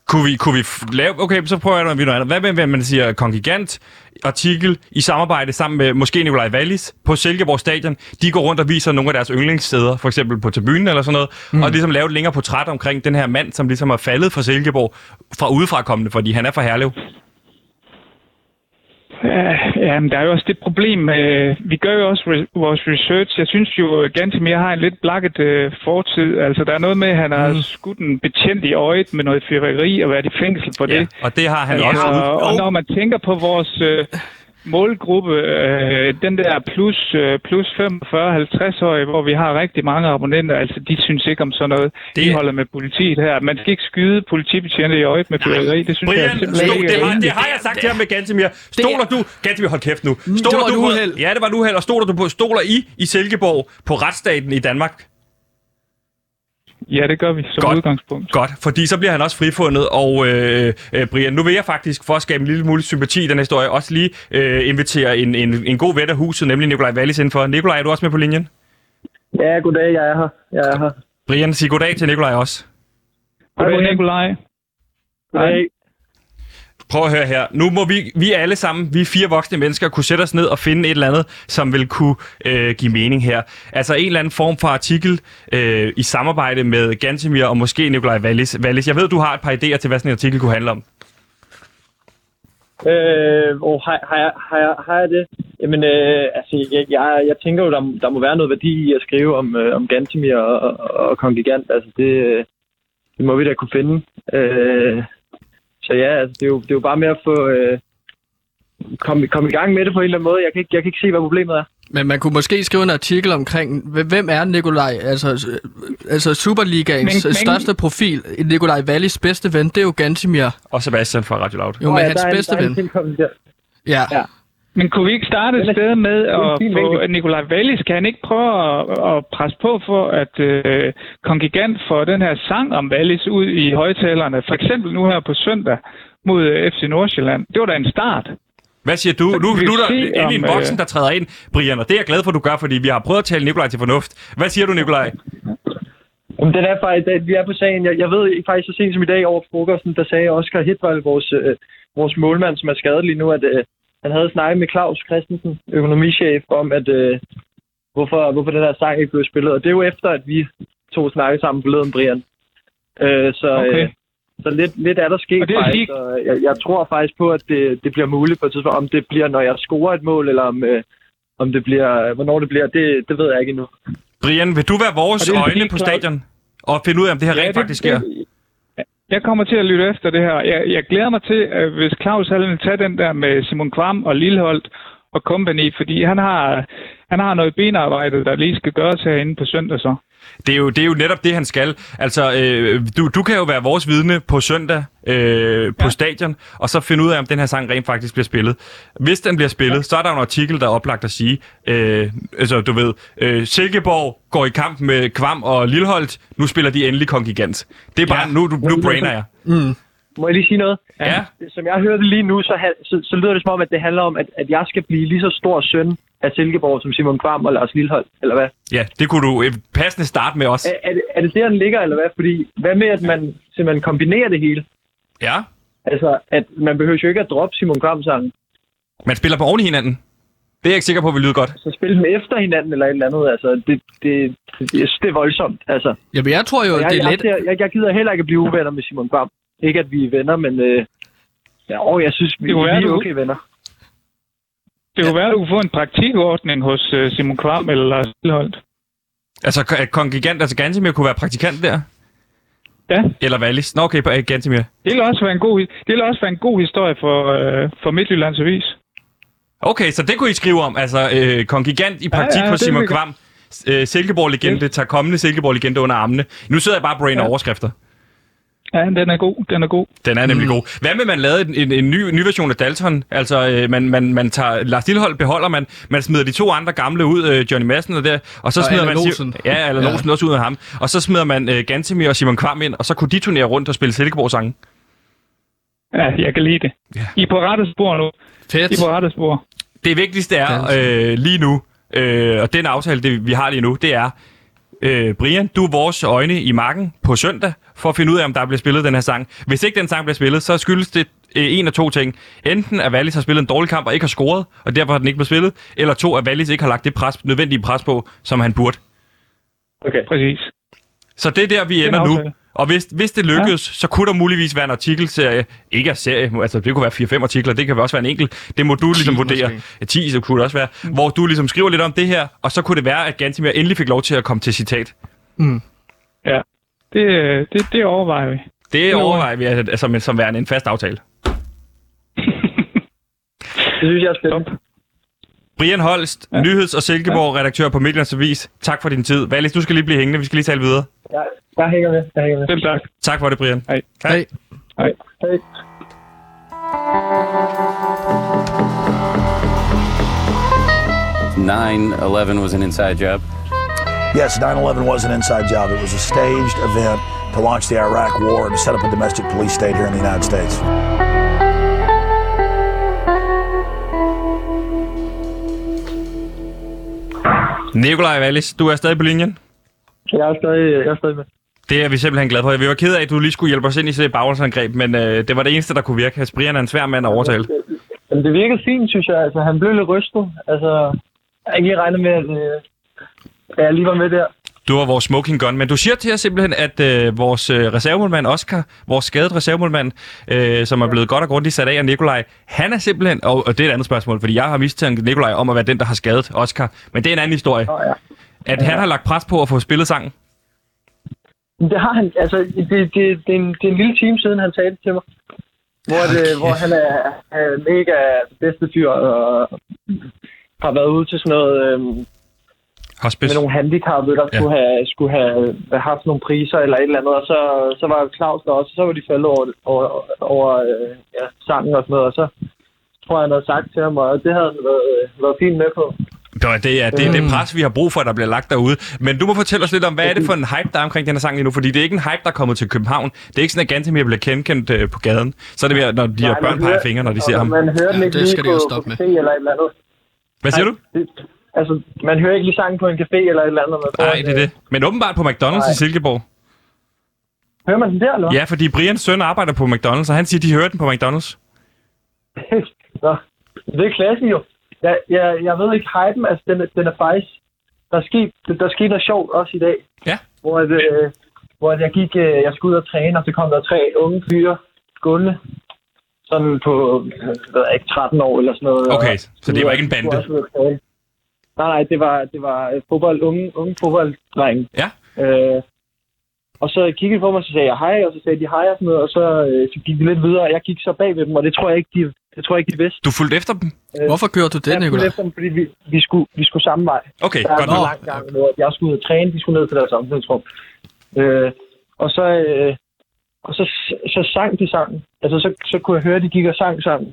[0.08, 1.22] Kunne vi, kunne vi lave...
[1.22, 2.26] Okay, så prøver jeg noget andet.
[2.26, 3.78] Hvad med, hvad man siger, kongigant
[4.24, 7.96] artikel i samarbejde sammen med måske Nikolaj Wallis på Silkeborg Stadion.
[8.22, 11.12] De går rundt og viser nogle af deres yndlingssteder, for eksempel på tribunen eller sådan
[11.12, 11.62] noget, mm.
[11.62, 14.42] og ligesom lave et længere portræt omkring den her mand, som ligesom er faldet fra
[14.42, 14.94] Silkeborg
[15.38, 16.90] fra udefrakommende, fordi han er fra Herlev.
[19.76, 21.08] Ja, men der er jo også det problem.
[21.08, 23.38] Øh, vi gør jo også re- vores research.
[23.38, 26.38] Jeg synes jo, at Gantemir har en lidt blakket øh, fortid.
[26.38, 27.62] Altså, der er noget med, at han har mm.
[27.62, 31.08] skudt en betjent i øjet med noget fyrværkeri og været i fængsel for ja, det.
[31.22, 32.06] og det har han ja, også.
[32.06, 33.80] Og, og når man tænker på vores...
[33.82, 34.04] Øh,
[34.66, 40.78] målgruppe, øh, den der plus, øh, plus 45-50-årige, hvor vi har rigtig mange abonnenter, altså
[40.88, 41.92] de synes ikke om sådan noget.
[42.16, 42.24] Det...
[42.24, 43.40] De holder med politiet her.
[43.40, 45.82] Man skal ikke skyde politibetjente i øjet med fyrværkeri.
[45.82, 48.48] Det synes Brian, jeg stol, det, har, det har jeg sagt til ham med Gantemir.
[48.78, 49.18] Stoler du...
[49.42, 50.12] Gantemir, hold kæft nu.
[50.14, 51.12] Stoler det var du på, uheld.
[51.24, 51.76] Ja, det var uheld.
[51.76, 54.94] Og stoler du på, stoler I i Silkeborg på retsstaten i Danmark?
[56.88, 58.32] Ja, det gør vi som godt, udgangspunkt.
[58.32, 62.04] Godt, fordi så bliver han også frifundet, og øh, øh, Brian, nu vil jeg faktisk,
[62.04, 65.34] for at skabe en lille mulig sympati i den historie, også lige øh, invitere en,
[65.34, 67.46] en, en god ven af huset, nemlig Nikolaj Wallis indenfor.
[67.46, 68.48] Nikolaj, er du også med på linjen?
[69.40, 70.28] Ja, goddag, jeg er her.
[70.52, 70.90] Jeg er her.
[71.26, 72.64] Brian, sig goddag til Nikolaj også.
[73.56, 74.34] Goddag, Nikolaj.
[75.32, 75.66] Goddag
[76.90, 77.46] prøv at høre her.
[77.50, 80.58] Nu må vi, vi alle sammen, vi fire voksne mennesker, kunne sætte os ned og
[80.58, 82.14] finde et eller andet, som vil kunne
[82.46, 83.42] øh, give mening her.
[83.72, 85.20] Altså en eller anden form for artikel
[85.52, 88.58] øh, i samarbejde med Gantemir og måske Nikolaj Wallis.
[88.64, 88.88] Wallis.
[88.88, 90.82] Jeg ved, du har et par idéer til, hvad sådan en artikel kunne handle om.
[92.92, 95.26] Øh, oh, har, har, jeg, har, jeg, har jeg det?
[95.60, 98.94] Jamen, øh, altså, jeg, jeg, jeg tænker jo, der, der må være noget værdi i
[98.94, 101.70] at skrive om, øh, om Gantemir og, og, og Kongigant.
[101.70, 102.44] Altså, det, øh,
[103.16, 104.02] det må vi da kunne finde.
[104.32, 105.02] Øh,
[105.86, 107.48] så ja, altså, det, er jo, det er jo bare med at få...
[107.48, 107.78] Øh,
[109.00, 110.40] komme kom i gang med det på en eller anden måde.
[110.44, 111.64] Jeg kan, ikke, jeg kan ikke se, hvad problemet er.
[111.90, 113.68] Men man kunne måske skrive en artikel omkring,
[114.08, 114.98] hvem er Nikolaj?
[115.02, 115.58] Altså,
[116.10, 117.76] altså Superligaens men, største men...
[117.76, 120.48] profil, Nikolaj Wallis bedste ven, det er jo Gantimir.
[120.64, 121.74] Og Sebastian fra Radio Loud.
[121.82, 122.90] Jo, men ja, hans bedste ven.
[123.86, 124.04] Ja.
[124.12, 124.22] ja.
[124.78, 127.82] Men kunne vi ikke starte et sted med at få Nikolaj Wallis?
[127.86, 130.92] Kan han ikke prøve at, at presse på for, at øh,
[131.24, 134.42] Kongigant får den her sang om Wallis ud i højtalerne?
[134.48, 135.78] For eksempel nu her på søndag
[136.24, 137.46] mod øh, FC Nordsjælland.
[137.52, 138.30] Det var da en start.
[138.84, 139.26] Hvad siger du?
[139.44, 142.00] Nu, nu er der endelig en øh, voksen, der træder ind, Brian, og det er
[142.02, 144.10] jeg glad for, at du gør, fordi vi har prøvet at tale Nikolaj til fornuft.
[144.38, 145.08] Hvad siger du, Nikolaj?
[146.38, 147.84] Jamen, den er faktisk, vi er på sagen.
[147.88, 151.02] Jeg, jeg ved faktisk så sent som i dag over frokosten, der sagde Oscar Hitvald,
[151.02, 151.56] vores, øh,
[151.96, 153.64] vores målmand, som er skadet lige nu, at øh,
[154.06, 157.20] han havde snakket med Claus Christensen, økonomichef, om, at øh,
[157.94, 159.52] hvorfor, hvorfor den her sang ikke blev spillet.
[159.52, 160.46] Og det er jo efter, at vi
[160.94, 162.22] to snakkede sammen forleden, Brian.
[163.00, 163.82] Øh, så okay.
[163.82, 163.88] øh,
[164.44, 165.90] så lidt, lidt er der sket og det er faktisk.
[165.90, 168.76] Og jeg, jeg tror faktisk på, at det, det bliver muligt på et tidspunkt.
[168.76, 170.82] Om det bliver, når jeg scorer et mål, eller om, øh,
[171.38, 173.66] om det bliver, hvornår det bliver, det, det ved jeg ikke endnu.
[174.22, 176.22] Brian, vil du være vores øjne på stadion
[176.62, 177.98] og finde ud af, om det her ja, rent det, faktisk sker?
[177.98, 178.26] Det,
[179.10, 180.40] jeg kommer til at lytte efter det her.
[180.40, 184.04] Jeg, jeg glæder mig til, at hvis Claus havde tage den der med Simon Kvam
[184.04, 184.68] og Lilleholdt
[185.12, 186.66] og company, fordi han har,
[187.10, 189.94] han har noget benarbejde, der lige skal gøres herinde på søndag så.
[190.46, 191.74] Det er, jo, det er jo netop det, han skal.
[191.98, 195.90] Altså, øh, du, du kan jo være vores vidne på søndag øh, på ja.
[195.90, 198.56] stadion, og så finde ud af, om den her sang rent faktisk bliver spillet.
[199.00, 199.82] Hvis den bliver spillet, ja.
[199.82, 203.46] så er der en artikel, der er oplagt at sige, øh, altså du ved, øh,
[203.46, 207.66] Silkeborg går i kamp med Kvam og Lilleholdt, nu spiller de endelig Kongigant.
[207.96, 208.32] Det er bare, ja.
[208.32, 209.22] nu, nu brainer jeg.
[209.44, 209.76] Mm.
[210.18, 210.78] Må jeg lige sige noget?
[211.00, 211.24] Ja.
[211.48, 214.02] Som jeg hørte lige nu, så, så, så lyder det som om, at det handler
[214.02, 217.46] om, at, at jeg skal blive lige så stor søn af Silkeborg som Simon Kvam
[217.46, 218.48] og Lars Lillehold, eller hvad?
[218.72, 220.68] Ja, det kunne du passende starte med også.
[220.68, 222.10] Er, er, det, er det der, den ligger, eller hvad?
[222.14, 224.64] Fordi hvad med, at man simpelthen kombinerer det hele?
[225.22, 225.36] Ja.
[225.84, 228.32] Altså, at man behøver jo ikke at droppe Simon Kvam sangen.
[229.06, 229.98] Man spiller på oven i hinanden.
[230.60, 231.52] Det er jeg ikke sikker på, vil lyde godt.
[231.56, 234.70] Så spille dem efter hinanden eller et eller andet, altså, det, det, det,
[235.02, 235.94] det er voldsomt, altså.
[236.14, 237.24] Jamen, jeg tror jo, jeg, det er jeg, let...
[237.24, 239.30] Jeg, jeg, jeg gider heller ikke at blive uvenner med Simon Kvam.
[239.62, 240.84] Ikke, at vi er venner, men øh,
[241.68, 243.46] ja, åh, jeg synes, vi, vi er okay venner.
[244.96, 248.06] Det kunne være, at du kunne få en praktikordning hos uh, Simon Kvam eller Lars
[248.22, 248.56] Lilleholdt.
[249.44, 251.80] Altså, at Kongigant, altså Gantemir kunne være praktikant der?
[252.90, 253.02] Ja.
[253.20, 253.74] Eller Wallis?
[253.76, 254.62] Nå, okay, på uh, Gantemir.
[254.84, 257.70] Det vil også være en god, det vil også være en god historie for, uh,
[257.82, 258.76] for Midtjyllands Avis.
[259.60, 260.76] Okay, så det kunne I skrive om.
[260.76, 263.08] Altså, uh, Kongigant i praktik ja, ja, hos Simon Kvam.
[263.68, 264.68] Uh, Silkeborg-legende, ja.
[264.68, 266.24] tager kommende Silkeborg-legende under armene.
[266.50, 267.28] Nu sidder jeg bare og brainer ja.
[267.28, 267.70] overskrifter.
[268.74, 269.44] Ja, den er god.
[269.50, 269.86] Den er god.
[270.04, 270.52] Den er nemlig mm.
[270.54, 270.78] god.
[270.80, 273.04] Hvad med, man lavede en, en, en ny, ny version af Dalton?
[273.10, 274.64] Altså, øh, man, man, man tager...
[274.64, 275.66] Lars Lillehold beholder man.
[275.88, 278.66] Man smider de to andre gamle ud, øh, Johnny Madsen og der, og så og
[278.66, 278.94] smider man...
[278.94, 279.34] Losen.
[279.44, 279.90] Ja, eller ja.
[279.90, 280.58] Losen også ud af ham.
[280.80, 283.44] Og så smider man øh, Gantemir og Simon Kvam ind, og så kunne de turnere
[283.44, 284.54] rundt og spille Silkeborg-sange.
[285.94, 286.70] Ja, jeg kan lide det.
[286.96, 287.06] Ja.
[287.16, 288.10] I er på rette spor nu.
[288.52, 288.72] Fedt.
[288.72, 289.44] I er på rette spor.
[289.84, 291.62] Det vigtigste er øh, lige nu,
[291.94, 294.10] øh, og den aftale, det, vi har lige nu, det er,
[294.82, 298.24] øh, Brian, du er vores øjne i marken på søndag, for at finde ud af,
[298.24, 299.28] om der bliver spillet den her sang.
[299.46, 302.16] Hvis ikke den sang bliver spillet, så skyldes det øh, en af to ting.
[302.44, 304.98] Enten at Wallis har spillet en dårlig kamp og ikke har scoret, og derfor har
[304.98, 307.84] den ikke blevet spillet, eller to, at Wallis ikke har lagt det pres, nødvendige pres
[307.84, 308.78] på, som han burde.
[309.80, 310.38] Okay, præcis.
[311.16, 312.32] Så det er der, vi ender nu.
[312.56, 313.72] Og hvis, hvis det lykkes, ja.
[313.72, 315.46] så kunne der muligvis være en artikelserie.
[315.70, 318.52] Ikke en serie, altså det kunne være 4-5 artikler, det kan også være en enkelt.
[318.56, 319.50] Det må du ligesom vurdere.
[319.80, 320.68] Ja, 10 så kunne det også være.
[320.84, 320.92] Mm.
[320.92, 323.50] Hvor du ligesom skriver lidt om det her, og så kunne det være, at Gantimir
[323.50, 324.94] endelig fik lov til at komme til citat.
[325.36, 325.60] Mm.
[326.24, 326.40] Ja,
[326.92, 327.06] det,
[327.52, 328.36] det, det overvejer vi.
[328.72, 330.96] Det overvejer vi altså, som værende en fast aftale.
[333.80, 334.58] det synes jeg er spændende.
[335.58, 336.42] Brian Holst, ja.
[336.42, 338.50] Nyheds- og Silkeborg-redaktør på Midtjyllands Avis.
[338.60, 339.26] Tak for din tid.
[339.26, 340.18] Valis, du skal lige blive hængende.
[340.18, 340.84] Vi skal lige tale videre.
[341.12, 341.22] Ja,
[341.58, 342.02] jeg hænger med.
[342.14, 342.46] Jeg hænger med.
[342.46, 342.80] Selv tak.
[343.02, 343.62] Tak for det, Brian.
[343.68, 343.80] Hej.
[344.02, 344.26] Hej.
[344.78, 344.92] Hej.
[345.20, 345.38] Hej.
[351.36, 353.20] Nine Eleven was an inside job.
[354.16, 355.70] Yes, 9/11 was an inside job.
[355.70, 357.00] It was a staged event
[357.34, 359.92] to launch the Iraq War and to set up a domestic police state here in
[359.92, 360.54] the United States.
[367.74, 369.38] Nikolaj Wallis, du er stadig på linjen?
[370.12, 371.24] Jeg er stadig, jeg er stadig med.
[371.70, 372.50] Det er vi simpelthen glade for.
[372.50, 374.94] Jeg var ked af, at du lige skulle hjælpe os ind i det bagholdsangreb, men
[374.94, 376.26] øh, det var det eneste, der kunne virke.
[376.34, 377.44] Brian er en svær mand at overtale.
[378.10, 379.18] Jamen, det virkede fint, synes jeg.
[379.24, 380.32] Altså, han blev lidt rystet.
[380.48, 380.70] Altså,
[381.44, 382.60] jeg har ikke lige regnet med, at, øh,
[383.58, 384.26] at jeg lige var med der.
[384.68, 387.72] Du var vores smoking gun, men du siger til os simpelthen, at øh, vores øh,
[387.72, 389.92] reservemålmand Oscar, vores skadet reservemålmand,
[390.28, 393.46] øh, som er blevet godt og grundigt sat af af Nikolaj, han er simpelthen, og,
[393.46, 395.78] og det er et andet spørgsmål, fordi jeg har mistænkt Nikolaj om at være den,
[395.78, 397.66] der har skadet Oscar, men det er en anden historie.
[397.70, 397.92] Oh, ja.
[398.46, 400.12] At han har lagt pres på at få spillet sangen?
[401.60, 402.92] Det har han, altså, det, det,
[403.26, 405.02] det, er, en, det er en lille time siden, han sagde det til mig.
[405.88, 406.14] Hvor, okay.
[406.14, 406.94] det, hvor han er,
[407.38, 407.98] er mega
[408.40, 409.48] bedste fyr, og
[410.64, 411.54] har været ude til sådan noget...
[411.66, 412.06] Øhm,
[413.02, 413.28] Hospice.
[413.30, 414.38] Med nogle handicappede, der ja.
[414.38, 417.14] skulle, have, skulle have haft nogle priser eller et eller andet.
[417.20, 417.38] Og så,
[417.80, 419.86] så var Claus der også, så var de faldet over, over,
[420.20, 422.06] over øh, ja, sangen og sådan noget.
[422.10, 422.24] Og så,
[423.04, 425.56] tror jeg, han havde sagt til ham, og det havde han været, øh, været fint
[425.62, 425.84] med på.
[426.42, 428.50] Det er, det, er, det er det pres, vi har brug for, der bliver lagt
[428.50, 428.76] derude.
[429.00, 430.84] Men du må fortælle os lidt om, hvad er det for en hype, der er
[430.84, 431.50] omkring den her sang lige nu?
[431.50, 433.08] Fordi det er ikke en hype, der er kommet til København.
[433.28, 435.34] Det er ikke sådan, at Gantemir bliver kendt øh, på gaden.
[435.56, 437.46] Så er det mere, når de her Nej, børn peger fingre, når de ser ham.
[437.46, 438.96] Man hører Ja, ikke det lige skal de på, jo stoppe med.
[439.00, 439.68] café eller et eller andet.
[440.42, 440.74] Hvad siger du?
[441.58, 443.78] Altså, man hører ikke lige sangen på en café eller et eller andet.
[443.98, 444.50] Nej, det er det.
[444.70, 446.20] Men åbenbart på McDonald's i Silkeborg.
[447.68, 448.28] Hører man den der, eller?
[448.32, 451.28] Ja, fordi Brians søn arbejder på McDonald's, og han siger, de hører den på McDonald's.
[453.04, 453.16] Nå,
[453.76, 454.38] det er klasse jo.
[454.82, 457.26] Jeg, jeg, jeg ved ikke, hypen, altså den, den er faktisk...
[457.92, 459.76] Der skete, der skete noget sjovt også i dag.
[460.06, 460.18] Ja.
[460.40, 461.10] Hvor, at, øh,
[461.58, 463.92] hvor at jeg gik, øh, jeg skulle ud og træne, og så kom der tre
[463.96, 464.56] unge fyre
[465.00, 465.38] gående.
[466.24, 466.72] Sådan på,
[467.06, 468.86] øh, jeg ved ikke, 13 år eller sådan noget.
[468.96, 470.16] Okay, og- så det var ikke en bande?
[470.18, 470.78] også.
[471.56, 474.68] Nej, nej, det var, det var øh, fodbold, unge, unge fodbolddrenge.
[474.82, 474.88] Ja.
[475.22, 475.62] Øh,
[476.60, 478.48] og så kiggede de på mig, og så sagde jeg hej, og så sagde de
[478.48, 480.78] hej og sådan noget, og så, øh, så gik vi lidt videre, og jeg gik
[480.80, 482.82] så bag ved dem, og det tror jeg ikke, de, det tror jeg ikke, de
[482.84, 483.00] vidste.
[483.08, 483.68] Du fulgte efter dem?
[484.10, 485.06] Hvorfor gjorde du det, Jeg fulgte Nicolaj?
[485.10, 485.62] efter dem, fordi vi,
[485.94, 487.00] vi, skulle, vi skulle samme vej.
[487.26, 487.86] Okay, Der er godt en nok.
[487.90, 490.42] lang gang, hvor jeg skulle ud og træne, de skulle ned til deres omklædningsrum.
[491.20, 491.50] Øh,
[492.02, 492.72] og så, øh,
[493.48, 493.64] og så,
[494.14, 494.98] så sang de sangen.
[495.22, 497.08] Altså, så, så kunne jeg høre, at de gik og sang sammen.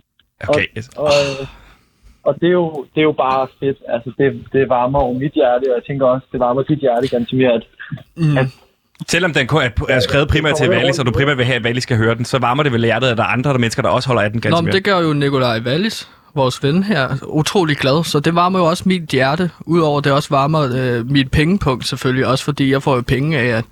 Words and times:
Okay. 0.50 0.68
Og, 1.04 1.12
øh, 1.24 1.48
og 2.28 2.34
det, 2.40 2.48
er 2.48 2.58
jo, 2.62 2.86
det 2.96 3.00
er 3.02 3.08
jo 3.12 3.16
bare 3.28 3.48
fedt. 3.60 3.78
Altså, 3.88 4.10
det, 4.18 4.28
det 4.54 4.70
varmer 4.70 5.00
jo 5.08 5.14
mit 5.24 5.34
hjerte, 5.40 5.66
og 5.72 5.76
jeg 5.78 5.84
tænker 5.88 6.06
også, 6.08 6.28
det 6.32 6.40
varmer 6.40 6.62
dit 6.64 6.80
hjerte 6.80 7.08
ganske 7.16 7.36
mere, 7.36 7.54
at 7.60 7.64
Mm. 8.18 8.38
Selvom 9.08 9.34
den 9.34 9.50
er, 9.52 9.70
er 9.90 10.00
skrevet 10.00 10.28
primært 10.28 10.58
til 10.58 10.70
Wallis, 10.70 11.00
og 11.00 11.06
du 11.06 11.12
primært 11.12 11.38
vil 11.38 11.46
have, 11.46 11.56
at 11.56 11.66
Wallis 11.66 11.84
skal 11.84 11.98
høre 11.98 12.16
den, 12.16 12.26
så 12.26 12.38
varmer 12.40 12.64
det 12.64 12.72
vel 12.72 12.82
hjertet, 12.84 13.08
at 13.08 13.18
der 13.18 13.24
er 13.24 13.28
andre 13.28 13.52
der 13.54 13.58
mennesker, 13.58 13.82
der 13.82 13.90
også 13.90 14.08
holder 14.10 14.22
af 14.22 14.30
den 14.32 14.38
Nå, 14.38 14.42
ganske 14.42 14.56
men 14.56 14.66
mere. 14.66 14.74
det 14.74 14.84
gør 14.84 15.00
jo 15.00 15.14
Nikolaj 15.14 15.60
Wallis, 15.66 16.10
vores 16.36 16.64
ven 16.64 16.84
her, 16.84 17.18
utrolig 17.24 17.78
glad. 17.78 18.04
Så 18.04 18.20
det 18.20 18.36
varmer 18.36 18.60
jo 18.60 18.66
også 18.66 18.84
mit 18.86 19.04
hjerte, 19.10 19.50
udover 19.62 20.02
det 20.02 20.12
også 20.12 20.30
varmer 20.30 20.70
øh, 20.76 21.12
mit 21.12 21.32
pengepunkt 21.32 21.88
selvfølgelig, 21.88 22.28
også 22.28 22.44
fordi 22.44 22.72
jeg 22.72 22.84
får 22.84 22.96
jo 22.96 23.02
penge 23.02 23.38
af, 23.40 23.58
at 23.58 23.66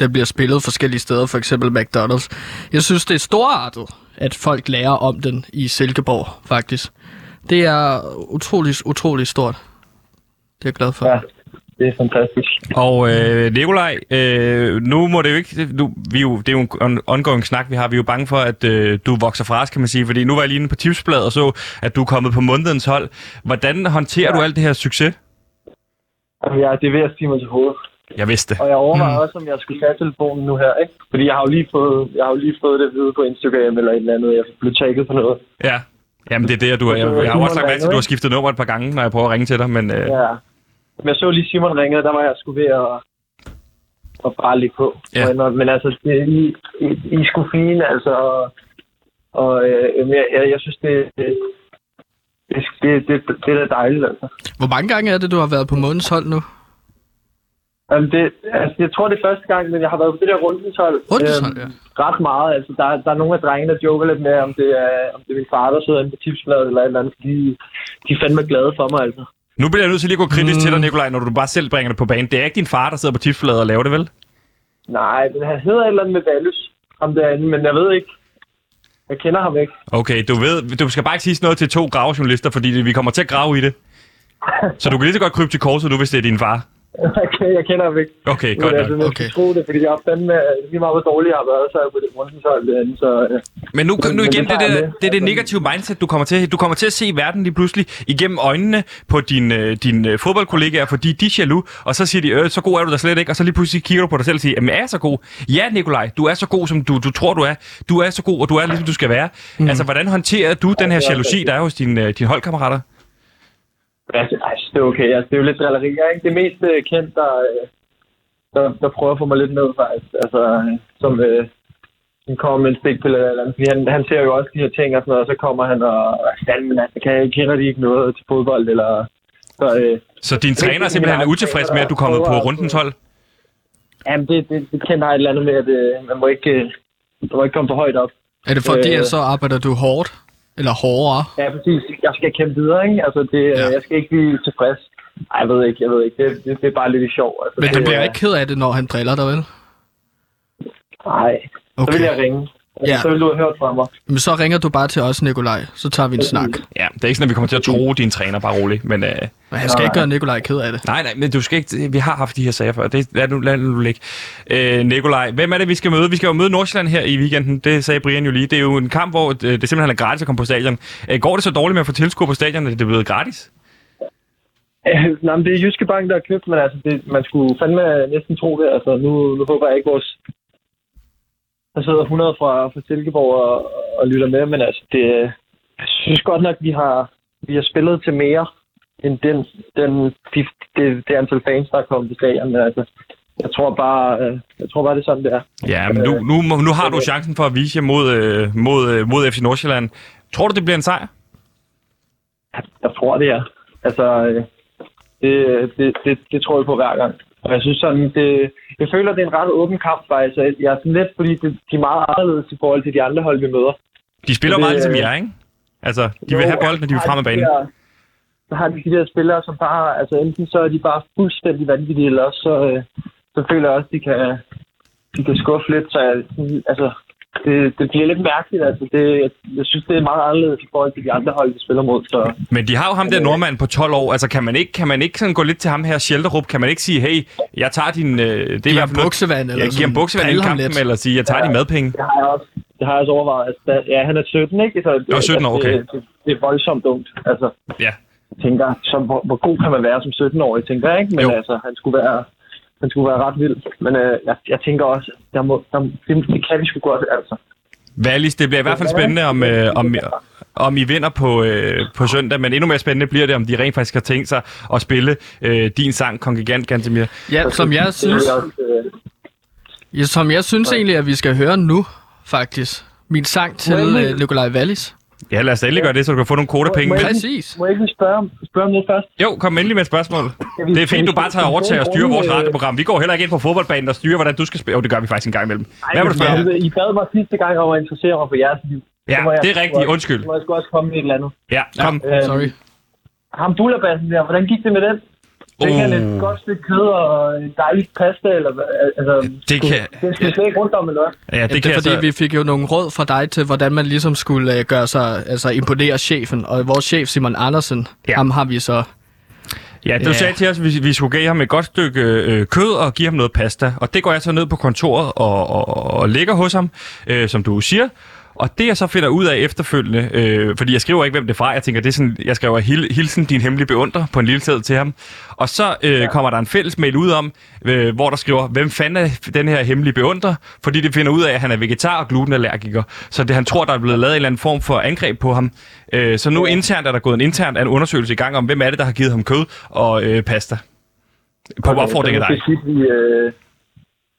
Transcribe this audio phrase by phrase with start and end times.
[0.00, 2.28] der bliver spillet forskellige steder, for eksempel McDonald's.
[2.72, 3.84] Jeg synes, det er storartet,
[4.16, 6.90] at folk lærer om den i Silkeborg, faktisk.
[7.50, 9.54] Det er utrolig, utrolig stort.
[9.54, 11.06] Det er jeg glad for.
[11.08, 11.18] Ja.
[11.78, 12.50] Det er fantastisk.
[12.76, 15.68] Og øh, Nikolaj, øh, nu må det jo ikke...
[15.72, 17.88] Nu, vi jo, det er jo en on- ongoing snak, vi har.
[17.88, 20.06] Vi er jo bange for, at øh, du vokser fra os, kan man sige.
[20.06, 21.44] Fordi nu var jeg lige inde på tipsbladet og så,
[21.82, 23.08] at du er kommet på månedens hold.
[23.44, 24.36] Hvordan håndterer ja.
[24.38, 25.12] du alt det her succes?
[26.44, 27.76] Jamen, ja, det er ved at sige mig til hovedet.
[28.20, 28.60] Jeg vidste det.
[28.62, 30.94] Og jeg overvejer også, om jeg skulle tage telefonen nu her, ikke?
[31.10, 33.22] Fordi jeg har jo lige fået, jeg har jo lige fået det at vide på
[33.30, 34.30] Instagram eller et eller andet.
[34.38, 35.38] Jeg blev tagget på noget.
[35.64, 35.76] Ja.
[36.30, 36.96] Jamen, det er det, du er.
[36.96, 38.94] Jeg, jeg har også lagt mærke til, at du har skiftet nummer et par gange,
[38.94, 39.84] når jeg prøver at ringe til dig, men...
[39.90, 40.26] Øh, Ja.
[40.98, 42.88] Men jeg så lige Simon ringede, der var jeg sgu ved at,
[44.24, 44.98] at bare ligge på.
[45.14, 45.32] Ja.
[45.32, 48.10] Men, men altså, det, I, I, I er sgu fine, altså.
[48.10, 48.52] Og,
[49.32, 51.38] og øh, jeg, jeg, jeg synes, det, det,
[52.50, 54.26] det, det, det, det er da dejligt, altså.
[54.58, 56.40] Hvor mange gange er det, du har været på månedens hold nu?
[57.90, 58.22] Jamen, det,
[58.62, 60.96] altså, jeg tror, det er første gang, men jeg har været på det der rundenshold.
[61.12, 61.68] Rundenshold, ja.
[62.04, 62.54] Ret meget.
[62.56, 65.20] Altså, der, der er nogle af drengene, der joker lidt med, om det er, om
[65.24, 67.14] det er min far, der sidder inde på tipsbladet eller et eller andet.
[67.22, 67.34] De,
[68.04, 69.24] de er fandme glade for mig, altså.
[69.58, 70.60] Nu bliver jeg nødt til lige at gå kritisk mm.
[70.60, 72.26] til dig, Nikolaj, når du bare selv bringer det på banen.
[72.30, 74.08] Det er ikke din far, der sidder på tipsfladet og laver det, vel?
[74.88, 78.08] Nej, men han hedder et eller andet med Valus, ham derinde, men jeg ved ikke.
[79.10, 79.72] Jeg kender ham ikke.
[79.92, 83.10] Okay, du ved, du skal bare ikke sige noget til to gravejournalister, fordi vi kommer
[83.10, 83.74] til at grave i det.
[84.82, 86.66] Så du kan lige så godt krybe til korset nu, hvis det er din far.
[86.98, 88.12] Okay, jeg kender ham ikke.
[88.34, 88.98] Okay, godt altså, nok.
[88.98, 89.28] man Okay.
[89.30, 90.34] tro det, fordi jeg har fandme,
[90.70, 93.08] lige meget hvor dårlig jeg har været, så er jeg på det rundenshold derinde, så...
[93.30, 93.40] øh,
[93.74, 94.92] Men nu, nu Men- igen, men det, det tager det, med.
[95.00, 96.52] det er det negative mindset, du kommer til.
[96.52, 100.18] Du kommer til at se verden lige pludselig igennem øjnene på dine din, din øh,
[100.18, 102.96] fodboldkollegaer, fordi de er jaloux, og så siger de, øh, så god er du da
[102.96, 104.78] slet ikke, og så lige pludselig kigger du på dig selv og siger, jamen er
[104.78, 105.18] jeg så god?
[105.48, 107.54] Ja, Nikolaj, du er så god, som du, du tror, du er.
[107.88, 109.28] Du er så god, og du er ligesom du skal være.
[109.58, 109.68] Mm.
[109.68, 112.80] Altså, hvordan hånterer du den her jalousi, der er hos dine, øh, dine holdkammerater?
[114.14, 114.36] Altså,
[114.72, 115.08] det er okay.
[115.14, 115.96] Altså, det er jo lidt drilleri.
[115.98, 117.62] Jeg er ikke det mest øh, kendt, der, øh,
[118.54, 120.08] der, der prøver at få mig lidt ned, faktisk.
[120.24, 121.42] Altså, øh, som, øh,
[122.24, 123.54] som kommer med en stikpille eller andet.
[123.54, 125.64] Fordi han, han ser jo også de her ting og sådan noget, og så kommer
[125.72, 126.00] han og...
[126.48, 128.90] Fanden, altså, kan, kender de ikke noget til fodbold, eller...
[129.60, 129.98] Så, øh,
[130.28, 132.92] Så din træner er simpelthen er utilfreds med, at du er kommet på rundens hold?
[134.08, 136.50] jamen, det, det, det kender jeg et eller andet med, at øh, man må ikke,
[136.50, 136.64] øh,
[137.20, 138.10] man må ikke komme for højt op.
[138.46, 138.98] Er det fordi, Øh.
[139.00, 140.10] at så arbejder du hårdt?
[140.58, 141.22] Eller hårdere?
[141.40, 141.82] Ja, præcis.
[142.06, 143.04] Jeg skal kæmpe videre, ikke?
[143.06, 143.60] Altså, det, Ja.
[143.60, 143.68] ja.
[143.74, 144.78] jeg skal ikke blive tilfreds.
[145.34, 146.16] Ej, jeg ved ikke, jeg ved ikke.
[146.22, 147.32] Det, det, det er bare lidt i sjov.
[147.44, 149.40] Altså, Men det, bliver er- ikke ked af det, når han driller dig, vel?
[151.06, 151.34] Nej,
[151.76, 151.92] så Okay.
[151.92, 152.48] vil jeg ringe.
[152.86, 152.98] Ja.
[152.98, 153.86] Så vil du have hørt fra mig.
[154.06, 155.60] Men så ringer du bare til os, Nikolaj.
[155.74, 156.48] Så tager vi en snak.
[156.76, 158.80] Ja, det er ikke sådan, at vi kommer til at tro din træner, bare rolig.
[158.84, 159.10] Men øh,
[159.50, 160.86] Men han skal ikke gøre Nikolaj ked af det.
[160.86, 161.92] nej, nej, men du skal ikke...
[161.92, 162.88] Vi har haft de her sager før.
[162.88, 164.00] Det, lad, nu, lad nu ligge.
[164.50, 166.10] Øh, Nikolaj, hvem er det, vi skal møde?
[166.10, 167.58] Vi skal jo møde Nordsjælland her i weekenden.
[167.58, 168.46] Det sagde Brian jo lige.
[168.46, 170.78] Det er jo en kamp, hvor øh, det simpelthen er gratis at komme på stadion.
[171.10, 173.06] Øh, går det så dårligt med at få tilskuer på stadion, at det er blevet
[173.06, 173.50] gratis?
[175.22, 178.06] Nej, men det er Jyske Bank, der har købt, men altså, det, man skulle fandme
[178.14, 178.68] næsten tro det.
[178.76, 180.15] Altså, nu, nu håber jeg ikke vores...
[181.76, 185.04] Der sidder 100 fra, fra Silkeborg og, og lytter med, men altså, det,
[185.78, 187.12] jeg synes godt nok, vi har,
[187.48, 188.46] vi har spillet til mere
[189.04, 189.36] end den,
[189.76, 189.90] den,
[190.34, 190.40] de,
[190.76, 192.52] det, det antal fans, der er kommet til stadion.
[192.52, 192.84] Men altså,
[193.42, 195.40] jeg tror bare, øh, jeg tror bare, det er sådan, det er.
[195.68, 196.36] Ja, men nu, nu,
[196.68, 199.90] nu har du chancen for at vise mod, øh, mod, øh, mod FC Nordsjælland.
[200.34, 201.06] Tror du, det bliver en sejr?
[202.82, 203.42] jeg tror, det er.
[203.84, 204.44] Altså, øh,
[205.22, 207.14] det, det, det, det tror jeg på hver gang.
[207.46, 208.28] Og jeg synes sådan, det,
[208.80, 210.36] jeg føler, det er en ret åben kamp faktisk.
[210.64, 213.22] Jeg er sådan lidt, fordi det, de er meget anderledes i forhold til de andre
[213.22, 213.72] hold, vi møder.
[214.28, 215.28] De spiller Det- meget ligesom jer, ikke?
[215.88, 217.44] Altså, de vil Jo, have bolden, og de vil frem af banen.
[217.44, 217.66] der-
[218.48, 221.66] Så har de de der spillere, som bare, altså enten så er de bare fuldstændig
[221.66, 222.82] vanvittige, eller også så, øh,
[223.34, 224.18] så føler jeg også, de kan,
[225.16, 225.86] de kan skuffe lidt.
[225.92, 226.14] Så jeg,
[226.70, 226.86] altså,
[227.44, 228.62] det, det bliver lidt mærkeligt.
[228.68, 231.54] Altså, det, jeg, jeg synes, det er meget anderledes i forhold til de andre hold,
[231.54, 232.00] de spiller mod.
[232.12, 232.18] Så
[232.50, 234.12] Men de har jo ham der nordmand på 12 år.
[234.14, 236.46] Altså, kan man ikke, kan man ikke sådan gå lidt til ham her, Sjelderup?
[236.52, 237.16] Kan man ikke sige, hey,
[237.62, 238.10] jeg tager din...
[238.20, 239.94] Øh, det er i Giv hvert ham buksevand, eller Ja, giv ham sådan.
[240.00, 240.80] buksevand i kampen, lidt.
[240.82, 241.88] eller sige, jeg tager dine madpenge.
[241.98, 242.46] det har jeg også,
[242.78, 243.46] det har jeg også overvejet.
[243.50, 244.82] Altså, da, ja, han er 17, ikke?
[244.86, 245.72] Så, Nå, 17 år, okay.
[245.78, 247.08] Det, det, det, er voldsomt dumt.
[247.30, 247.46] Altså,
[247.86, 247.92] Ja.
[248.32, 251.12] jeg tænker, så, hvor, hvor god kan man være som 17-årig, tænker jeg, ikke?
[251.16, 251.30] Men Jo.
[251.38, 252.16] altså, han skulle være,
[252.80, 253.56] han skulle være ret vild.
[253.80, 257.04] Men øh, jeg, jeg tænker også, der må, der, det, det kan vi sgu godt,
[257.18, 257.36] altså.
[258.06, 259.94] Wallis, det bliver i hvert fald spændende, om, øh, om,
[260.54, 263.58] om I vinder på, øh, på søndag, men endnu mere spændende bliver det, om de
[263.58, 264.42] rent faktisk har tænkt sig
[264.74, 267.04] at spille øh, din sang, Kongigant Gantemir.
[267.32, 268.24] Ja, som jeg synes,
[268.58, 268.84] øh,
[269.98, 271.86] ja, som jeg synes egentlig, at vi skal høre nu,
[272.24, 272.84] faktisk.
[273.08, 274.96] Min sang til øh, Nikolaj Wallis.
[275.32, 276.88] Ja, lad os endelig gøre det, så du kan få nogle kodapenge.
[276.88, 277.46] Må jeg- Men, Præcis.
[277.58, 279.06] må jeg ikke lige spørge, spørge om noget først?
[279.24, 280.24] jo, kom endelig med et spørgsmål.
[280.76, 282.74] Det er fint, du bare tager over til at styre vores radioprogram.
[282.78, 284.74] Vi går heller ikke ind på fodboldbanen og styrer, hvordan du skal spille.
[284.76, 285.66] Jo, det gør vi faktisk en gang imellem.
[285.92, 286.48] Hvad vil du spørge om?
[286.48, 288.80] Ej, I bad mig sidste gang om at interessere mig for jeres liv.
[289.12, 289.86] Ja, må jeg det er rigtigt.
[289.94, 290.20] Undskyld.
[290.22, 291.30] Så må jeg sgu også komme med et eller andet.
[291.56, 291.94] Ja, kom.
[292.08, 292.48] Øhm, Sorry.
[293.40, 294.96] Ham bullerbassen der, hvordan gik det med den?
[295.60, 296.14] Han Uh.
[296.14, 298.50] et godt stykke kød og en dejlig pasta, eller?
[298.98, 301.38] Altså, Det kan- Det skal slet ikke rundt om, eller hvad?
[301.38, 302.00] Ja, Det, det det kan er fordi, så...
[302.00, 305.22] vi fik jo nogle råd fra dig til, hvordan man ligesom skulle øh, gøre sig,
[305.26, 306.44] altså imponere chefen.
[306.46, 308.14] Og vores chef, Simon Andersen, Ja.
[308.14, 308.82] ham har vi så...
[309.86, 310.12] Ja, du Ja.
[310.12, 312.94] sagde til os, at vi, vi skulle give ham et godt stykke øh, kød og
[312.94, 313.72] give ham noget pasta.
[313.80, 315.68] Og det går jeg så ned på kontoret og, og,
[316.00, 316.70] og lægger hos ham,
[317.06, 317.88] øh, som du siger.
[318.38, 321.34] Og det jeg så finder ud af efterfølgende, øh, fordi jeg skriver ikke, hvem det
[321.34, 324.20] er fra, jeg tænker, det er sådan, jeg skriver hil, hilsen din hemmelige beundrer på
[324.20, 324.94] en lille sæd til ham.
[325.36, 326.06] Og så øh, ja.
[326.06, 327.32] kommer der en fælles mail ud om,
[327.66, 330.34] øh, hvor der skriver, hvem fanden er den her hemmelige beundrer?
[330.64, 332.82] Fordi det finder ud af, at han er vegetar og glutenallergiker.
[333.10, 335.32] Så det, han tror, der er blevet lavet en eller anden form for angreb på
[335.32, 335.50] ham.
[335.92, 338.62] Øh, så nu internt er der gået en internt en undersøgelse i gang om, hvem
[338.62, 340.56] er det, der har givet ham kød og øh, pasta.
[341.64, 342.40] På okay, opfordring af så dig.
[342.42, 343.32] Skal vi, øh,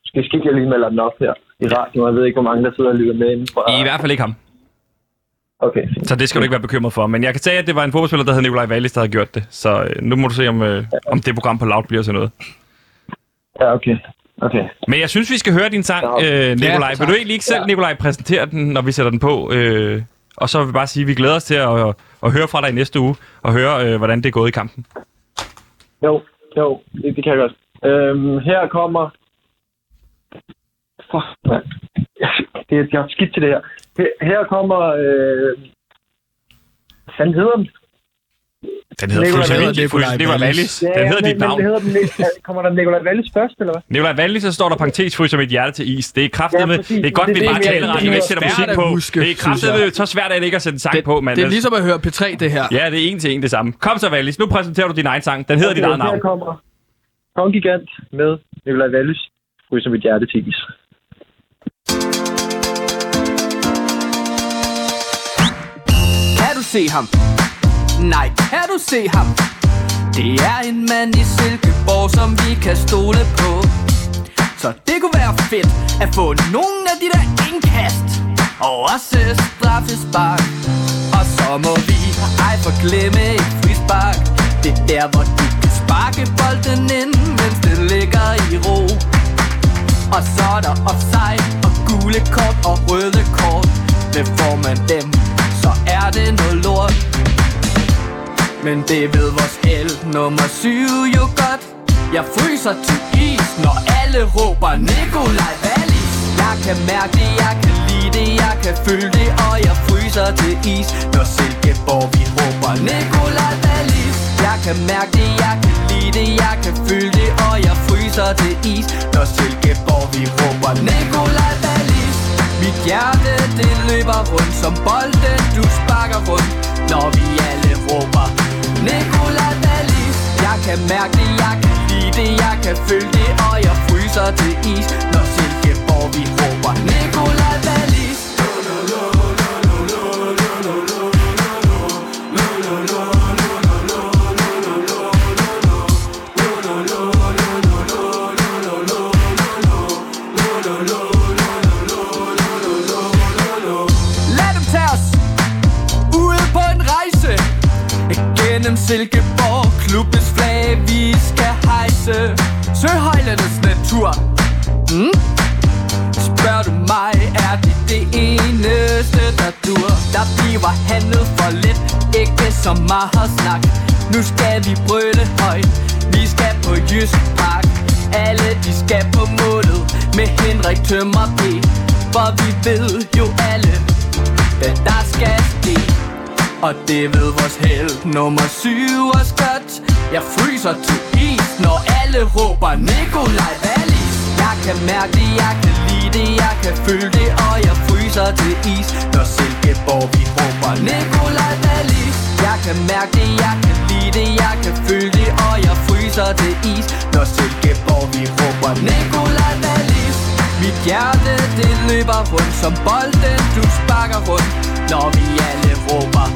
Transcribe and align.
skal 0.05 0.23
skidt, 0.25 0.45
jeg 0.45 0.53
lige 0.53 0.69
melder 0.69 0.89
den 0.89 0.99
op 0.99 1.13
her 1.19 1.33
i 1.59 1.67
radioen. 1.67 2.07
Jeg 2.07 2.15
ved 2.15 2.25
ikke, 2.25 2.35
hvor 2.35 2.49
mange 2.49 2.63
der 2.63 2.71
sidder 2.75 2.89
og 2.89 2.95
lytter 2.95 3.13
med 3.13 3.31
inden 3.31 3.47
fra... 3.53 3.79
I 3.79 3.83
hvert 3.83 3.99
fald 3.99 4.11
ikke 4.11 4.21
ham. 4.21 4.35
Okay. 5.59 5.83
Så 6.03 6.15
det 6.15 6.29
skal 6.29 6.41
du 6.41 6.43
ikke 6.43 6.51
være 6.51 6.61
bekymret 6.61 6.93
for. 6.93 7.07
Men 7.07 7.23
jeg 7.23 7.33
kan 7.33 7.41
sige, 7.41 7.57
at 7.57 7.67
det 7.67 7.75
var 7.75 7.83
en 7.83 7.91
fodboldspiller, 7.91 8.25
der 8.25 8.33
hed 8.33 8.41
Nikolaj 8.41 8.65
Wallis, 8.65 8.91
der 8.91 9.01
havde 9.01 9.11
gjort 9.11 9.35
det. 9.35 9.47
Så 9.49 9.83
øh, 9.83 10.01
nu 10.01 10.15
må 10.15 10.27
du 10.27 10.33
se, 10.33 10.47
om, 10.47 10.61
øh, 10.61 10.83
om 11.11 11.19
det 11.19 11.35
program 11.35 11.59
på 11.59 11.65
Loud 11.65 11.83
bliver 11.83 12.03
til 12.03 12.13
noget. 12.13 12.31
Ja, 13.59 13.73
okay. 13.73 13.97
Okay. 14.41 14.63
Men 14.87 14.99
jeg 14.99 15.09
synes, 15.09 15.31
vi 15.31 15.37
skal 15.37 15.53
høre 15.53 15.69
din 15.69 15.83
sang, 15.83 16.05
øh, 16.23 16.49
Nikolaj. 16.49 16.93
tak. 16.93 16.99
Vil 16.99 17.07
du 17.07 17.13
egentlig 17.13 17.33
ikke 17.33 17.45
selv, 17.45 17.65
Nikolaj, 17.65 17.95
præsentere 17.95 18.45
den, 18.45 18.67
når 18.67 18.81
vi 18.81 18.91
sætter 18.91 19.09
den 19.09 19.19
på? 19.19 19.51
Øh, 19.53 20.01
og 20.37 20.49
så 20.49 20.59
vil 20.59 20.67
vi 20.67 20.73
bare 20.73 20.87
sige, 20.87 21.03
at 21.03 21.07
vi 21.07 21.13
glæder 21.15 21.35
os 21.35 21.43
til 21.43 21.55
at, 21.55 21.79
at, 21.87 21.95
at 22.23 22.31
høre 22.31 22.47
fra 22.47 22.61
dig 22.61 22.69
i 22.69 22.73
næste 22.73 22.99
uge, 22.99 23.15
og 23.41 23.53
høre, 23.53 23.87
øh, 23.87 23.97
hvordan 23.97 24.17
det 24.17 24.25
er 24.25 24.31
gået 24.31 24.47
i 24.47 24.51
kampen. 24.51 24.85
Jo, 26.03 26.21
jo, 26.57 26.81
det, 26.93 27.15
det 27.15 27.23
kan 27.23 27.33
jeg 27.33 27.37
godt. 27.37 27.55
Øhm, 27.91 28.39
her 28.39 28.67
kommer... 28.67 29.09
Fuck, 31.11 31.27
mand. 31.49 31.63
Det, 32.69 32.75
jeg 32.93 33.01
har 33.01 33.07
skidt 33.09 33.33
til 33.33 33.41
det 33.41 33.49
her. 33.49 33.61
Her, 33.97 34.07
her 34.29 34.43
kommer... 34.53 34.79
Øh... 35.03 35.51
Hvad 37.17 37.25
hedder 37.39 37.55
den? 37.55 37.67
Den 39.01 39.11
hedder 39.11 39.25
Nikolaj 39.27 39.57
Wallis. 39.61 39.91
Fryse- 39.93 40.17
Nikolaj 40.17 40.39
Wallis. 40.47 40.73
Den 40.97 41.07
hedder 41.07 41.21
men, 41.21 41.31
dit 41.31 41.39
navn. 41.39 41.57
Men 41.57 41.65
hedder 41.67 41.79
den, 41.79 41.95
ikke- 42.03 42.23
kommer 42.47 42.61
der 42.61 42.69
Nikolaj 42.79 43.01
Wallis 43.07 43.29
først, 43.37 43.55
eller 43.59 43.73
hvad? 43.73 43.81
Nikolaj 43.89 44.15
Wallis, 44.19 44.43
så 44.43 44.51
står 44.59 44.69
der 44.69 44.75
parentes 44.83 45.15
fryser 45.17 45.37
mit 45.37 45.49
hjerte 45.49 45.71
til 45.71 45.85
is. 45.97 46.11
Det 46.13 46.25
er 46.25 46.29
kraftigt 46.29 46.59
Ja, 46.61 46.65
med. 46.65 46.77
Det 47.03 47.05
er 47.05 47.11
godt, 47.19 47.27
Det 47.27 47.35
vi 47.35 47.45
er 47.45 47.51
bare 47.51 47.61
taler 47.61 47.87
jeg- 47.87 47.95
ret, 47.95 48.01
er 48.07 48.13
ikke 48.13 48.21
sætter 48.31 48.43
musik 48.49 48.67
at 48.69 48.75
på. 48.75 48.85
huske, 48.97 49.19
Det 49.21 49.31
er 49.31 49.35
kraftigt 49.45 49.73
jeg. 49.73 49.93
så 50.01 50.05
svært 50.05 50.31
at 50.31 50.37
det 50.39 50.45
ikke 50.49 50.55
at 50.55 50.65
sætte 50.67 50.75
en 50.75 50.79
sang 50.85 50.95
Det, 50.95 51.03
på, 51.11 51.15
men 51.21 51.31
det 51.35 51.43
er 51.43 51.53
ligesom 51.57 51.73
at 51.79 51.83
høre 51.87 51.97
P3, 52.05 52.23
det 52.43 52.49
her. 52.55 52.63
Ja, 52.77 52.83
det 52.91 52.97
er 53.03 53.05
en 53.11 53.19
til 53.19 53.29
en 53.35 53.41
det 53.41 53.51
samme. 53.55 53.69
Kom 53.85 53.97
så, 53.97 54.07
Wallis. 54.15 54.39
Nu 54.39 54.45
præsenterer 54.55 54.87
du 54.87 54.93
din 55.01 55.05
egen 55.13 55.21
sang. 55.21 55.39
Den 55.49 55.59
hedder 55.59 55.73
dit 55.73 55.83
eget 55.83 55.99
navn. 55.99 56.13
Her 56.15 56.21
kommer 56.29 56.61
Kongigant 57.35 57.89
med 58.19 58.37
Nikolaj 58.65 58.87
Wallis. 58.95 59.21
Fryser 59.69 59.89
mit 59.89 60.01
hjerte 60.01 60.25
til 60.25 60.47
is. 60.49 60.59
Se 66.77 66.89
ham? 66.89 67.07
Nej, 67.99 68.31
kan 68.37 68.65
du 68.71 68.77
se 68.89 69.09
ham? 69.13 69.27
Det 70.15 70.31
er 70.53 70.59
en 70.69 70.85
mand 70.89 71.15
i 71.15 71.23
Silkeborg, 71.35 72.09
som 72.11 72.29
vi 72.41 72.51
kan 72.65 72.77
stole 72.87 73.21
på. 73.37 73.51
Så 74.61 74.69
det 74.87 74.95
kunne 75.01 75.17
være 75.21 75.33
fedt 75.51 75.71
at 76.03 76.09
få 76.15 76.25
nogle 76.57 76.83
af 76.93 76.97
de 77.01 77.07
der 77.13 77.23
indkast. 77.49 78.07
Og 78.59 78.75
også 78.93 79.19
straffespark. 79.53 80.43
Og 81.17 81.25
så 81.37 81.49
må 81.65 81.73
vi 81.89 81.99
ej 82.47 82.55
forglemme 82.67 83.23
et 83.39 83.49
frispark. 83.61 84.19
Det 84.63 84.71
er 84.71 84.85
der, 84.91 85.05
hvor 85.11 85.25
du 85.39 85.45
kan 85.61 85.71
sparke 85.81 86.23
bolden 86.39 86.83
ind, 87.01 87.13
mens 87.39 87.57
det 87.65 87.77
ligger 87.91 88.27
i 88.51 88.55
ro. 88.65 88.79
Og 90.15 90.21
så 90.35 90.45
er 90.57 90.61
der 90.67 90.75
offside 90.91 91.43
og 91.65 91.71
gule 91.87 92.19
kort 92.35 92.57
og 92.69 92.75
røde 92.89 93.23
kort. 93.39 93.69
Det 94.13 94.25
får 94.37 94.55
man 94.65 94.77
dem, 94.93 95.05
er 96.01 96.09
det 96.17 96.29
noget 96.41 96.57
lort. 96.65 96.95
Men 98.65 98.77
det 98.89 99.03
ved 99.15 99.29
vores 99.37 99.57
el 99.75 99.89
nummer 100.15 100.47
7 100.61 100.69
jo 101.15 101.23
godt. 101.41 101.61
Jeg 102.15 102.25
fryser 102.35 102.75
til 102.87 102.99
is, 103.27 103.47
når 103.63 103.75
alle 104.01 104.21
råber 104.37 104.73
Nikolaj 104.89 105.55
Wallis. 105.65 106.11
Jeg 106.43 106.55
kan 106.65 106.77
mærke 106.91 107.13
det, 107.19 107.31
jeg 107.43 107.53
kan 107.63 107.75
lide 107.87 108.09
det, 108.17 108.27
jeg 108.43 108.55
kan 108.63 108.75
føle 108.85 109.09
det 109.17 109.29
Og 109.47 109.55
jeg 109.67 109.75
fryser 109.87 110.27
til 110.39 110.53
is, 110.75 110.87
når 111.13 111.25
Silkeborg 111.35 112.07
vi 112.15 112.23
råber 112.37 112.73
Nikolaj 112.89 113.55
Wallis. 113.65 114.17
Jeg 114.45 114.57
kan 114.65 114.77
mærke 114.91 115.11
det, 115.19 115.29
jeg 115.43 115.55
kan 115.63 115.75
lide 115.89 116.11
det, 116.17 116.27
jeg 116.43 116.55
kan 116.63 116.75
føle 116.87 117.11
det 117.19 117.29
Og 117.47 117.55
jeg 117.67 117.75
fryser 117.87 118.29
til 118.41 118.53
is, 118.75 118.87
når 119.13 119.25
Silkeborg 119.35 120.05
vi 120.13 120.23
råber 120.37 120.73
Nikolaj 120.87 121.53
Wallis. 121.63 121.96
Mit 122.67 122.85
hjerte 122.85 123.35
det 123.57 123.73
løber 123.87 124.21
rundt 124.31 124.55
som 124.61 124.73
bolden 124.87 125.41
du 125.55 125.63
sparker 125.77 126.21
rundt 126.29 126.51
Når 126.91 127.05
vi 127.15 127.25
alle 127.49 127.73
råber. 127.87 128.27
Nikolaj 128.87 129.53
Dalis 129.63 130.17
Jeg 130.45 130.57
kan 130.65 130.79
mærke 130.91 131.13
det, 131.19 131.29
jeg 131.43 131.55
kan 131.63 131.77
lide 131.89 132.11
det, 132.19 132.29
jeg 132.43 132.55
kan 132.63 132.75
føle 132.87 133.09
det 133.17 133.29
Og 133.47 133.55
jeg 133.67 133.75
fryser 133.87 134.29
til 134.39 134.53
is, 134.73 134.87
det 186.87 187.03
ved 187.15 187.29
vores 187.39 187.55
held. 187.65 187.93
Nummer 188.17 188.47
syv 188.61 189.01
og 189.17 189.25
skødt 189.31 189.71
Jeg 190.15 190.23
fryser 190.35 190.75
til 190.87 190.99
is, 191.29 191.49
når 191.65 191.77
alle 191.99 192.21
råber 192.35 192.73
Nikolaj 192.89 193.55
Wallis 193.65 194.15
Jeg 194.43 194.55
kan 194.65 194.77
mærke 194.91 195.11
det, 195.17 195.29
jeg 195.43 195.53
kan 195.63 195.75
lide 195.87 196.09
det, 196.17 196.27
jeg 196.43 196.53
kan 196.63 196.75
føle 196.85 197.09
det 197.17 197.29
Og 197.47 197.55
jeg 197.67 197.75
fryser 197.87 198.29
til 198.39 198.53
is, 198.75 198.87
når 199.13 199.25
Silkeborg 199.35 200.05
vi 200.13 200.23
råber 200.37 200.73
Nikolaj 200.89 201.53
Wallis 201.65 202.17
Jeg 202.45 202.57
kan 202.65 202.77
mærke 202.91 203.11
det, 203.17 203.29
jeg 203.43 203.55
kan 203.65 203.77
lide 203.89 204.11
det, 204.17 204.27
jeg 204.43 204.55
kan 204.63 204.75
føle 204.87 205.11
det 205.19 205.29
Og 205.45 205.55
jeg 205.67 205.75
fryser 205.87 206.29
til 206.41 206.53
is, 206.73 206.87
når 207.13 207.25
Silkeborg 207.35 208.05
vi 208.13 208.23
råber 208.37 208.73
Nikolaj 208.87 209.53
Wallis 209.63 210.17
Mit 210.61 210.77
hjerte 210.87 211.33
det 211.57 211.73
løber 211.87 212.21
rundt 212.33 212.55
som 212.61 212.73
bolden. 212.85 213.39
Du 213.55 213.63
sparker 213.77 214.21
rundt 214.29 214.51
Når 214.91 215.05
vi 215.15 215.25
alle 215.49 215.73
råber 215.87 216.27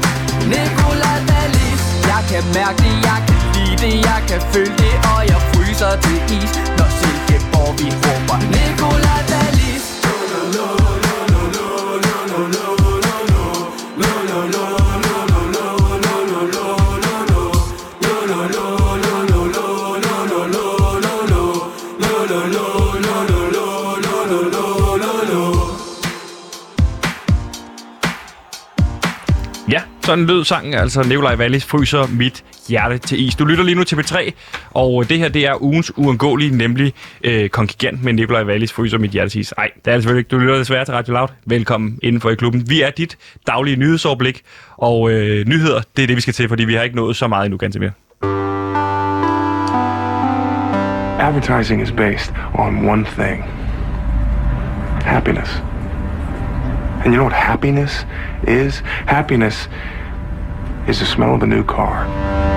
Nikola 0.50 1.12
Dalis 1.28 1.82
Jeg 2.10 2.22
kan 2.30 2.44
mærke 2.56 2.78
det, 2.82 2.94
jeg 3.08 3.20
kan 3.28 3.40
lide 3.54 3.76
det, 3.82 3.94
jeg 4.08 4.20
kan 4.28 4.40
føle 4.52 4.74
det 4.82 4.94
Og 5.12 5.20
jeg 5.30 5.40
fryser 5.50 5.94
til 6.04 6.18
is, 6.38 6.52
når 6.78 6.88
Silkeborg 6.98 7.72
vi 7.78 7.88
råber. 8.02 8.38
Nikola 8.54 9.16
Dalis 9.30 9.61
sådan 30.04 30.26
lød 30.26 30.44
sangen, 30.44 30.74
altså 30.74 31.02
Nikolaj 31.02 31.34
Wallis 31.34 31.64
fryser 31.64 32.06
mit 32.18 32.44
hjerte 32.68 32.98
til 32.98 33.26
is. 33.26 33.34
Du 33.34 33.44
lytter 33.44 33.64
lige 33.64 33.74
nu 33.74 33.84
til 33.84 33.96
P3, 33.96 34.30
og 34.70 35.08
det 35.08 35.18
her 35.18 35.28
det 35.28 35.46
er 35.46 35.62
ugens 35.62 35.92
uundgåelige, 35.98 36.56
nemlig 36.56 36.92
øh, 37.24 37.48
kongigant 37.48 38.04
med 38.04 38.12
Nikolaj 38.12 38.44
Wallis 38.44 38.72
fryser 38.72 38.98
mit 38.98 39.10
hjerte 39.10 39.30
til 39.30 39.40
is. 39.40 39.54
Nej, 39.56 39.70
det 39.84 39.90
er 39.90 39.94
det 39.94 40.02
selvfølgelig 40.02 40.20
ikke. 40.20 40.28
Du 40.28 40.38
lytter 40.38 40.58
desværre 40.58 40.84
til 40.84 40.94
Radio 40.94 41.12
Loud. 41.12 41.28
Velkommen 41.46 41.98
indenfor 42.02 42.30
i 42.30 42.34
klubben. 42.34 42.70
Vi 42.70 42.82
er 42.82 42.90
dit 42.90 43.18
daglige 43.46 43.76
nyhedsoverblik, 43.76 44.42
og 44.76 45.10
øh, 45.10 45.46
nyheder, 45.46 45.80
det 45.96 46.02
er 46.02 46.06
det, 46.06 46.16
vi 46.16 46.20
skal 46.20 46.34
til, 46.34 46.48
fordi 46.48 46.64
vi 46.64 46.74
har 46.74 46.82
ikke 46.82 46.96
nået 46.96 47.16
så 47.16 47.28
meget 47.28 47.44
endnu, 47.44 47.58
ganske 47.58 47.80
mere. 47.80 47.92
Advertising 51.20 51.82
is 51.82 51.92
based 51.92 52.34
on 52.54 52.88
one 52.88 53.04
thing 53.04 53.44
happiness. 55.04 55.71
And 57.04 57.12
you 57.12 57.18
know 57.18 57.24
what 57.24 57.32
happiness 57.32 58.04
is? 58.46 58.78
Happiness 59.06 59.66
is 60.86 61.00
the 61.00 61.06
smell 61.06 61.34
of 61.34 61.42
a 61.42 61.46
new 61.46 61.64
car. 61.64 62.51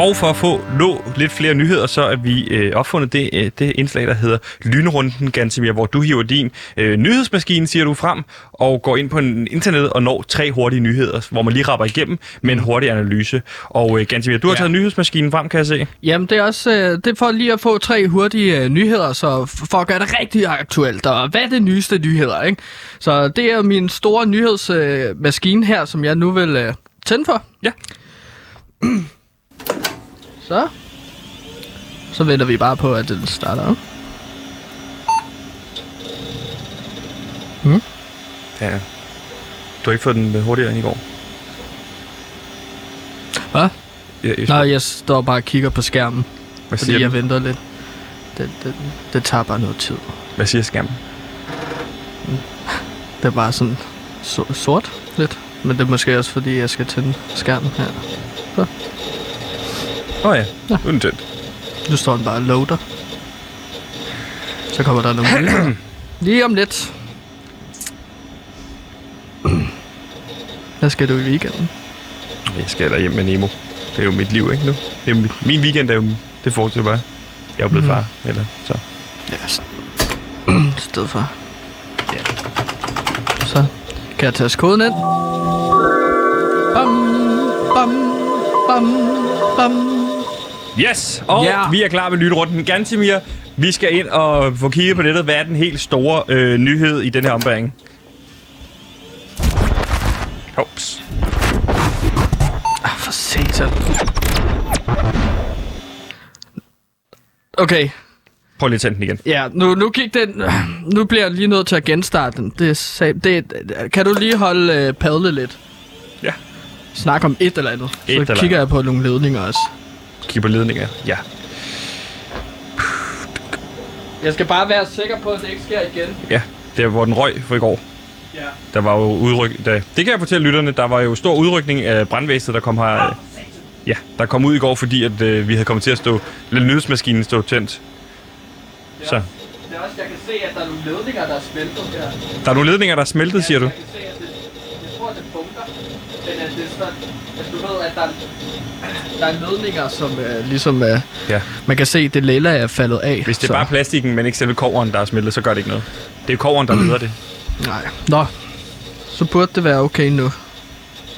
Og 0.00 0.16
for 0.16 0.26
at 0.26 0.36
få 0.36 0.60
nå 0.78 1.04
lidt 1.16 1.32
flere 1.32 1.54
nyheder, 1.54 1.86
så 1.86 2.02
er 2.02 2.16
vi 2.16 2.48
øh, 2.48 2.72
opfundet 2.72 3.12
det, 3.12 3.30
øh, 3.32 3.50
det 3.58 3.72
indslag, 3.74 4.06
der 4.06 4.14
hedder 4.14 4.38
Lynrunden, 4.64 5.30
Gansimir, 5.30 5.72
hvor 5.72 5.86
du 5.86 6.00
hiver 6.00 6.22
din 6.22 6.50
øh, 6.76 6.96
nyhedsmaskine, 6.96 7.66
siger 7.66 7.84
du 7.84 7.94
frem, 7.94 8.22
og 8.52 8.82
går 8.82 8.96
ind 8.96 9.10
på 9.10 9.18
en 9.18 9.48
internet 9.50 9.90
og 9.90 10.02
når 10.02 10.24
tre 10.28 10.52
hurtige 10.52 10.80
nyheder, 10.80 11.26
hvor 11.30 11.42
man 11.42 11.52
lige 11.54 11.64
rapper 11.68 11.86
igennem 11.86 12.18
med 12.42 12.52
en 12.52 12.58
hurtig 12.58 12.90
analyse. 12.90 13.42
Og 13.64 14.00
øh, 14.00 14.06
Gansimir, 14.06 14.38
du 14.38 14.46
har 14.46 14.54
Ja. 14.54 14.58
taget 14.58 14.70
nyhedsmaskinen 14.70 15.30
frem, 15.30 15.48
kan 15.48 15.58
jeg 15.58 15.66
se. 15.66 15.86
Jamen, 16.02 16.26
det 16.28 16.38
er 16.38 16.42
også 16.42 16.70
øh, 16.70 16.90
det 16.90 17.06
er 17.06 17.14
for 17.14 17.30
lige 17.30 17.52
at 17.52 17.60
få 17.60 17.78
tre 17.78 18.08
hurtige 18.08 18.58
øh, 18.62 18.68
nyheder, 18.68 19.12
så 19.12 19.44
for 19.70 19.78
at 19.78 19.86
gøre 19.86 19.98
det 19.98 20.18
rigtig 20.20 20.46
aktuelt. 20.46 21.06
Og 21.06 21.28
hvad 21.28 21.40
er 21.40 21.48
det 21.48 21.62
nyeste 21.62 21.98
nyheder, 21.98 22.42
ikke? 22.42 22.62
Så 22.98 23.28
det 23.28 23.52
er 23.52 23.62
min 23.62 23.88
store 23.88 24.26
nyhedsmaskine 24.26 25.62
øh, 25.62 25.68
her, 25.68 25.84
som 25.84 26.04
jeg 26.04 26.14
nu 26.14 26.30
vil 26.30 26.48
øh, 26.56 26.74
tænde 27.06 27.24
for. 27.24 27.42
Ja. 27.62 27.70
Så. 30.48 30.68
Så 32.12 32.24
venter 32.24 32.46
vi 32.46 32.56
bare 32.56 32.76
på, 32.76 32.94
at 32.94 33.08
den 33.08 33.26
starter 33.26 33.62
op. 33.66 33.76
Ja. 38.60 38.70
Du 39.84 39.84
har 39.84 39.92
ikke 39.92 40.02
fået 40.02 40.16
den 40.16 40.42
hurtigere 40.42 40.70
end 40.70 40.78
i 40.78 40.82
går? 40.82 40.98
Hvad? 43.52 43.68
Ja, 44.24 44.34
jeg, 44.38 44.46
Nå, 44.48 44.62
jeg 44.62 44.82
står 44.82 45.20
bare 45.22 45.36
og 45.36 45.44
kigger 45.44 45.70
på 45.70 45.82
skærmen, 45.82 46.24
hvad, 46.68 46.78
fordi 46.78 46.92
siger 46.92 46.98
jeg 47.00 47.10
den? 47.10 47.18
venter 47.22 47.38
lidt. 47.38 47.58
Det, 48.38 48.50
det, 48.64 48.74
det 49.12 49.24
tager 49.24 49.42
bare 49.42 49.60
noget 49.60 49.76
tid. 49.76 49.96
hvad 50.36 50.46
siger 50.46 50.62
skærmen? 50.62 50.92
Det 53.22 53.26
er 53.26 53.30
bare 53.30 53.52
sådan 53.52 53.78
so- 54.22 54.52
sort 54.52 54.92
lidt. 55.16 55.38
Men 55.62 55.78
det 55.78 55.84
er 55.84 55.88
måske 55.88 56.18
også, 56.18 56.30
fordi 56.30 56.56
jeg 56.58 56.70
skal 56.70 56.86
tænde 56.86 57.14
skærmen 57.34 57.70
her. 57.76 57.86
Åh 60.24 60.30
oh, 60.30 60.36
ja, 60.36 60.44
Ja. 60.70 60.76
nu 60.82 60.88
er 60.88 60.90
den 60.90 61.00
tændt. 61.00 61.24
Nu 61.90 61.96
står 61.96 62.16
den 62.16 62.24
bare 62.24 62.34
og 62.36 62.42
loader. 62.42 62.76
Så 64.72 64.82
kommer 64.82 65.02
der 65.02 65.12
nogle 65.12 65.40
nyheder. 65.42 65.72
Lige 66.20 66.44
om 66.44 66.54
lidt. 66.54 66.92
Hvad 70.80 70.90
skal 70.90 71.08
du 71.08 71.14
i 71.14 71.22
weekenden? 71.22 71.70
Jeg 72.58 72.64
skal 72.66 73.00
hjem 73.00 73.12
med 73.12 73.24
Nemo. 73.24 73.46
Det 73.96 73.98
er 73.98 74.04
jo 74.04 74.10
mit 74.10 74.32
liv, 74.32 74.52
ikke 74.52 74.66
nu? 74.66 74.72
Det 74.72 75.10
er 75.10 75.14
jo 75.14 75.20
mit, 75.20 75.46
min 75.46 75.60
weekend 75.60 75.90
er 75.90 75.94
jo... 75.94 76.04
Det 76.44 76.52
fortsætter 76.52 76.90
bare. 76.90 77.00
Jeg 77.58 77.64
er 77.64 77.68
blevet 77.68 77.84
Mhm. 77.86 77.94
far, 77.94 78.04
eller 78.24 78.44
så. 78.66 78.74
Ja, 79.32 79.36
sted 80.78 81.06
for. 81.06 81.30
Ja. 82.12 82.18
Så 83.46 83.64
kan 84.18 84.24
jeg 84.26 84.34
tage 84.34 84.50
koden 84.58 84.80
ind. 84.80 84.94
Bam, 86.74 86.88
bam, 87.74 87.90
bam, 88.68 88.84
bam. 89.56 90.09
Yes, 90.80 91.24
og 91.28 91.44
yeah. 91.44 91.72
vi 91.72 91.82
er 91.82 91.88
klar 91.88 92.08
med 92.08 92.18
lytterunden. 92.18 92.64
Gansimir, 92.64 93.18
vi 93.56 93.72
skal 93.72 93.94
ind 93.94 94.08
og 94.08 94.56
få 94.58 94.68
kigget 94.68 94.96
på 94.96 95.02
nettet. 95.02 95.24
Hvad 95.24 95.34
er 95.34 95.42
den 95.42 95.56
helt 95.56 95.80
store 95.80 96.22
øh, 96.28 96.58
nyhed 96.58 97.00
i 97.00 97.08
den 97.08 97.24
her 97.24 97.32
ombæring? 97.32 97.74
Hops. 100.56 101.02
Ah, 102.84 102.96
for 102.98 103.12
satan. 103.12 103.68
Okay, 107.58 107.88
Prøv 108.58 108.68
lige 108.68 108.74
at 108.74 108.80
tænde 108.80 108.94
den 108.94 109.02
igen. 109.02 109.18
ja, 109.26 109.48
nu, 109.52 109.74
nu 109.74 109.90
gik 109.90 110.14
den... 110.14 110.42
Nu 110.94 111.04
bliver 111.04 111.22
jeg 111.24 111.30
lige 111.30 111.46
nødt 111.46 111.66
til 111.66 111.76
at 111.76 111.84
genstarte 111.84 112.36
den. 112.36 112.52
Det, 112.58 112.98
er 113.00 113.12
det, 113.12 113.52
kan 113.92 114.04
du 114.04 114.14
lige 114.18 114.36
holde 114.36 114.74
øh, 114.74 114.92
padle 114.92 115.32
lidt? 115.32 115.58
Ja. 116.22 116.32
Snak 116.94 117.24
om 117.24 117.36
et 117.40 117.58
eller 117.58 117.70
andet. 117.70 117.84
Et 117.84 117.98
Så 118.06 118.12
eller 118.12 118.34
kigger 118.34 118.58
jeg 118.58 118.68
på 118.68 118.82
nogle 118.82 119.02
ledninger 119.02 119.40
også. 119.40 119.58
Kig 120.30 120.42
på 120.42 120.48
ledninger. 120.48 120.86
Ja. 121.06 121.16
Jeg 124.24 124.32
skal 124.34 124.46
bare 124.46 124.68
være 124.68 124.86
sikker 124.86 125.20
på, 125.20 125.30
at 125.30 125.40
det 125.40 125.48
ikke 125.50 125.62
sker 125.62 125.80
igen. 125.80 126.16
Ja, 126.30 126.42
det 126.76 126.84
er 126.84 126.88
hvor 126.88 127.04
den 127.04 127.14
røg 127.14 127.42
for 127.42 127.54
i 127.54 127.58
går. 127.58 127.80
Ja. 128.34 128.40
Der 128.74 128.80
var 128.80 128.94
jo 128.94 129.02
udryk... 129.02 129.64
Der, 129.64 129.72
det 129.72 130.04
kan 130.04 130.08
jeg 130.08 130.18
fortælle 130.18 130.46
lytterne. 130.46 130.70
Der 130.70 130.84
var 130.84 131.00
jo 131.00 131.14
stor 131.14 131.34
udrykning 131.34 131.80
af 131.80 132.08
brandvæsenet, 132.08 132.54
der 132.54 132.60
kom 132.60 132.78
her... 132.78 133.06
Øh, 133.06 133.12
ja, 133.86 133.94
der 134.18 134.26
kom 134.26 134.44
ud 134.44 134.54
i 134.54 134.58
går, 134.58 134.74
fordi 134.74 135.04
at, 135.04 135.20
øh, 135.20 135.48
vi 135.48 135.52
havde 135.52 135.64
kommet 135.64 135.82
til 135.82 135.90
at 135.90 135.98
stå... 135.98 136.20
Lade 136.50 136.64
nyhedsmaskinen 136.64 137.24
stå 137.24 137.42
tændt. 137.42 137.80
Så. 139.04 139.14
Det 139.70 139.76
er 139.76 139.80
også, 139.80 139.94
jeg 139.98 140.06
kan 140.06 140.16
se, 140.26 140.32
at 140.44 140.54
der 140.54 140.60
er 140.60 140.66
nogle 140.66 140.82
ledninger, 140.84 141.26
der 141.26 141.34
er 141.34 141.40
smeltet 141.52 141.84
her. 141.84 142.10
Der 142.44 142.50
er 142.50 142.54
nogle 142.54 142.70
ledninger, 142.70 142.94
der 142.94 143.02
er 143.02 143.06
smeltet, 143.06 143.44
siger 143.44 143.58
du? 143.58 143.64
Jeg 143.64 143.74
kan 143.74 143.84
se, 143.92 144.06
at 144.06 144.18
det, 144.18 144.28
jeg 144.82 144.90
tror, 144.98 145.08
at 145.08 145.16
det 145.16 145.24
funker. 145.32 145.64
Men 146.26 146.40
at 146.44 146.50
det 146.56 146.64
er 146.64 146.68
sådan, 146.78 146.94
at 147.40 147.46
du 147.52 147.56
ved, 147.66 147.76
at 147.86 147.92
der 147.94 148.02
er, 148.02 148.12
der 149.20 149.26
er 149.26 149.50
ledninger, 149.50 149.88
som 149.88 150.18
øh, 150.18 150.48
ligesom... 150.48 150.82
Øh, 150.82 151.00
Ja. 151.28 151.40
man 151.66 151.76
kan 151.76 151.86
se, 151.86 151.98
at 151.98 152.14
det 152.14 152.24
lilla 152.24 152.50
er 152.56 152.66
faldet 152.66 152.98
af. 152.98 153.22
Hvis 153.24 153.38
det 153.38 153.44
er 153.44 153.46
så- 153.46 153.52
bare 153.52 153.66
plastikken, 153.66 154.14
men 154.14 154.26
ikke 154.26 154.38
selve 154.38 154.54
koveren, 154.54 154.92
der 154.92 154.98
er 154.98 155.04
smeltet, 155.04 155.34
så 155.34 155.40
gør 155.40 155.50
det 155.50 155.58
ikke 155.58 155.68
noget. 155.68 155.84
Det 156.26 156.32
er 156.32 156.36
koveren, 156.36 156.68
der 156.68 156.74
leder 156.74 156.98
det. 156.98 157.10
Nej. 157.66 157.88
Nå, 158.08 158.26
så 159.08 159.24
burde 159.24 159.52
det 159.54 159.64
være 159.64 159.78
okay 159.78 160.08
nu. 160.10 160.32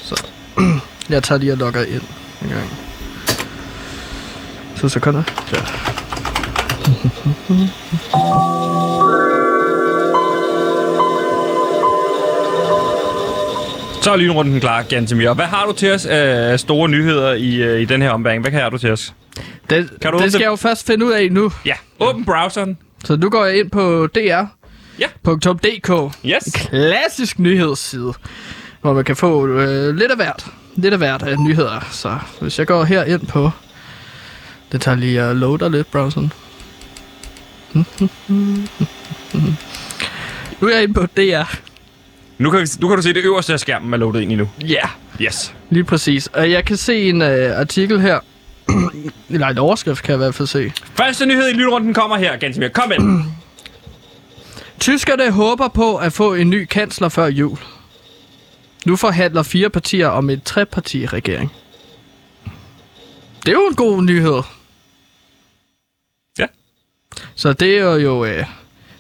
Så 0.03 0.23
jeg 1.11 1.23
tager 1.23 1.39
lige 1.39 1.53
og 1.53 1.59
logger 1.59 1.83
ind 1.85 2.03
en 2.43 2.49
gang. 2.49 2.79
To 4.81 4.89
sekunder. 4.89 5.23
Ja. 5.53 5.59
Så 14.03 14.13
er 14.13 14.17
lynrunden 14.17 14.61
klar, 14.61 14.83
Gantemir. 14.83 15.35
Hvad 15.35 15.45
har 15.45 15.67
du 15.67 15.73
til 15.73 15.93
os 15.93 16.07
af 16.07 16.61
store 16.61 16.89
nyheder 16.89 17.33
i, 17.33 17.55
øh, 17.63 17.81
i 17.81 17.85
den 17.85 18.03
her 18.03 18.11
ombæring? 18.11 18.43
Hvad 18.43 18.51
kan 18.53 18.71
du 18.71 18.79
til 18.79 18.91
os? 18.93 19.15
Det, 19.71 19.91
Kan 20.01 20.13
du 20.13 20.19
det 20.19 20.33
skal 20.33 20.41
jeg 20.43 20.51
jo 20.51 20.57
først 20.57 20.87
finde 20.87 21.07
ud 21.07 21.13
af 21.13 21.29
nu. 21.33 21.53
Ja, 21.67 21.75
åbn 22.01 22.25
browseren. 22.25 22.79
Så 23.05 23.17
nu 23.17 23.31
går 23.31 23.45
jeg 23.45 23.59
ind 23.59 23.71
på 23.71 24.07
dr. 24.07 24.19
Ja. 24.99 25.07
Yes. 26.27 26.53
Klassisk 26.55 27.39
nyhedsside, 27.39 28.13
hvor 28.81 28.93
man 28.93 29.05
kan 29.05 29.17
få 29.17 29.47
øh, 29.47 29.97
lidt 29.97 30.11
af 30.11 30.17
hvert. 30.17 30.47
Lidt 30.77 30.93
af 30.93 30.99
hvert 30.99 31.23
af 31.23 31.39
nyheder. 31.39 31.89
Så 31.91 32.19
hvis 32.41 32.59
jeg 32.59 32.67
går 32.67 32.85
her 32.85 33.05
ind 33.05 33.27
på... 33.27 33.51
Det 34.73 34.81
tager 34.81 34.97
lige 34.97 35.21
at 35.23 35.37
loader 35.37 35.69
lidt, 35.69 35.91
browseren. 35.91 36.33
Nu 40.61 40.69
er 40.69 40.75
jeg 40.75 40.83
inde 40.83 40.95
på 40.95 41.07
DR. 41.07 41.72
Nu 42.43 42.51
kan, 42.51 42.61
vi, 42.61 42.66
nu 42.80 42.88
kan 42.88 42.97
du 42.97 43.03
se 43.03 43.12
det 43.12 43.24
øverste 43.24 43.53
af 43.53 43.61
skærmen 43.61 43.93
er 43.95 43.97
loadet 43.99 44.20
ind 44.22 44.32
i 44.32 44.34
nu. 44.34 44.49
Ja, 44.61 44.66
yeah, 44.74 44.88
Yes. 45.20 45.55
lige 45.70 45.84
præcis. 45.84 46.26
Og 46.26 46.51
jeg 46.51 46.64
kan 46.64 46.76
se 46.76 47.09
en 47.09 47.22
øh, 47.22 47.59
artikel 47.59 48.01
her. 48.01 48.20
Eller 49.30 49.47
en 49.49 49.59
overskrift 49.59 50.03
kan 50.03 50.11
jeg 50.11 50.16
i 50.16 50.24
hvert 50.24 50.34
fald 50.34 50.49
se. 50.49 50.72
Første 50.95 51.26
nyhed 51.26 51.49
i 51.49 51.53
lynrunden 51.53 51.95
kommer 51.95 52.16
her, 52.16 52.36
Gantemir. 52.36 52.68
Kom 52.68 52.93
ind. 52.93 53.24
Tyskerne 54.80 55.30
håber 55.30 55.68
på 55.68 55.97
at 55.97 56.12
få 56.12 56.34
en 56.34 56.51
ny 56.51 56.64
kansler 56.64 57.09
før 57.09 57.26
jul. 57.26 57.59
Nu 58.86 58.97
forhandler 58.97 59.43
fire 59.43 59.70
partier 59.70 60.09
om 60.09 60.30
en 60.30 60.40
trepartiregering. 60.40 61.53
Det 63.47 63.49
er 63.49 63.53
jo 63.53 63.66
en 63.70 63.74
god 63.74 64.03
nyhed. 64.03 64.43
Ja. 66.38 66.47
Så 67.34 67.53
det 67.53 67.78
er 67.78 67.95
jo, 67.95 68.24
øh, 68.24 68.45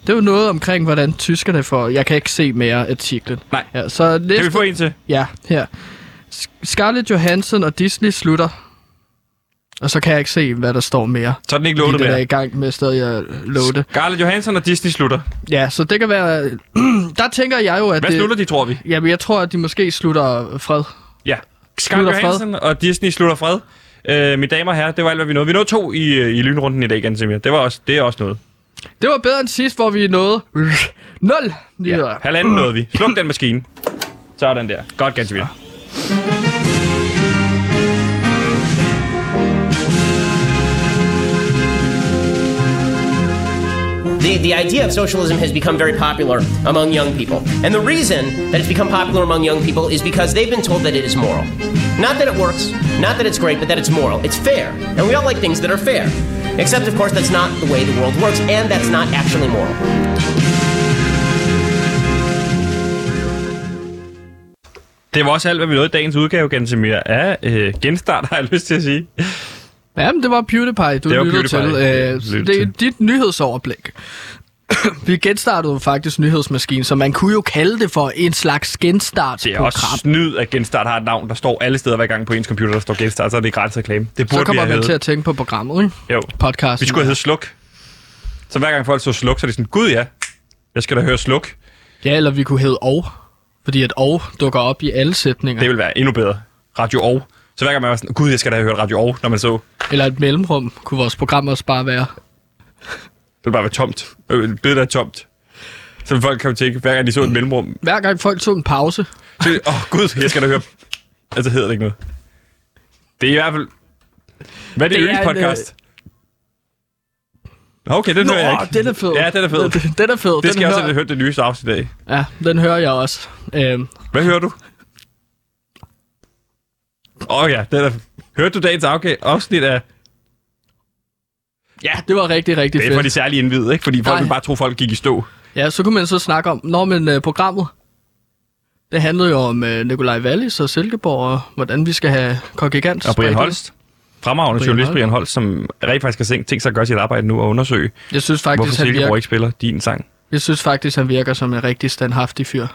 det 0.02 0.08
er 0.08 0.14
jo 0.14 0.20
noget 0.20 0.48
omkring, 0.48 0.84
hvordan 0.84 1.12
tyskerne 1.12 1.62
får... 1.62 1.88
Jeg 1.88 2.06
kan 2.06 2.16
ikke 2.16 2.30
se 2.32 2.52
mere 2.52 2.90
artiklen. 2.90 3.38
Nej. 3.52 3.64
Ja, 3.74 3.88
så 3.88 4.18
næste, 4.18 4.36
Kan 4.36 4.44
vi 4.44 4.50
få 4.50 4.60
en 4.60 4.74
til? 4.74 4.92
Ja, 5.08 5.26
her. 5.48 5.66
Scarlett 6.62 7.10
Johansson 7.10 7.64
og 7.64 7.78
Disney 7.78 8.10
slutter. 8.10 8.68
Og 9.80 9.90
så 9.90 10.00
kan 10.00 10.10
jeg 10.12 10.18
ikke 10.18 10.30
se, 10.30 10.54
hvad 10.54 10.74
der 10.74 10.80
står 10.80 11.06
mere. 11.06 11.34
Så 11.48 11.56
er 11.56 11.58
den 11.58 11.66
ikke 11.66 11.78
loadet 11.78 11.98
den 11.98 12.06
er 12.06 12.10
mere. 12.10 12.22
i 12.22 12.24
gang 12.24 12.58
med 12.58 12.72
stadig 12.72 13.02
at 13.16 13.24
loade. 13.44 13.84
Scarlett 13.90 14.20
Johansson 14.20 14.56
og 14.56 14.66
Disney 14.66 14.90
slutter. 14.90 15.20
Ja, 15.50 15.70
så 15.70 15.84
det 15.84 16.00
kan 16.00 16.08
være... 16.08 16.42
der 17.18 17.28
tænker 17.32 17.58
jeg 17.58 17.78
jo, 17.78 17.88
at 17.88 18.02
Hvad 18.02 18.10
det... 18.10 18.18
slutter 18.18 18.36
de, 18.36 18.44
tror 18.44 18.64
vi? 18.64 18.78
Jamen, 18.86 19.10
jeg 19.10 19.20
tror, 19.20 19.40
at 19.40 19.52
de 19.52 19.58
måske 19.58 19.90
slutter 19.90 20.58
fred. 20.58 20.82
Ja. 21.26 21.36
Scarlett 21.78 22.08
Slutter 22.08 22.12
fred. 22.12 22.22
Johansson 22.22 22.54
og 22.54 22.82
Disney 22.82 23.10
slutter 23.10 23.36
fred. 23.36 23.58
Øh, 24.08 24.38
mine 24.38 24.46
damer 24.46 24.72
og 24.72 24.76
herrer, 24.76 24.92
det 24.92 25.04
var 25.04 25.10
alt, 25.10 25.18
hvad 25.18 25.26
vi 25.26 25.32
nåede. 25.32 25.46
Vi 25.46 25.52
nåede 25.52 25.68
to 25.68 25.92
i, 25.92 26.14
øh, 26.14 26.36
i 26.36 26.42
lynrunden 26.42 26.82
i 26.82 26.86
dag, 26.86 27.02
Gantemir. 27.02 27.38
Det, 27.38 27.52
var 27.52 27.58
også, 27.58 27.80
det 27.86 27.98
er 27.98 28.02
også 28.02 28.22
noget. 28.22 28.38
Det 29.02 29.08
var 29.10 29.18
bedre 29.18 29.40
end 29.40 29.48
sidst, 29.48 29.76
hvor 29.76 29.90
vi 29.90 30.08
nåede 30.08 30.40
0 31.20 31.54
nyheder. 31.78 32.08
Ja. 32.10 32.16
Halvanden 32.22 32.54
nåede 32.54 32.74
vi. 32.74 32.88
Sluk 32.94 33.16
den 33.16 33.26
maskine. 33.26 33.62
Sådan 34.36 34.70
er 34.70 34.74
der. 34.76 34.82
Godt, 34.96 35.14
Gantemir. 35.14 35.46
The, 44.22 44.38
the 44.38 44.54
idea 44.54 44.84
of 44.86 44.92
socialism 44.92 45.36
has 45.38 45.50
become 45.52 45.76
very 45.76 45.98
popular 45.98 46.38
among 46.64 46.92
young 46.92 47.16
people. 47.16 47.38
And 47.64 47.74
the 47.74 47.80
reason 47.80 48.50
that 48.52 48.60
it's 48.60 48.68
become 48.68 48.88
popular 48.88 49.24
among 49.24 49.42
young 49.42 49.60
people 49.64 49.88
is 49.88 50.00
because 50.00 50.32
they've 50.32 50.50
been 50.50 50.62
told 50.62 50.82
that 50.82 50.94
it 50.94 51.04
is 51.04 51.16
moral. 51.16 51.44
Not 51.98 52.18
that 52.18 52.28
it 52.28 52.36
works, 52.36 52.70
not 53.00 53.16
that 53.16 53.26
it's 53.26 53.38
great, 53.38 53.58
but 53.58 53.66
that 53.68 53.78
it's 53.78 53.90
moral. 53.90 54.24
It's 54.24 54.36
fair. 54.38 54.70
And 54.96 55.08
we 55.08 55.14
all 55.14 55.24
like 55.24 55.38
things 55.38 55.60
that 55.60 55.70
are 55.72 55.76
fair. 55.76 56.06
Except, 56.58 56.86
of 56.88 56.94
course, 56.96 57.12
that's 57.12 57.30
not 57.32 57.48
the 57.62 57.72
way 57.72 57.84
the 57.84 58.00
world 58.00 58.14
works, 58.22 58.40
and 58.40 58.70
that's 58.70 58.90
not 58.90 59.06
actually 59.20 59.48
moral. 59.48 59.74
Det 65.14 65.24
var 65.24 65.30
også 65.30 65.48
alt, 65.48 65.58
hvad 65.58 65.66
vi 65.66 65.74
nåede 65.74 65.86
i 65.86 65.90
dagens 65.90 66.16
udgave, 66.16 66.48
Gantemir, 66.48 66.96
af 67.06 67.38
øh, 67.42 67.74
genstart, 67.82 68.24
har 68.30 68.36
jeg 68.36 68.48
lyst 68.52 68.66
til 68.66 68.74
at 68.74 68.82
sige. 68.82 69.06
Jamen, 69.98 70.22
det 70.22 70.30
var 70.30 70.42
PewDiePie, 70.48 70.98
du 70.98 71.08
Det 71.10 71.18
var 71.18 71.24
lyttede 71.24 71.48
til. 71.48 71.56
PewDiePie, 71.56 71.88
Øh, 71.92 71.96
jeg 71.98 72.14
lyttede 72.14 72.44
det 72.46 72.62
er 72.62 72.64
til. 72.66 72.80
dit 72.80 73.00
nyhedsoverblik. 73.00 73.90
vi 75.06 75.16
genstartede 75.16 75.80
faktisk 75.80 76.18
nyhedsmaskinen, 76.18 76.84
så 76.84 76.94
man 76.94 77.12
kunne 77.12 77.32
jo 77.32 77.40
kalde 77.40 77.78
det 77.78 77.90
for 77.90 78.12
en 78.14 78.32
slags 78.32 78.76
Det 78.76 79.46
er 79.46 79.58
også 79.58 79.86
snyd, 79.98 80.36
at 80.36 80.50
Genstart 80.50 80.86
har 80.86 80.96
et 80.96 81.04
navn, 81.04 81.28
der 81.28 81.34
står 81.34 81.58
alle 81.60 81.78
steder 81.78 81.96
hver 81.96 82.06
gang 82.06 82.26
på 82.26 82.32
ens 82.32 82.46
computer, 82.46 82.72
der 82.72 82.80
står 82.80 82.94
Genstart, 82.98 83.30
så 83.30 83.36
er 83.36 83.40
det 83.40 83.52
gratis 83.52 83.76
reklame. 83.76 84.06
Det 84.16 84.28
burde 84.28 84.40
Så 84.40 84.44
kommer 84.44 84.64
vi 84.64 84.72
man 84.72 84.82
til 84.82 84.92
at 84.92 85.00
tænke 85.00 85.22
på 85.22 85.32
programmet, 85.32 85.84
ikke? 85.84 85.96
Jo. 86.10 86.22
Podcasten. 86.38 86.84
Vi 86.84 86.88
skulle 86.88 87.02
have 87.02 87.06
heddet 87.06 87.18
Sluk. 87.18 87.52
Så 88.48 88.58
hver 88.58 88.70
gang 88.70 88.86
folk 88.86 89.02
så 89.02 89.12
Sluk, 89.12 89.40
så 89.40 89.46
er 89.46 89.48
de 89.48 89.52
sådan, 89.52 89.64
gud 89.64 89.90
ja, 89.90 90.04
jeg 90.74 90.82
skal 90.82 90.96
da 90.96 91.02
høre 91.02 91.18
Sluk. 91.18 91.48
Ja, 92.04 92.16
eller 92.16 92.30
vi 92.30 92.42
kunne 92.42 92.60
hedde 92.60 92.78
Og. 92.78 93.04
Fordi 93.64 93.82
at 93.82 93.92
Og 93.96 94.22
dukker 94.40 94.60
op 94.60 94.82
i 94.82 94.90
alle 94.90 95.14
sætninger. 95.14 95.60
Det 95.60 95.70
vil 95.70 95.78
være 95.78 95.98
endnu 95.98 96.12
bedre. 96.12 96.40
Radio 96.78 97.02
Og. 97.02 97.22
Så 97.56 97.64
hver 97.64 97.72
gang 97.72 97.82
man 97.82 97.90
var 97.90 97.96
sådan, 97.96 98.14
gud, 98.14 98.30
jeg 98.30 98.40
skal 98.40 98.52
da 98.52 98.56
have 98.56 98.68
hørt 98.68 98.78
Radio 98.78 99.00
Og, 99.00 99.16
når 99.22 99.28
man 99.28 99.38
så. 99.38 99.58
Eller 99.92 100.06
et 100.06 100.20
mellemrum 100.20 100.72
kunne 100.84 100.98
vores 100.98 101.16
program 101.16 101.48
også 101.48 101.64
bare 101.64 101.86
være. 101.86 102.06
Det 103.42 103.46
vil 103.46 103.52
bare 103.52 103.62
være 103.62 103.70
tomt. 103.70 104.14
Øh, 104.30 104.56
Billedet 104.56 104.82
er 104.82 104.86
tomt. 104.86 105.26
Så 106.04 106.20
folk 106.20 106.40
kan 106.40 106.50
jo 106.50 106.56
tænke, 106.56 106.78
hver 106.78 106.94
gang 106.94 107.06
de 107.06 107.12
så 107.12 107.22
et 107.22 107.30
mellemrum, 107.32 107.76
Hver 107.82 108.00
gang 108.00 108.20
folk 108.20 108.40
tog 108.40 108.56
en 108.56 108.62
pause, 108.62 109.06
åh 109.40 109.46
oh, 109.66 109.74
gud, 109.90 110.08
jeg 110.22 110.30
skal 110.30 110.42
da 110.42 110.46
høre. 110.46 110.60
Altså 111.36 111.50
hedder 111.50 111.66
det 111.66 111.72
ikke 111.72 111.82
noget. 111.84 111.94
Det 113.20 113.26
er 113.28 113.32
i 113.32 113.34
hvert 113.34 113.52
fald... 113.52 113.68
Hvad 114.76 114.86
er 114.86 114.88
det, 114.88 114.98
Det 114.98 115.08
det 115.08 115.14
er 115.14 115.20
en, 115.20 115.26
podcast? 115.26 115.74
Nå, 117.86 117.94
Okay, 117.94 118.14
den 118.14 118.26
Nå, 118.26 118.32
hører 118.32 118.44
jeg 118.44 118.58
ikke. 118.62 118.78
den 118.78 118.86
er 118.86 118.92
fed. 118.92 119.12
Ja, 119.12 119.30
den 119.30 119.44
er 119.44 119.48
fed. 119.48 119.70
Den, 119.70 119.94
den 119.98 120.10
er 120.10 120.16
fed. 120.16 120.34
Det 120.34 120.42
den 120.42 120.52
skal 120.52 120.60
jeg 120.60 120.68
også 120.68 120.80
hører, 120.80 120.86
have 120.86 120.94
hørt 120.94 121.08
det 121.08 121.18
nyeste 121.18 121.42
afsnit 121.42 121.74
af. 121.76 121.88
Ja, 122.08 122.24
den 122.44 122.58
hører 122.58 122.76
jeg 122.78 122.90
også. 122.90 123.28
Øhm, 123.54 123.88
Hvad 124.12 124.24
hører 124.24 124.38
du? 124.38 124.52
Åh 127.30 127.42
oh, 127.44 127.50
ja, 127.50 127.64
den 127.72 127.84
er... 127.84 127.90
Hørte 128.36 128.60
du 128.60 128.66
dagens 128.66 128.84
afsnit 129.22 129.64
af... 129.64 129.80
ja, 131.84 131.90
det 132.08 132.16
var 132.16 132.30
rigtig, 132.30 132.56
rigtig 132.56 132.80
Det 132.80 132.86
er 132.86 132.92
for 132.92 132.98
fedt. 132.98 133.04
de 133.04 133.10
særlige 133.10 133.42
indvidede, 133.42 133.72
ikke? 133.72 133.82
Fordi 133.84 134.02
folk 134.02 134.20
Nej. 134.20 134.28
bare 134.28 134.40
tro, 134.40 134.56
folk 134.56 134.76
gik 134.76 134.90
i 134.92 134.94
stå. 134.94 135.24
Ja, 135.56 135.70
så 135.70 135.82
kunne 135.82 135.94
man 135.94 136.06
så 136.06 136.18
snakke 136.18 136.50
om, 136.50 136.60
når 136.64 136.84
men 136.84 137.08
uh, 137.08 137.18
programmet, 137.20 137.66
det 138.92 139.02
handlede 139.02 139.30
jo 139.30 139.38
om 139.38 139.62
uh, 139.62 139.68
Nikolaj 139.68 140.18
Wallis 140.20 140.60
og 140.60 140.70
Silkeborg, 140.70 141.28
og 141.32 141.40
hvordan 141.54 141.86
vi 141.86 141.92
skal 141.92 142.10
have 142.10 142.38
kongigant. 142.56 143.06
Og 143.08 143.16
Brian 143.16 143.34
Holst. 143.34 143.72
Fremragende 144.20 144.58
Brian 144.58 144.66
journalist 144.68 144.86
Holst. 144.88 144.94
Brian 144.94 145.08
Holst, 145.10 145.32
som 145.32 145.66
rigtig 145.82 146.02
faktisk 146.02 146.30
har 146.30 146.44
tænkt- 146.44 146.62
sig 146.62 146.70
at 146.70 146.74
gøre 146.74 146.86
sit 146.86 146.96
arbejde 146.96 147.26
nu 147.26 147.40
og 147.40 147.48
undersøge, 147.48 147.90
Jeg 148.12 148.22
synes 148.22 148.42
hvorfor 148.42 148.56
faktisk, 148.56 148.78
han 148.78 148.86
Silkeborg 148.86 149.04
virker, 149.06 149.16
ikke 149.16 149.24
spiller 149.24 149.50
din 149.60 149.80
sang. 149.80 150.06
jeg 150.32 150.40
synes 150.42 150.62
faktisk, 150.62 150.96
han 150.96 151.08
virker 151.08 151.32
som 151.34 151.54
en 151.54 151.64
rigtig 151.64 151.90
standhaftig 151.90 152.46
fyr. 152.46 152.66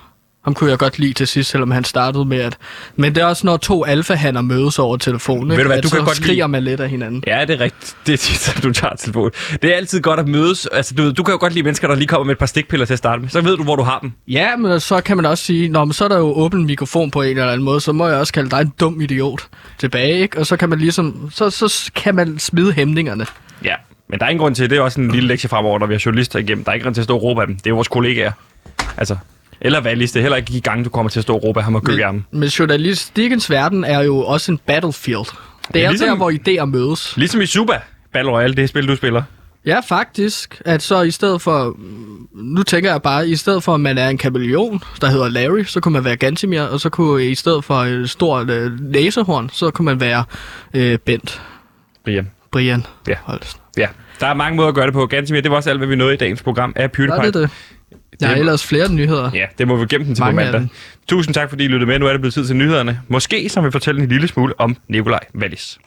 Ham 0.47 0.53
kunne 0.53 0.69
jeg 0.69 0.77
godt 0.77 0.99
lide 0.99 1.13
til 1.13 1.27
sidst, 1.27 1.49
selvom 1.49 1.71
han 1.71 1.83
startede 1.83 2.25
med 2.25 2.37
at... 2.37 2.57
Men 2.95 3.15
det 3.15 3.21
er 3.21 3.25
også, 3.25 3.45
når 3.47 3.57
to 3.57 3.85
alfahanner 3.85 4.41
mødes 4.41 4.79
over 4.79 4.97
telefonen, 4.97 5.49
Ved 5.49 5.55
du 5.55 5.61
ikke? 5.61 5.67
hvad, 5.67 5.77
at 5.77 5.83
du 5.83 5.89
kan 5.89 5.99
så 5.99 6.05
godt 6.05 6.17
skriger 6.17 6.33
lide- 6.35 6.47
man 6.47 6.63
lidt 6.63 6.79
af 6.79 6.89
hinanden. 6.89 7.23
Ja, 7.27 7.45
det 7.45 7.55
er 7.55 7.59
rigtigt. 7.59 7.95
Det 8.07 8.13
er 8.13 8.17
tit, 8.17 8.63
du 8.63 8.71
tager 8.73 8.95
telefon. 8.95 9.31
Det 9.61 9.71
er 9.73 9.75
altid 9.77 10.01
godt 10.01 10.19
at 10.19 10.27
mødes. 10.27 10.65
Altså, 10.65 10.93
du, 10.93 11.11
du 11.11 11.23
kan 11.23 11.31
jo 11.31 11.37
godt 11.39 11.53
lide 11.53 11.63
mennesker, 11.63 11.87
der 11.87 11.95
lige 11.95 12.07
kommer 12.07 12.25
med 12.25 12.31
et 12.31 12.37
par 12.39 12.45
stikpiller 12.45 12.85
til 12.85 12.93
at 12.93 12.97
starte 12.97 13.21
med. 13.21 13.29
Så 13.29 13.41
ved 13.41 13.57
du, 13.57 13.63
hvor 13.63 13.75
du 13.75 13.83
har 13.83 13.99
dem. 13.99 14.11
Ja, 14.27 14.55
men 14.55 14.79
så 14.79 15.01
kan 15.01 15.17
man 15.17 15.25
også 15.25 15.43
sige, 15.43 15.69
Nå, 15.69 15.85
men 15.85 15.93
så 15.93 16.03
er 16.03 16.07
der 16.09 16.17
jo 16.17 16.33
åben 16.33 16.65
mikrofon 16.65 17.11
på 17.11 17.21
en 17.21 17.29
eller 17.29 17.47
anden 17.51 17.65
måde, 17.65 17.81
så 17.81 17.91
må 17.91 18.07
jeg 18.07 18.17
også 18.17 18.33
kalde 18.33 18.49
dig 18.49 18.61
en 18.61 18.73
dum 18.79 19.01
idiot 19.01 19.47
tilbage, 19.79 20.19
ikke? 20.19 20.37
Og 20.39 20.45
så 20.45 20.57
kan 20.57 20.69
man 20.69 20.79
ligesom, 20.79 21.29
så, 21.33 21.49
så 21.49 21.91
kan 21.95 22.15
man 22.15 22.39
smide 22.39 22.71
hæmningerne. 22.71 23.25
Ja, 23.63 23.75
men 24.09 24.19
der 24.19 24.25
er 24.25 24.29
ingen 24.29 24.41
grund 24.41 24.55
til, 24.55 24.69
det 24.69 24.77
er 24.77 24.81
også 24.81 25.01
en 25.01 25.11
lille 25.11 25.27
lektie 25.27 25.49
fremover, 25.49 25.79
når 25.79 25.85
vi 25.85 25.93
har 25.93 26.01
journalister 26.05 26.39
igennem. 26.39 26.63
Der 26.63 26.71
er 26.71 26.73
ikke 26.73 26.83
grund 26.83 26.95
til 26.95 27.01
at 27.01 27.05
stå 27.05 27.15
og 27.15 27.23
råbe 27.23 27.41
af 27.41 27.47
dem. 27.47 27.55
Det 27.55 27.69
er 27.69 27.73
vores 27.73 27.87
kollegaer. 27.87 28.31
Altså, 28.97 29.15
eller 29.61 29.81
Wallis, 29.83 30.11
det 30.11 30.19
er 30.19 30.21
heller 30.21 30.37
ikke 30.37 30.53
i 30.53 30.59
gang, 30.59 30.85
du 30.85 30.89
kommer 30.89 31.09
til 31.09 31.19
at 31.19 31.23
stå 31.23 31.33
og 31.35 31.43
råbe 31.43 31.61
ham 31.61 31.75
og 31.75 31.83
gø 31.83 32.03
ham. 32.03 32.23
Men 32.31 32.49
journalistikkens 32.49 33.49
verden 33.49 33.83
er 33.83 34.01
jo 34.03 34.17
også 34.19 34.51
en 34.51 34.57
battlefield. 34.65 35.25
Det 35.73 35.79
Ja, 35.79 35.85
er 35.85 35.89
ligesom- 35.89 36.07
der, 36.09 36.15
hvor 36.15 36.31
idéer 36.31 36.65
mødes. 36.65 37.17
Ligesom 37.17 37.41
i 37.41 37.45
Suba 37.45 37.79
Battle 38.13 38.31
Royale, 38.31 38.53
det 38.55 38.69
spil, 38.69 38.87
du 38.87 38.95
spiller. 38.95 39.23
Ja, 39.65 39.79
faktisk. 39.79 40.61
At 40.65 40.81
så 40.81 41.01
i 41.01 41.11
stedet 41.11 41.41
for... 41.41 41.77
Nu 42.33 42.63
tænker 42.63 42.91
jeg 42.91 43.01
bare, 43.01 43.29
i 43.29 43.35
stedet 43.35 43.63
for, 43.63 43.73
at 43.73 43.79
man 43.81 43.97
er 43.97 44.09
en 44.09 44.17
kameleon, 44.17 44.81
der 45.01 45.07
hedder 45.07 45.29
Larry, 45.29 45.63
så 45.63 45.79
kunne 45.79 45.93
man 45.93 46.03
være 46.05 46.15
Gantimir, 46.15 46.61
og 46.61 46.79
så 46.79 46.89
kunne 46.89 47.25
i 47.25 47.35
stedet 47.35 47.63
for 47.63 47.75
et 47.75 48.09
stort 48.09 48.49
øh, 48.49 48.79
næsehorn, 48.81 49.49
så 49.53 49.71
kunne 49.71 49.85
man 49.85 49.99
være 49.99 50.23
øh, 50.73 50.97
Bent. 50.99 51.41
Brian. 52.05 52.31
Brian. 52.51 52.85
Ja. 53.07 53.15
Holst. 53.23 53.57
Ja, 53.77 53.87
der 54.19 54.27
er 54.27 54.33
mange 54.33 54.55
måder 54.55 54.69
at 54.69 54.75
gøre 54.75 54.85
det 54.85 54.93
på. 54.93 55.05
Gansimir, 55.05 55.41
det 55.41 55.51
var 55.51 55.57
også 55.57 55.69
alt, 55.69 55.79
hvad 55.79 55.87
vi 55.87 55.95
nåede 55.95 56.13
i 56.13 56.17
dagens 56.17 56.41
program 56.43 56.73
af 56.75 56.81
Ja, 56.81 56.87
PewDiePie. 56.87 57.27
det 57.27 57.35
er 57.35 57.39
det. 57.39 57.49
Der 58.19 58.27
er 58.27 58.31
Det- 58.31 58.39
ellers 58.39 58.65
flere 58.67 58.93
nyheder. 58.93 59.31
Ja, 59.33 59.45
det 59.57 59.67
må 59.67 59.75
vi 59.75 59.85
gemme 59.85 60.07
den 60.07 60.15
til 60.15 60.21
på 60.21 60.25
Mange 60.25 60.41
af 60.41 60.51
mandag. 60.53 60.69
Tusind 61.07 61.33
tak, 61.33 61.49
fordi 61.49 61.63
I 61.63 61.67
lyttede 61.67 61.85
med. 61.85 61.99
Nu 61.99 62.05
er 62.07 62.11
det 62.11 62.21
blevet 62.21 62.33
tid 62.33 62.45
til 62.45 62.55
nyhederne. 62.55 62.99
Måske 63.07 63.49
som 63.49 63.65
vi 63.65 63.71
fortælle 63.71 64.01
en 64.01 64.07
lille 64.09 64.27
smule 64.27 64.53
om 64.59 64.75
Nikolaj 64.87 65.19
Wallis. 65.35 65.79